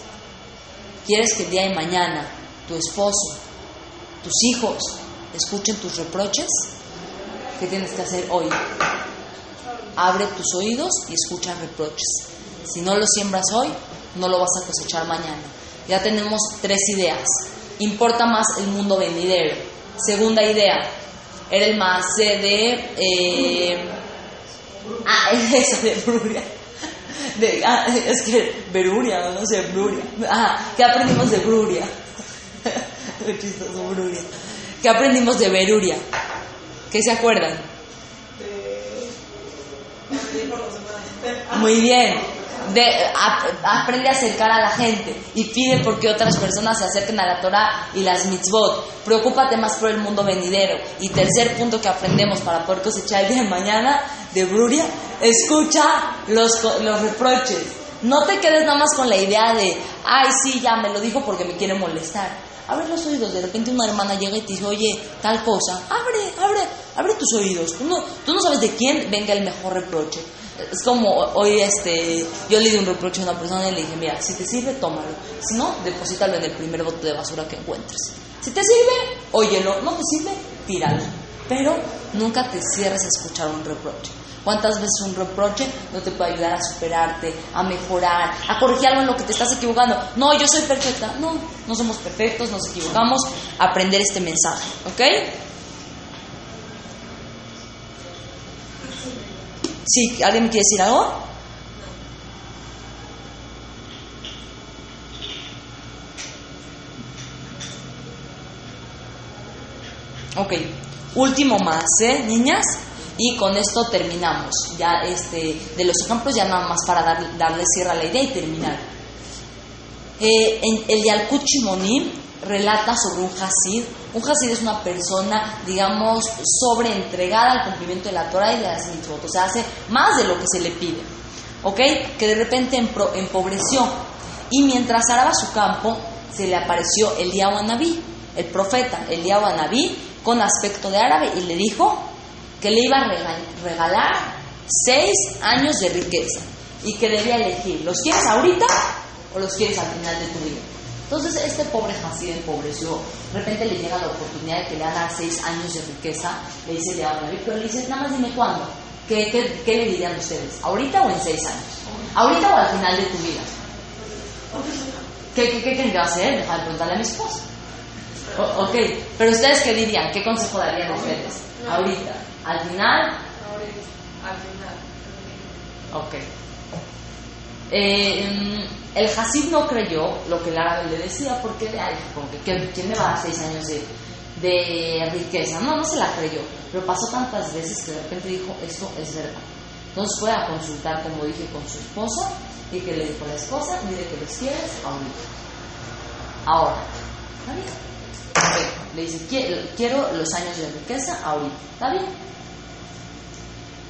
¿Quieres 1.05 1.33
que 1.33 1.43
el 1.43 1.49
día 1.49 1.67
de 1.67 1.75
mañana 1.75 2.25
tu 2.65 2.75
esposo, 2.75 3.37
tus 4.23 4.33
hijos 4.43 4.77
escuchen 5.33 5.75
tus 5.77 5.97
reproches? 5.97 6.47
¿Qué 7.59 7.67
tienes 7.67 7.91
que 7.91 8.03
hacer 8.03 8.25
hoy? 8.31 8.47
Abre 9.97 10.27
tus 10.27 10.55
oídos 10.55 10.91
y 11.09 11.13
escucha 11.13 11.53
reproches. 11.55 12.07
Si 12.63 12.81
no 12.81 12.95
lo 12.95 13.05
siembras 13.05 13.45
hoy, 13.53 13.67
no 14.19 14.27
lo 14.27 14.39
vas 14.39 14.49
a 14.61 14.65
cosechar 14.65 15.07
mañana. 15.07 15.41
Ya 15.87 16.01
tenemos 16.01 16.39
tres 16.61 16.79
ideas. 16.89 17.25
Importa 17.79 18.25
más 18.25 18.45
el 18.59 18.67
mundo 18.67 18.97
venidero. 18.97 19.55
Segunda 19.97 20.43
idea, 20.43 20.77
era 21.49 21.65
el 21.65 21.77
más 21.77 22.05
de... 22.17 22.71
Eh, 22.97 23.89
ah, 25.05 25.31
eso 25.53 25.81
de 25.81 25.95
Bruria. 25.95 26.43
Ah, 27.65 27.85
es 27.87 28.21
que 28.23 28.63
Beruria, 28.71 29.29
no 29.31 29.45
sé, 29.45 29.61
Bruria. 29.73 30.03
Ah, 30.29 30.59
¿qué 30.75 30.83
aprendimos 30.83 31.29
de 31.31 31.37
Bruria? 31.37 31.85
Qué 33.25 33.39
chistoso, 33.39 33.89
Bruria. 33.89 34.21
¿Qué 34.81 34.89
aprendimos 34.89 35.39
de 35.39 35.49
Beruria? 35.49 35.97
¿Qué 36.91 37.01
se 37.01 37.11
acuerdan? 37.11 37.57
Muy 41.59 41.81
bien 41.81 42.36
aprende 43.63 44.09
a 44.09 44.11
acercar 44.11 44.51
a 44.51 44.61
la 44.61 44.69
gente 44.71 45.15
y 45.35 45.45
pide 45.45 45.81
porque 45.83 46.09
otras 46.09 46.37
personas 46.37 46.77
se 46.77 46.85
acerquen 46.85 47.19
a 47.19 47.25
la 47.25 47.41
Torah 47.41 47.89
y 47.93 48.01
las 48.01 48.25
mitzvot. 48.25 49.03
Preocúpate 49.05 49.57
más 49.57 49.77
por 49.77 49.89
el 49.89 49.97
mundo 49.97 50.23
venidero. 50.23 50.77
Y 50.99 51.09
tercer 51.09 51.55
punto 51.57 51.79
que 51.79 51.87
aprendemos 51.87 52.39
para 52.41 52.65
poder 52.65 52.81
cosechar 52.81 53.23
el 53.23 53.33
día 53.33 53.43
de 53.43 53.49
mañana 53.49 54.01
de 54.33 54.45
Bruria, 54.45 54.85
escucha 55.21 55.83
los, 56.27 56.63
los 56.81 57.01
reproches. 57.01 57.77
No 58.03 58.23
te 58.25 58.39
quedes 58.39 58.65
nada 58.65 58.77
más 58.77 58.93
con 58.95 59.09
la 59.09 59.17
idea 59.17 59.53
de, 59.53 59.75
ay, 60.05 60.29
sí, 60.43 60.59
ya 60.59 60.75
me 60.75 60.89
lo 60.89 60.99
dijo 60.99 61.21
porque 61.21 61.45
me 61.45 61.57
quiere 61.57 61.73
molestar. 61.73 62.29
Abre 62.67 62.87
los 62.89 63.05
oídos, 63.05 63.33
de 63.33 63.41
repente 63.41 63.71
una 63.71 63.87
hermana 63.87 64.15
llega 64.15 64.37
y 64.37 64.41
te 64.41 64.53
dice, 64.53 64.65
oye, 64.65 64.99
tal 65.21 65.41
cosa, 65.43 65.81
abre, 65.89 66.19
abre, 66.43 66.59
abre 66.97 67.15
tus 67.15 67.33
oídos. 67.39 67.71
Tú 67.77 67.85
no, 67.85 68.03
tú 68.25 68.33
no 68.33 68.41
sabes 68.41 68.59
de 68.59 68.71
quién 68.71 69.09
venga 69.09 69.33
el 69.33 69.45
mejor 69.45 69.73
reproche. 69.73 70.19
Es 70.71 70.83
como 70.83 71.09
hoy 71.09 71.61
este, 71.61 72.25
yo 72.49 72.59
le 72.59 72.69
di 72.69 72.77
un 72.77 72.85
reproche 72.85 73.21
a 73.21 73.23
una 73.23 73.39
persona 73.39 73.69
y 73.69 73.75
le 73.75 73.81
dije, 73.81 73.95
mira, 73.95 74.21
si 74.21 74.33
te 74.33 74.45
sirve, 74.45 74.73
tómalo. 74.73 75.07
Si 75.47 75.55
no, 75.55 75.75
deposítalo 75.83 76.35
en 76.35 76.43
el 76.43 76.51
primer 76.51 76.83
bote 76.83 77.07
de 77.07 77.13
basura 77.13 77.47
que 77.47 77.55
encuentres. 77.55 77.97
Si 78.41 78.51
te 78.51 78.61
sirve, 78.63 79.21
óyelo. 79.31 79.81
No 79.81 79.91
te 79.93 80.01
sirve, 80.03 80.31
tíralo. 80.65 81.01
Pero 81.47 81.75
nunca 82.13 82.49
te 82.49 82.59
cierres 82.61 83.03
a 83.03 83.07
escuchar 83.07 83.47
un 83.47 83.63
reproche. 83.63 84.11
¿Cuántas 84.43 84.75
veces 84.75 85.01
un 85.03 85.15
reproche 85.15 85.67
no 85.93 85.99
te 85.99 86.11
puede 86.11 86.33
ayudar 86.33 86.53
a 86.53 86.63
superarte, 86.63 87.33
a 87.53 87.63
mejorar, 87.63 88.33
a 88.47 88.57
corregir 88.59 88.87
algo 88.87 89.01
en 89.01 89.07
lo 89.07 89.17
que 89.17 89.23
te 89.23 89.33
estás 89.33 89.51
equivocando? 89.53 89.97
No, 90.15 90.37
yo 90.39 90.47
soy 90.47 90.61
perfecta. 90.61 91.15
No, 91.19 91.33
no 91.67 91.75
somos 91.75 91.97
perfectos, 91.97 92.49
nos 92.49 92.65
equivocamos. 92.69 93.19
Aprender 93.59 93.99
este 93.99 94.21
mensaje, 94.21 94.69
¿ok? 94.85 95.01
Sí, 99.87 100.21
¿alguien 100.21 100.43
me 100.45 100.49
quiere 100.49 100.65
decir 100.69 100.81
algo? 100.81 101.27
Ok, 110.35 110.53
último 111.15 111.57
más, 111.59 111.85
¿eh, 112.03 112.23
niñas? 112.27 112.63
Y 113.17 113.35
con 113.37 113.55
esto 113.57 113.87
terminamos. 113.89 114.51
Ya 114.77 115.01
este, 115.03 115.59
de 115.75 115.85
los 115.85 115.95
ejemplos 116.05 116.35
ya 116.35 116.45
nada 116.45 116.67
más 116.67 116.77
para 116.85 117.01
dar, 117.01 117.37
darle 117.37 117.63
cierre 117.65 117.91
a 117.91 117.95
la 117.95 118.05
idea 118.05 118.23
y 118.23 118.27
terminar. 118.27 118.77
Eh, 120.19 120.59
en 120.61 120.83
el 120.87 121.03
Yalkut 121.03 121.43
Shimonim 121.43 122.11
relata 122.47 122.95
sobre 122.95 123.23
un 123.23 123.31
Hasid. 123.31 123.83
Un 124.13 124.21
Hasid 124.21 124.49
es 124.49 124.61
una 124.61 124.81
persona, 124.83 125.61
digamos, 125.65 126.25
sobreentregada 126.43 127.51
al 127.51 127.65
cumplimiento 127.65 128.09
de 128.09 128.15
la 128.15 128.29
Torah 128.29 128.53
y 128.53 128.57
de 128.57 128.67
las 128.67 128.87
mitzvot. 128.87 129.23
O 129.23 129.29
sea, 129.29 129.45
hace 129.45 129.63
más 129.89 130.17
de 130.17 130.23
lo 130.25 130.39
que 130.39 130.45
se 130.51 130.59
le 130.59 130.71
pide. 130.71 131.01
¿Ok? 131.63 131.77
Que 132.17 132.27
de 132.27 132.35
repente 132.35 132.77
empobreció. 132.77 133.87
Y 134.49 134.63
mientras 134.63 135.09
araba 135.09 135.33
su 135.33 135.51
campo, 135.51 135.97
se 136.33 136.47
le 136.47 136.55
apareció 136.55 137.17
el 137.17 137.39
Anabí, 137.41 138.01
el 138.35 138.45
profeta, 138.45 139.05
el 139.09 139.29
Anabí, 139.31 139.97
con 140.23 140.41
aspecto 140.41 140.89
de 140.89 140.97
árabe, 140.97 141.31
y 141.35 141.41
le 141.41 141.55
dijo 141.55 141.97
que 142.61 142.71
le 142.71 142.81
iba 142.81 142.97
a 142.97 143.63
regalar 143.63 144.37
seis 144.67 145.15
años 145.41 145.79
de 145.79 145.89
riqueza 145.89 146.41
y 146.83 146.93
que 146.95 147.09
debía 147.09 147.35
elegir, 147.35 147.81
¿los 147.81 148.01
quieres 148.01 148.25
ahorita 148.25 148.65
o 149.35 149.39
los 149.39 149.53
quieres 149.55 149.77
al 149.77 149.87
final 149.87 150.19
de 150.19 150.25
tu 150.27 150.39
vida? 150.39 150.59
Entonces 151.09 151.41
este 151.41 151.63
pobre 151.65 151.93
Hasid 152.03 152.31
empobreció, 152.31 152.99
de 153.31 153.39
repente 153.39 153.65
le 153.65 153.77
llega 153.77 153.97
la 153.97 154.07
oportunidad 154.07 154.59
de 154.59 154.67
que 154.67 154.75
le 154.75 154.83
haga 154.83 155.09
seis 155.09 155.41
años 155.43 155.73
de 155.73 155.81
riqueza, 155.81 156.33
le 156.67 156.73
dice 156.73 156.95
le 156.95 157.37
pero 157.45 157.55
le 157.57 157.63
dice, 157.63 157.87
nada 157.87 158.03
más 158.03 158.11
dime 158.11 158.29
cuándo, 158.35 158.67
¿Qué, 159.07 159.31
qué, 159.65 159.77
le 159.77 159.85
dirían 159.85 160.17
ustedes? 160.17 160.59
¿Ahorita 160.61 161.01
o 161.01 161.09
en 161.09 161.19
seis 161.21 161.45
años? 161.45 161.63
¿Ahorita 162.13 162.53
o 162.53 162.57
al 162.57 162.67
final 162.67 162.97
de 162.97 163.03
tu 163.03 163.17
vida? 163.19 163.41
¿Qué, 165.33 165.49
qué, 165.49 165.63
qué 165.63 165.73
creen 165.75 165.91
que 165.91 165.97
va 165.97 166.03
a 166.03 166.07
hacer? 166.07 166.37
Dejar 166.39 166.57
de 166.57 166.61
preguntarle 166.63 166.93
a 166.93 166.97
mi 166.97 167.03
esposa. 167.03 167.39
ok, 168.37 168.75
pero 169.17 169.31
ustedes 169.31 169.61
qué 169.61 169.73
dirían? 169.73 170.11
¿Qué 170.11 170.23
consejo 170.25 170.57
darían 170.57 170.91
ustedes? 170.91 171.41
Ahorita. 171.69 172.15
¿Al 172.43 172.59
final? 172.67 173.01
Al 174.25 174.35
final. 174.35 174.75
Ok. 175.93 176.15
Eh, 177.71 178.67
el 178.95 179.07
Hasid 179.07 179.51
no 179.51 179.67
creyó 179.67 180.17
lo 180.29 180.41
que 180.43 180.49
el 180.49 180.57
árabe 180.57 180.89
le 180.91 180.97
decía 180.99 181.39
porque, 181.41 181.67
¿quién 182.43 182.89
me 182.89 182.95
va 182.95 183.09
a 183.09 183.13
dar 183.13 183.21
seis 183.21 183.39
años 183.39 183.65
de, 183.67 183.83
de 184.41 185.09
riqueza? 185.11 185.59
No, 185.59 185.75
no 185.75 185.83
se 185.83 185.97
la 185.97 186.11
creyó. 186.13 186.41
Pero 186.71 186.85
pasó 186.85 187.07
tantas 187.11 187.53
veces 187.53 187.83
que 187.83 187.91
de 187.91 188.01
repente 188.03 188.27
dijo, 188.29 188.55
esto 188.65 188.91
es 188.99 189.15
verdad. 189.15 189.41
Entonces 189.89 190.19
fue 190.19 190.31
a 190.31 190.47
consultar, 190.47 191.03
como 191.03 191.25
dije, 191.25 191.45
con 191.51 191.61
su 191.67 191.79
esposa 191.79 192.31
y 192.71 192.79
que 192.79 192.95
le 192.95 193.07
dijo 193.07 193.25
a 193.25 193.27
la 193.29 193.35
esposa, 193.35 193.79
mire 193.89 194.03
que 194.07 194.17
los 194.17 194.37
quieres 194.37 194.71
ahorita. 194.83 195.23
Ahora, 196.45 196.77
¿está 197.39 197.53
bien? 197.53 197.87
Le 198.95 199.01
dice, 199.03 199.25
quiero 199.75 200.11
los 200.13 200.33
años 200.33 200.57
de 200.57 200.71
riqueza 200.71 201.19
ahorita. 201.23 201.55
¿Está 201.73 201.91
bien? 201.91 202.05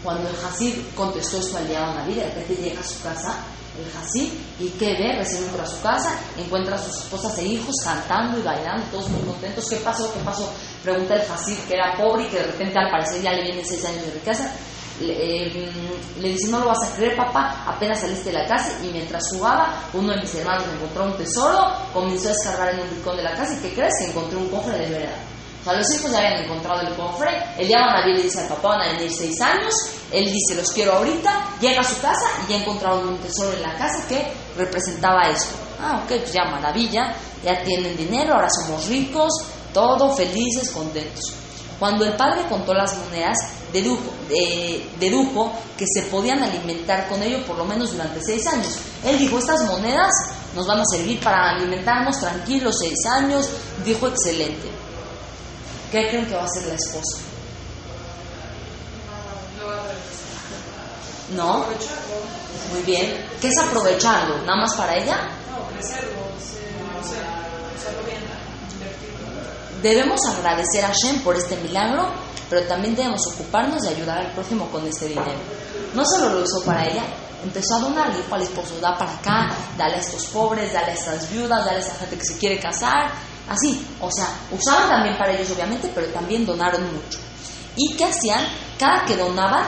Cuando 0.04 0.30
el 0.30 0.36
Hasid 0.36 0.76
contestó 0.96 1.40
esto 1.40 1.58
al 1.58 1.68
día 1.68 1.80
de 2.06 2.16
de 2.16 2.24
repente 2.24 2.56
llega 2.56 2.82
a 2.82 2.84
su 2.84 3.02
casa 3.02 3.36
el 3.78 3.98
Hasid 3.98 4.32
y 4.60 4.70
¿qué 4.80 4.94
ve? 4.94 5.16
Recién 5.18 5.44
entra 5.44 5.64
a 5.64 5.68
su 5.68 5.82
casa, 5.82 6.18
encuentra 6.38 6.76
a 6.76 6.78
sus 6.80 6.98
esposas 6.98 7.38
e 7.38 7.46
hijos 7.46 7.76
cantando 7.84 8.40
y 8.40 8.42
bailando, 8.42 8.84
todos 8.92 9.10
muy 9.10 9.22
contentos. 9.22 9.66
¿Qué 9.70 9.78
pasó? 9.78 10.12
¿Qué 10.14 10.20
pasó? 10.22 10.52
Pregunta 10.84 11.16
el 11.16 11.22
Hasid, 11.22 11.58
que 11.68 11.76
era 11.76 11.96
pobre 11.96 12.24
y 12.24 12.28
que 12.28 12.38
de 12.38 12.46
repente 12.46 12.80
al 12.80 12.90
parecer 12.90 13.22
ya 13.22 13.34
le 13.34 13.44
vienen 13.44 13.66
seis 13.66 13.86
años 13.86 14.06
de 14.06 14.12
riqueza. 14.12 14.52
Le, 15.00 15.14
eh, 15.14 15.72
le, 16.20 16.30
dice, 16.30 16.48
no 16.48 16.60
lo 16.60 16.70
vas 16.70 16.84
a 16.84 16.96
creer, 16.96 17.16
papá, 17.16 17.66
apenas 17.68 18.00
saliste 18.00 18.32
de 18.32 18.40
la 18.40 18.48
casa 18.48 18.80
y 18.84 18.88
mientras 18.88 19.30
jugaba, 19.30 19.84
uno 19.94 20.12
de 20.12 20.22
mis 20.22 20.34
hermanos 20.34 20.64
encontró 20.74 21.06
un 21.06 21.18
tesoro, 21.18 21.72
comenzó 21.94 22.30
a 22.30 22.32
escarbar 22.32 22.74
en 22.74 22.80
un 22.80 22.90
rincón 22.90 23.16
de 23.16 23.22
la 23.22 23.36
casa 23.36 23.54
y 23.54 23.58
¿qué 23.58 23.76
crees? 23.76 23.94
Que 24.00 24.08
encontró 24.08 24.40
un 24.40 24.50
cofre 24.50 24.76
de 24.76 24.90
verdad 24.90 25.37
los 25.74 25.86
hijos 25.94 26.12
ya 26.12 26.20
habían 26.20 26.44
encontrado 26.44 26.82
el 26.82 26.96
cofre, 26.96 27.32
él 27.58 27.68
llama 27.68 27.98
a 27.98 28.00
David 28.02 28.20
y 28.20 28.24
dice 28.24 28.42
al 28.42 28.48
papá, 28.48 28.70
van 28.70 28.82
a 28.82 28.94
venir 28.94 29.12
seis 29.12 29.40
años, 29.42 29.74
él 30.12 30.26
dice, 30.32 30.56
los 30.56 30.72
quiero 30.72 30.94
ahorita, 30.94 31.58
llega 31.60 31.82
a 31.82 31.84
su 31.84 32.00
casa 32.02 32.28
y 32.46 32.52
ya 32.52 32.58
encontraron 32.58 33.08
un 33.08 33.18
tesoro 33.18 33.54
en 33.54 33.64
la 33.64 33.76
casa 33.76 34.08
que 34.08 34.32
representaba 34.56 35.30
esto. 35.30 35.56
Ah, 35.80 36.02
ok, 36.04 36.08
pues 36.08 36.34
ya 36.34 36.46
maravilla, 36.46 37.16
ya 37.44 37.62
tienen 37.64 37.96
dinero, 37.98 38.34
ahora 38.34 38.50
somos 38.50 38.88
ricos, 38.88 39.32
todo 39.74 40.16
felices, 40.16 40.72
contentos. 40.72 41.34
Cuando 41.80 42.06
el 42.06 42.14
padre 42.14 42.48
contó 42.50 42.74
las 42.74 42.98
monedas, 42.98 43.38
dedujo, 43.72 44.02
eh, 44.30 44.88
que 45.78 45.86
se 45.86 46.04
podían 46.04 46.42
alimentar 46.42 47.08
con 47.08 47.22
ello 47.22 47.46
por 47.46 47.58
lo 47.58 47.66
menos 47.66 47.92
durante 47.92 48.20
seis 48.22 48.48
años. 48.48 48.80
Él 49.06 49.20
dijo, 49.20 49.38
estas 49.38 49.64
monedas 49.68 50.12
nos 50.56 50.66
van 50.66 50.80
a 50.80 50.86
servir 50.86 51.20
para 51.20 51.52
alimentarnos 51.52 52.20
tranquilos 52.20 52.78
seis 52.80 52.98
años. 53.06 53.48
Dijo, 53.86 54.08
excelente. 54.08 54.87
¿Qué 55.92 56.08
creen 56.10 56.26
que 56.26 56.36
va 56.36 56.42
a 56.42 56.46
hacer 56.46 56.68
la 56.68 56.76
esposa? 56.76 57.22
¿No? 61.36 61.66
Muy 62.74 62.82
bien. 62.86 63.26
¿Qué 63.42 63.48
es 63.48 63.58
aprovecharlo? 63.58 64.38
¿Nada 64.40 64.62
más 64.62 64.76
para 64.76 64.96
ella? 64.96 65.30
No, 65.52 65.68
crecerlo, 65.74 66.18
Debemos 69.82 70.20
agradecer 70.26 70.84
a 70.84 70.92
Shem 70.92 71.22
por 71.22 71.36
este 71.36 71.56
milagro, 71.58 72.12
pero 72.50 72.66
también 72.68 72.96
debemos 72.96 73.22
ocuparnos 73.28 73.84
de 73.84 73.90
ayudar 73.90 74.18
al 74.18 74.32
prójimo 74.34 74.70
con 74.72 74.86
este 74.88 75.08
dinero. 75.08 75.40
No 75.94 76.04
solo 76.04 76.34
lo 76.34 76.44
usó 76.44 76.66
para 76.66 76.86
ella, 76.86 77.04
empezó 77.44 77.76
a 77.76 77.80
donar, 77.80 78.16
dijo 78.16 78.34
al 78.34 78.42
esposo, 78.42 78.80
da 78.82 78.98
para 78.98 79.14
acá, 79.14 79.56
dale 79.78 79.96
a 79.96 80.00
estos 80.00 80.26
pobres, 80.28 80.74
dale 80.74 80.92
a 80.92 80.94
estas 80.94 81.30
viudas, 81.32 81.64
dale 81.64 81.78
a 81.78 81.80
esta 81.80 81.96
gente 81.96 82.18
que 82.18 82.26
se 82.26 82.38
quiere 82.38 82.60
casar, 82.60 83.12
Así, 83.50 83.86
o 84.02 84.10
sea, 84.12 84.28
usaban 84.52 84.90
también 84.90 85.18
para 85.18 85.34
ellos 85.34 85.50
obviamente, 85.52 85.90
pero 85.94 86.08
también 86.08 86.46
donaron 86.46 86.84
mucho. 86.84 87.20
¿Y 87.76 87.96
qué 87.96 88.06
hacían? 88.06 88.46
Cada 88.78 89.06
que 89.06 89.16
donaban, 89.16 89.66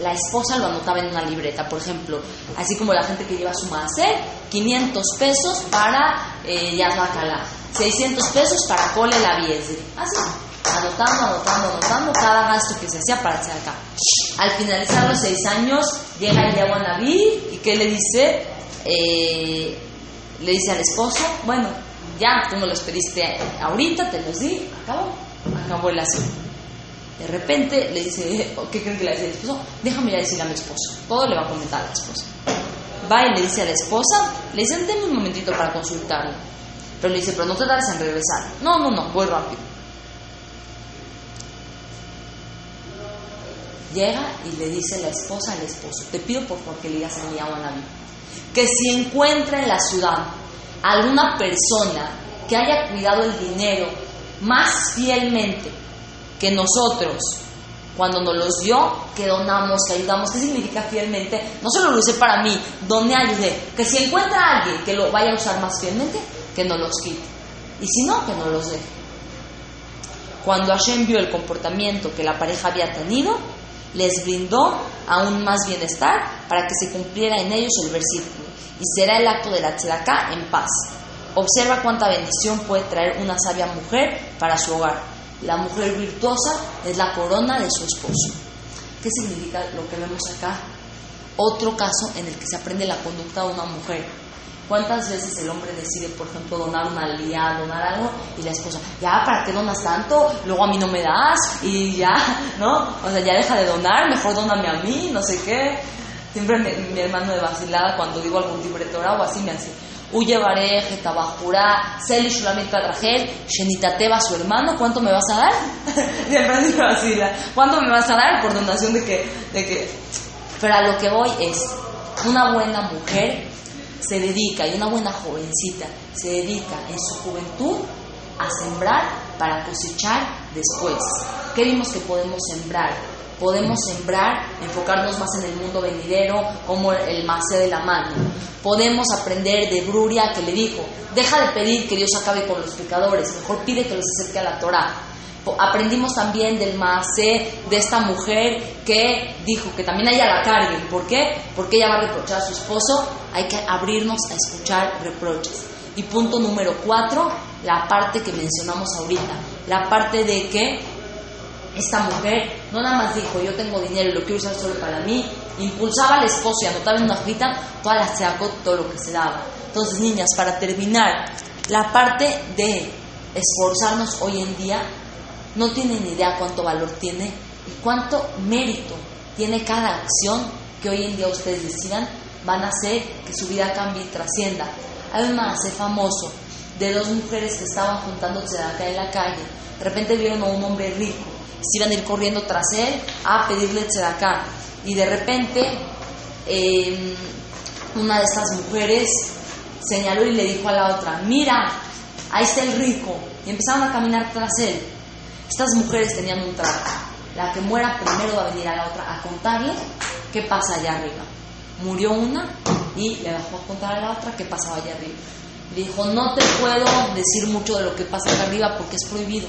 la 0.00 0.12
esposa 0.12 0.58
lo 0.58 0.66
anotaba 0.66 0.98
en 0.98 1.06
una 1.06 1.22
libreta, 1.22 1.68
por 1.68 1.80
ejemplo, 1.80 2.20
así 2.56 2.76
como 2.76 2.92
la 2.92 3.04
gente 3.04 3.24
que 3.26 3.36
lleva 3.36 3.52
su 3.54 3.66
maaser, 3.66 4.18
500 4.50 5.02
pesos 5.18 5.62
para 5.70 6.40
eh, 6.44 6.76
Yazbakala, 6.76 7.44
600 7.72 8.28
pesos 8.28 8.58
para 8.68 8.92
Cole 8.92 9.18
la 9.20 9.36
Así, 9.36 10.16
anotando, 10.64 11.26
anotando, 11.26 11.68
anotando 11.68 12.12
cada 12.12 12.48
gasto 12.48 12.80
que 12.80 12.90
se 12.90 12.98
hacía 12.98 13.22
para 13.22 13.38
hacer 13.38 13.52
acá. 13.52 13.74
Al 14.38 14.50
finalizar 14.52 15.08
los 15.08 15.20
seis 15.20 15.46
años, 15.46 15.86
llega 16.18 16.48
el 16.48 16.54
Naví 16.56 17.50
y 17.52 17.56
¿qué 17.58 17.76
le 17.76 17.86
dice? 17.86 18.46
Eh, 18.84 19.78
le 20.40 20.50
dice 20.50 20.72
al 20.72 20.80
esposo, 20.80 21.24
bueno, 21.44 21.68
ya 22.18 22.42
tú 22.48 22.56
me 22.56 22.66
los 22.66 22.80
pediste 22.80 23.38
ahorita, 23.60 24.10
te 24.10 24.20
los 24.22 24.38
di, 24.38 24.68
acabó, 24.82 25.12
acabó 25.64 25.90
el 25.90 25.98
asunto. 25.98 26.32
De 27.18 27.26
repente 27.26 27.90
le 27.92 28.04
dice, 28.04 28.54
¿qué 28.72 28.82
creen 28.82 28.98
que 28.98 29.04
le 29.04 29.12
dice 29.12 29.26
el 29.26 29.32
esposo? 29.32 29.60
Déjame 29.82 30.10
ir 30.10 30.16
a 30.16 30.20
decirle 30.20 30.42
a 30.42 30.46
mi 30.46 30.54
esposo. 30.54 30.98
Todo 31.08 31.26
le 31.28 31.36
va 31.36 31.42
a 31.42 31.48
comentar 31.48 31.82
a 31.82 31.86
la 31.86 31.92
esposa. 31.92 32.24
Va 33.10 33.26
y 33.26 33.34
le 33.34 33.42
dice 33.42 33.62
a 33.62 33.64
la 33.66 33.72
esposa, 33.72 34.32
le 34.54 34.62
dice, 34.62 34.84
denme 34.84 35.04
un 35.04 35.14
momentito 35.16 35.52
para 35.52 35.72
consultarlo. 35.72 36.32
Pero 37.00 37.12
le 37.12 37.20
dice, 37.20 37.32
pero 37.32 37.46
no 37.46 37.54
te 37.54 37.66
tardes 37.66 37.88
en 37.90 37.98
regresar. 37.98 38.46
No, 38.62 38.78
no, 38.78 38.90
no, 38.90 39.12
voy 39.12 39.26
rápido. 39.26 39.60
Llega 43.94 44.32
y 44.44 44.56
le 44.56 44.70
dice 44.70 45.00
la 45.00 45.08
esposa 45.08 45.52
al 45.52 45.60
esposo, 45.60 46.04
te 46.10 46.18
pido 46.18 46.42
por 46.46 46.58
favor 46.58 46.80
que 46.80 46.88
le 46.88 46.96
digas 46.96 47.16
a 47.16 47.30
mi 47.30 47.36
Naví 47.36 47.80
que 48.52 48.66
si 48.66 48.88
encuentra 48.90 49.62
en 49.62 49.68
la 49.68 49.78
ciudad 49.78 50.26
alguna 50.84 51.36
persona 51.38 52.10
que 52.46 52.56
haya 52.56 52.90
cuidado 52.90 53.22
el 53.22 53.38
dinero 53.38 53.88
más 54.42 54.92
fielmente 54.94 55.70
que 56.38 56.50
nosotros 56.50 57.16
cuando 57.96 58.20
nos 58.20 58.36
los 58.36 58.58
dio, 58.60 58.92
que 59.14 59.26
donamos, 59.26 59.80
que 59.86 59.94
ayudamos. 59.94 60.30
¿Qué 60.30 60.40
significa 60.40 60.82
fielmente? 60.82 61.40
No 61.62 61.70
solo 61.70 61.92
lo 61.92 61.98
usé 61.98 62.14
para 62.14 62.42
mí, 62.42 62.58
doné, 62.88 63.14
ayudé. 63.14 63.56
Que 63.76 63.84
si 63.84 64.04
encuentra 64.04 64.38
a 64.38 64.58
alguien 64.58 64.84
que 64.84 64.94
lo 64.94 65.10
vaya 65.12 65.30
a 65.30 65.36
usar 65.36 65.60
más 65.60 65.80
fielmente, 65.80 66.18
que 66.54 66.64
no 66.64 66.76
los 66.76 66.92
quite. 67.02 67.22
Y 67.80 67.86
si 67.86 68.02
no, 68.04 68.26
que 68.26 68.34
no 68.34 68.46
los 68.46 68.68
deje. 68.68 68.82
Cuando 70.44 70.72
Hashem 70.72 71.06
vio 71.06 71.18
el 71.18 71.30
comportamiento 71.30 72.12
que 72.14 72.24
la 72.24 72.36
pareja 72.36 72.68
había 72.68 72.92
tenido, 72.92 73.38
les 73.94 74.24
brindó 74.24 74.76
aún 75.06 75.44
más 75.44 75.60
bienestar 75.68 76.46
para 76.48 76.66
que 76.66 76.74
se 76.78 76.92
cumpliera 76.92 77.36
en 77.40 77.52
ellos 77.52 77.72
el 77.84 77.90
versículo 77.90 78.43
y 78.80 78.82
será 78.96 79.18
el 79.18 79.26
acto 79.26 79.50
de 79.50 79.60
la 79.60 79.76
tzedakah 79.76 80.32
en 80.32 80.50
paz. 80.50 80.68
Observa 81.34 81.82
cuánta 81.82 82.08
bendición 82.08 82.60
puede 82.60 82.84
traer 82.84 83.20
una 83.20 83.36
sabia 83.38 83.66
mujer 83.66 84.34
para 84.38 84.56
su 84.56 84.74
hogar. 84.74 85.00
La 85.42 85.56
mujer 85.56 85.92
virtuosa 85.94 86.54
es 86.84 86.96
la 86.96 87.12
corona 87.12 87.58
de 87.58 87.70
su 87.70 87.84
esposo. 87.84 88.32
¿Qué 89.02 89.10
significa 89.10 89.62
lo 89.74 89.88
que 89.88 89.96
vemos 89.96 90.20
acá? 90.36 90.56
Otro 91.36 91.76
caso 91.76 92.12
en 92.16 92.26
el 92.26 92.34
que 92.34 92.46
se 92.46 92.56
aprende 92.56 92.86
la 92.86 92.96
conducta 92.98 93.42
de 93.42 93.52
una 93.52 93.64
mujer. 93.64 94.04
¿Cuántas 94.68 95.10
veces 95.10 95.36
el 95.38 95.50
hombre 95.50 95.72
decide, 95.74 96.08
por 96.10 96.26
ejemplo, 96.26 96.56
donar 96.56 96.86
una 96.90 97.06
lía, 97.16 97.58
donar 97.58 97.82
algo, 97.82 98.10
y 98.38 98.42
la 98.42 98.52
esposa, 98.52 98.78
ya, 98.98 99.22
¿para 99.24 99.44
qué 99.44 99.52
donas 99.52 99.82
tanto? 99.82 100.32
Luego 100.46 100.64
a 100.64 100.68
mí 100.68 100.78
no 100.78 100.86
me 100.86 101.02
das, 101.02 101.38
y 101.62 101.96
ya, 101.96 102.14
¿no? 102.58 102.94
O 103.04 103.10
sea, 103.10 103.20
ya 103.20 103.34
deja 103.34 103.56
de 103.56 103.66
donar, 103.66 104.08
mejor 104.08 104.34
doname 104.34 104.68
a 104.68 104.82
mí, 104.82 105.10
no 105.12 105.22
sé 105.22 105.38
qué. 105.44 105.78
Siempre 106.34 106.58
mi, 106.58 107.00
hermano 107.00 107.32
de 107.32 107.40
vacilada, 107.40 107.96
cuando 107.96 108.20
digo 108.20 108.38
algún 108.38 108.60
libretora 108.60 109.12
o 109.12 109.22
así, 109.22 109.38
me 109.38 109.52
hace, 109.52 109.70
Uye 110.10 110.36
Bareje, 110.36 110.96
Tabajura, 110.96 111.96
Seli 112.04 112.28
Shulamit 112.28 112.68
Padragel, 112.68 113.30
Shenitateba, 113.46 114.20
su 114.20 114.34
hermano, 114.34 114.76
¿cuánto 114.76 115.00
me 115.00 115.12
vas 115.12 115.30
a 115.32 115.36
dar? 115.36 115.52
Siempre 116.28 116.60
me 116.60 116.76
vacila, 116.76 117.32
¿cuánto 117.54 117.80
me 117.80 117.88
vas 117.88 118.10
a 118.10 118.16
dar 118.16 118.42
por 118.42 118.52
donación 118.52 118.94
de 118.94 119.04
que, 119.04 119.30
de. 119.52 119.88
Pero 120.60 120.74
a 120.74 120.82
lo 120.82 120.98
que 120.98 121.08
voy 121.08 121.30
es, 121.38 121.56
una 122.26 122.52
buena 122.52 122.80
mujer 122.82 123.46
se 124.00 124.18
dedica, 124.18 124.66
y 124.66 124.74
una 124.74 124.86
buena 124.86 125.12
jovencita 125.12 125.86
se 126.14 126.30
dedica 126.30 126.74
en 126.90 126.98
su 126.98 127.14
juventud 127.22 127.78
a 128.40 128.48
sembrar 128.50 129.04
para 129.38 129.64
cosechar 129.64 130.26
después. 130.52 130.98
¿Qué 131.54 131.62
vimos 131.62 131.92
que 131.92 132.00
podemos 132.00 132.40
sembrar? 132.50 133.13
Podemos 133.44 133.78
sembrar, 133.86 134.46
enfocarnos 134.62 135.18
más 135.18 135.28
en 135.38 135.50
el 135.50 135.56
mundo 135.56 135.82
venidero, 135.82 136.40
como 136.66 136.94
el 136.94 137.26
macé 137.26 137.58
de 137.58 137.68
la 137.68 137.80
mano. 137.80 138.10
Podemos 138.62 139.06
aprender 139.20 139.68
de 139.68 139.82
Bruria 139.82 140.32
que 140.34 140.40
le 140.40 140.52
dijo, 140.52 140.82
deja 141.14 141.42
de 141.42 141.52
pedir 141.52 141.86
que 141.86 141.94
Dios 141.94 142.08
acabe 142.22 142.46
con 142.46 142.62
los 142.62 142.70
pecadores, 142.70 143.34
mejor 143.40 143.58
pide 143.66 143.86
que 143.86 143.96
los 143.96 144.04
acerque 144.18 144.38
a 144.38 144.44
la 144.44 144.58
Torah 144.58 144.94
aprendimos 145.58 146.14
también 146.14 146.58
del 146.58 146.78
Maasé 146.78 147.60
de 147.68 147.76
esta 147.76 148.00
mujer 148.00 148.80
que 148.86 149.34
dijo 149.44 149.68
que 149.76 149.84
también 149.84 150.14
ella 150.14 150.36
la 150.36 150.42
carguen. 150.42 150.80
¿Por 150.88 151.06
qué? 151.06 151.36
Porque 151.54 151.76
ella 151.76 151.88
va 151.88 151.94
a 151.96 152.06
reprochar 152.06 152.38
a 152.38 152.46
su 152.46 152.52
esposo. 152.52 153.06
Hay 153.34 153.46
que 153.46 153.58
abrirnos 153.68 154.20
a 154.30 154.34
escuchar 154.34 155.02
reproches. 155.02 155.66
Y 155.96 156.02
punto 156.04 156.38
número 156.38 156.74
cuatro, 156.82 157.30
la 157.62 157.86
parte 157.86 158.22
que 158.22 158.32
mencionamos 158.32 158.88
ahorita. 158.98 159.34
La 159.68 159.86
parte 159.90 160.24
de 160.24 160.48
que 160.48 160.93
esta 161.76 162.00
mujer 162.00 162.52
no 162.72 162.80
nada 162.82 162.96
más 162.98 163.14
dijo 163.14 163.40
yo 163.42 163.54
tengo 163.54 163.80
dinero 163.80 164.10
y 164.10 164.12
lo 164.12 164.20
quiero 164.20 164.36
usar 164.36 164.54
solo 164.54 164.74
para 164.74 165.00
mí, 165.00 165.24
impulsaba 165.58 166.16
al 166.16 166.26
esposo 166.26 166.58
y 166.62 166.66
anotaba 166.66 166.98
en 166.98 167.04
una 167.04 167.20
hojita 167.20 167.60
toda 167.82 167.96
la 167.96 168.16
sacó 168.16 168.48
todo 168.64 168.76
lo 168.76 168.90
que 168.90 168.98
se 168.98 169.12
daba. 169.12 169.42
Entonces, 169.66 169.98
niñas, 169.98 170.28
para 170.36 170.58
terminar, 170.58 171.24
la 171.68 171.92
parte 171.92 172.42
de 172.56 172.90
esforzarnos 173.34 174.22
hoy 174.22 174.40
en 174.40 174.56
día 174.56 174.80
no 175.56 175.70
tienen 175.72 176.06
idea 176.06 176.36
cuánto 176.38 176.62
valor 176.62 176.90
tiene 177.00 177.26
y 177.26 177.82
cuánto 177.82 178.24
mérito 178.46 178.94
tiene 179.36 179.64
cada 179.64 179.96
acción 179.96 180.46
que 180.82 180.90
hoy 180.90 181.04
en 181.04 181.16
día 181.16 181.28
ustedes 181.28 181.62
decidan 181.64 182.08
van 182.44 182.62
a 182.62 182.68
hacer 182.68 183.02
que 183.26 183.34
su 183.34 183.48
vida 183.48 183.72
cambie 183.72 184.02
y 184.02 184.06
trascienda. 184.06 184.66
Hay 185.12 185.24
un 185.24 185.40
hace 185.40 185.70
famoso 185.70 186.30
de 186.78 186.92
dos 186.92 187.08
mujeres 187.08 187.56
que 187.56 187.64
estaban 187.64 187.98
juntándose 188.02 188.58
acá 188.58 188.86
en 188.86 188.96
la 188.96 189.10
calle. 189.10 189.42
De 189.78 189.84
repente 189.84 190.16
vieron 190.16 190.42
a 190.42 190.46
un 190.46 190.62
hombre 190.62 190.90
rico. 190.98 191.33
Se 191.70 191.78
iban 191.78 191.90
a 191.90 191.94
ir 191.94 192.04
corriendo 192.04 192.42
tras 192.42 192.66
él 192.76 193.00
a 193.24 193.48
pedirle 193.48 193.86
acá. 194.04 194.44
Y 194.84 194.94
de 194.94 195.06
repente 195.06 195.60
em, 196.46 197.14
una 197.96 198.18
de 198.18 198.24
estas 198.24 198.44
mujeres 198.56 199.08
señaló 199.80 200.24
y 200.24 200.32
le 200.32 200.44
dijo 200.44 200.68
a 200.68 200.72
la 200.72 200.96
otra, 200.96 201.22
mira, 201.26 201.72
ahí 202.30 202.44
está 202.44 202.62
el 202.62 202.72
rico. 202.72 203.16
Y 203.46 203.50
empezaron 203.50 203.82
a 203.82 203.92
caminar 203.92 204.32
tras 204.32 204.50
él. 204.60 204.80
Estas 205.48 205.74
mujeres 205.76 206.14
tenían 206.16 206.42
un 206.42 206.54
trato. 206.54 206.90
La 207.36 207.52
que 207.52 207.60
muera 207.60 207.98
primero 207.98 208.36
va 208.36 208.46
a 208.46 208.50
venir 208.50 208.68
a 208.68 208.76
la 208.76 208.86
otra 208.86 209.14
a 209.14 209.22
contarle 209.22 209.72
qué 210.32 210.42
pasa 210.42 210.76
allá 210.76 210.96
arriba. 210.96 211.24
Murió 211.82 212.12
una 212.12 212.48
y 212.96 213.16
le 213.16 213.32
bajó 213.32 213.56
a 213.56 213.66
contar 213.66 213.94
a 213.96 214.00
la 214.00 214.10
otra 214.12 214.36
qué 214.36 214.44
pasaba 214.44 214.76
allá 214.76 214.94
arriba. 214.94 215.14
Le 215.74 215.82
dijo, 215.82 216.04
no 216.06 216.34
te 216.34 216.42
puedo 216.60 216.86
decir 217.14 217.48
mucho 217.48 217.76
de 217.78 217.84
lo 217.84 217.96
que 217.96 218.04
pasa 218.04 218.30
allá 218.30 218.44
arriba 218.44 218.76
porque 218.78 218.96
es 218.96 219.08
prohibido. 219.08 219.48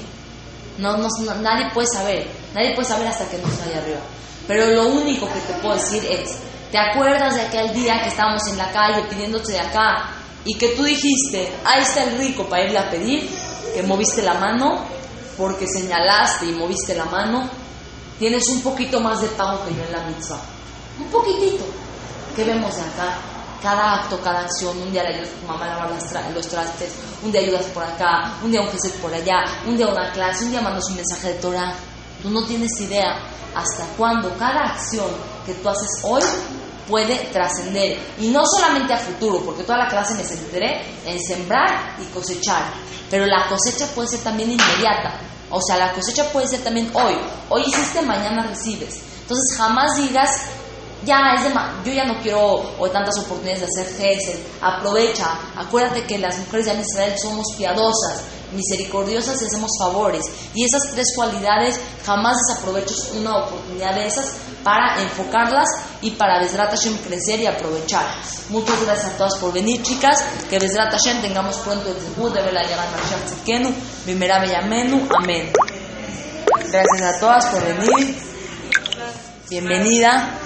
No, 0.78 0.96
no, 0.96 1.08
nadie 1.40 1.70
puede 1.72 1.86
saber, 1.86 2.28
nadie 2.54 2.74
puede 2.74 2.88
saber 2.88 3.08
hasta 3.08 3.28
que 3.28 3.38
no 3.38 3.48
esté 3.48 3.70
allá 3.70 3.82
arriba. 3.82 4.00
Pero 4.46 4.66
lo 4.66 4.88
único 4.88 5.26
que 5.26 5.40
te 5.40 5.54
puedo 5.60 5.74
decir 5.74 6.04
es, 6.04 6.36
¿te 6.70 6.78
acuerdas 6.78 7.34
de 7.34 7.42
aquel 7.42 7.72
día 7.72 8.02
que 8.02 8.08
estábamos 8.08 8.42
en 8.48 8.58
la 8.58 8.70
calle 8.70 9.02
pidiéndote 9.08 9.52
de 9.52 9.60
acá 9.60 10.10
y 10.44 10.54
que 10.54 10.68
tú 10.70 10.84
dijiste, 10.84 11.52
ahí 11.64 11.82
está 11.82 12.04
el 12.04 12.18
rico 12.18 12.44
para 12.44 12.64
irle 12.64 12.78
a 12.78 12.90
pedir, 12.90 13.28
que 13.74 13.82
moviste 13.82 14.22
la 14.22 14.34
mano 14.34 14.96
porque 15.36 15.66
señalaste 15.66 16.46
y 16.46 16.52
moviste 16.52 16.94
la 16.94 17.04
mano, 17.04 17.48
tienes 18.18 18.42
un 18.48 18.62
poquito 18.62 19.00
más 19.00 19.20
de 19.20 19.28
pago 19.28 19.64
que 19.66 19.74
yo 19.74 19.82
en 19.84 19.92
la 19.92 20.02
mitzvah. 20.06 20.40
Un 20.98 21.08
poquitito. 21.08 21.64
¿Qué 22.34 22.44
vemos 22.44 22.74
de 22.74 22.82
acá? 22.82 23.18
Cada 23.62 23.94
acto, 24.00 24.20
cada 24.20 24.40
acción, 24.40 24.80
un 24.80 24.92
día 24.92 25.02
le 25.02 25.14
ayudas 25.14 25.28
a 25.30 25.40
tu 25.40 25.46
mamá 25.46 25.64
a 25.64 25.68
lavar 25.68 25.90
los 26.34 26.48
trastes, 26.48 26.92
un 27.22 27.32
día 27.32 27.40
ayudas 27.40 27.64
por 27.66 27.82
acá, 27.82 28.34
un 28.42 28.50
día 28.50 28.60
un 28.60 28.68
jefe 28.68 28.90
por 29.00 29.12
allá, 29.12 29.44
un 29.66 29.76
día 29.76 29.88
una 29.88 30.12
clase, 30.12 30.44
un 30.44 30.50
día 30.50 30.60
mandas 30.60 30.84
un 30.88 30.96
mensaje 30.96 31.28
de 31.28 31.34
Torah. 31.34 31.74
Tú 32.22 32.30
no 32.30 32.44
tienes 32.44 32.70
idea 32.80 33.16
hasta 33.54 33.84
cuándo 33.96 34.32
cada 34.38 34.72
acción 34.72 35.06
que 35.44 35.54
tú 35.54 35.68
haces 35.68 35.88
hoy 36.02 36.22
puede 36.88 37.16
trascender. 37.32 37.98
Y 38.18 38.28
no 38.28 38.42
solamente 38.46 38.92
a 38.92 38.98
futuro, 38.98 39.40
porque 39.44 39.62
toda 39.62 39.78
la 39.78 39.88
clase 39.88 40.14
me 40.14 40.24
centré 40.24 40.82
en 41.04 41.18
sembrar 41.20 41.96
y 42.00 42.04
cosechar. 42.12 42.64
Pero 43.10 43.26
la 43.26 43.48
cosecha 43.48 43.86
puede 43.94 44.08
ser 44.08 44.20
también 44.20 44.50
inmediata. 44.50 45.20
O 45.50 45.60
sea, 45.62 45.76
la 45.76 45.92
cosecha 45.92 46.24
puede 46.32 46.48
ser 46.48 46.60
también 46.62 46.90
hoy. 46.94 47.14
Hoy 47.48 47.62
hiciste, 47.66 48.02
mañana 48.02 48.46
recibes. 48.46 49.00
Entonces 49.22 49.56
jamás 49.56 49.96
digas, 49.96 50.30
ya 51.06 51.34
es 51.36 51.44
de 51.44 51.50
yo 51.84 51.92
ya 51.92 52.04
no 52.04 52.20
quiero 52.20 52.62
o 52.78 52.90
tantas 52.90 53.16
oportunidades 53.18 53.60
de 53.60 53.66
hacer 53.66 53.96
gesed. 53.96 54.38
Aprovecha. 54.60 55.38
Acuérdate 55.56 56.04
que 56.04 56.18
las 56.18 56.36
mujeres 56.38 56.66
de 56.66 56.80
Israel 56.80 57.14
somos 57.22 57.46
piadosas 57.56 58.24
misericordiosas 58.52 59.40
y 59.40 59.46
hacemos 59.46 59.70
favores. 59.78 60.24
Y 60.54 60.64
esas 60.64 60.90
tres 60.92 61.06
cualidades 61.14 61.80
jamás 62.04 62.36
desaproveches 62.46 63.12
una 63.14 63.44
oportunidad 63.44 63.94
de 63.94 64.06
esas 64.06 64.34
para 64.62 65.00
enfocarlas 65.00 65.68
y 66.02 66.10
para 66.12 66.40
Besrat 66.40 66.70
Hashem 66.70 66.96
crecer 66.98 67.40
y 67.40 67.46
aprovechar. 67.46 68.04
Muchas 68.48 68.84
gracias 68.84 69.14
a 69.14 69.16
todas 69.16 69.36
por 69.38 69.52
venir, 69.52 69.82
chicas. 69.82 70.24
Que 70.50 70.58
Besrat 70.58 70.92
Hashem 70.92 71.22
tengamos 71.22 71.56
pronto 71.58 71.88
el 71.88 71.94
debut 71.94 72.32
de 72.32 72.42
Bela 72.42 72.62
Yagan 72.62 72.88
Tzidkenu, 73.26 73.72
Bimera 74.04 74.40
Bellamenu. 74.40 75.08
Amén. 75.16 75.52
Gracias 76.68 77.02
a 77.02 77.20
todas 77.20 77.46
por 77.46 77.64
venir. 77.64 78.16
Bienvenida. 79.48 80.40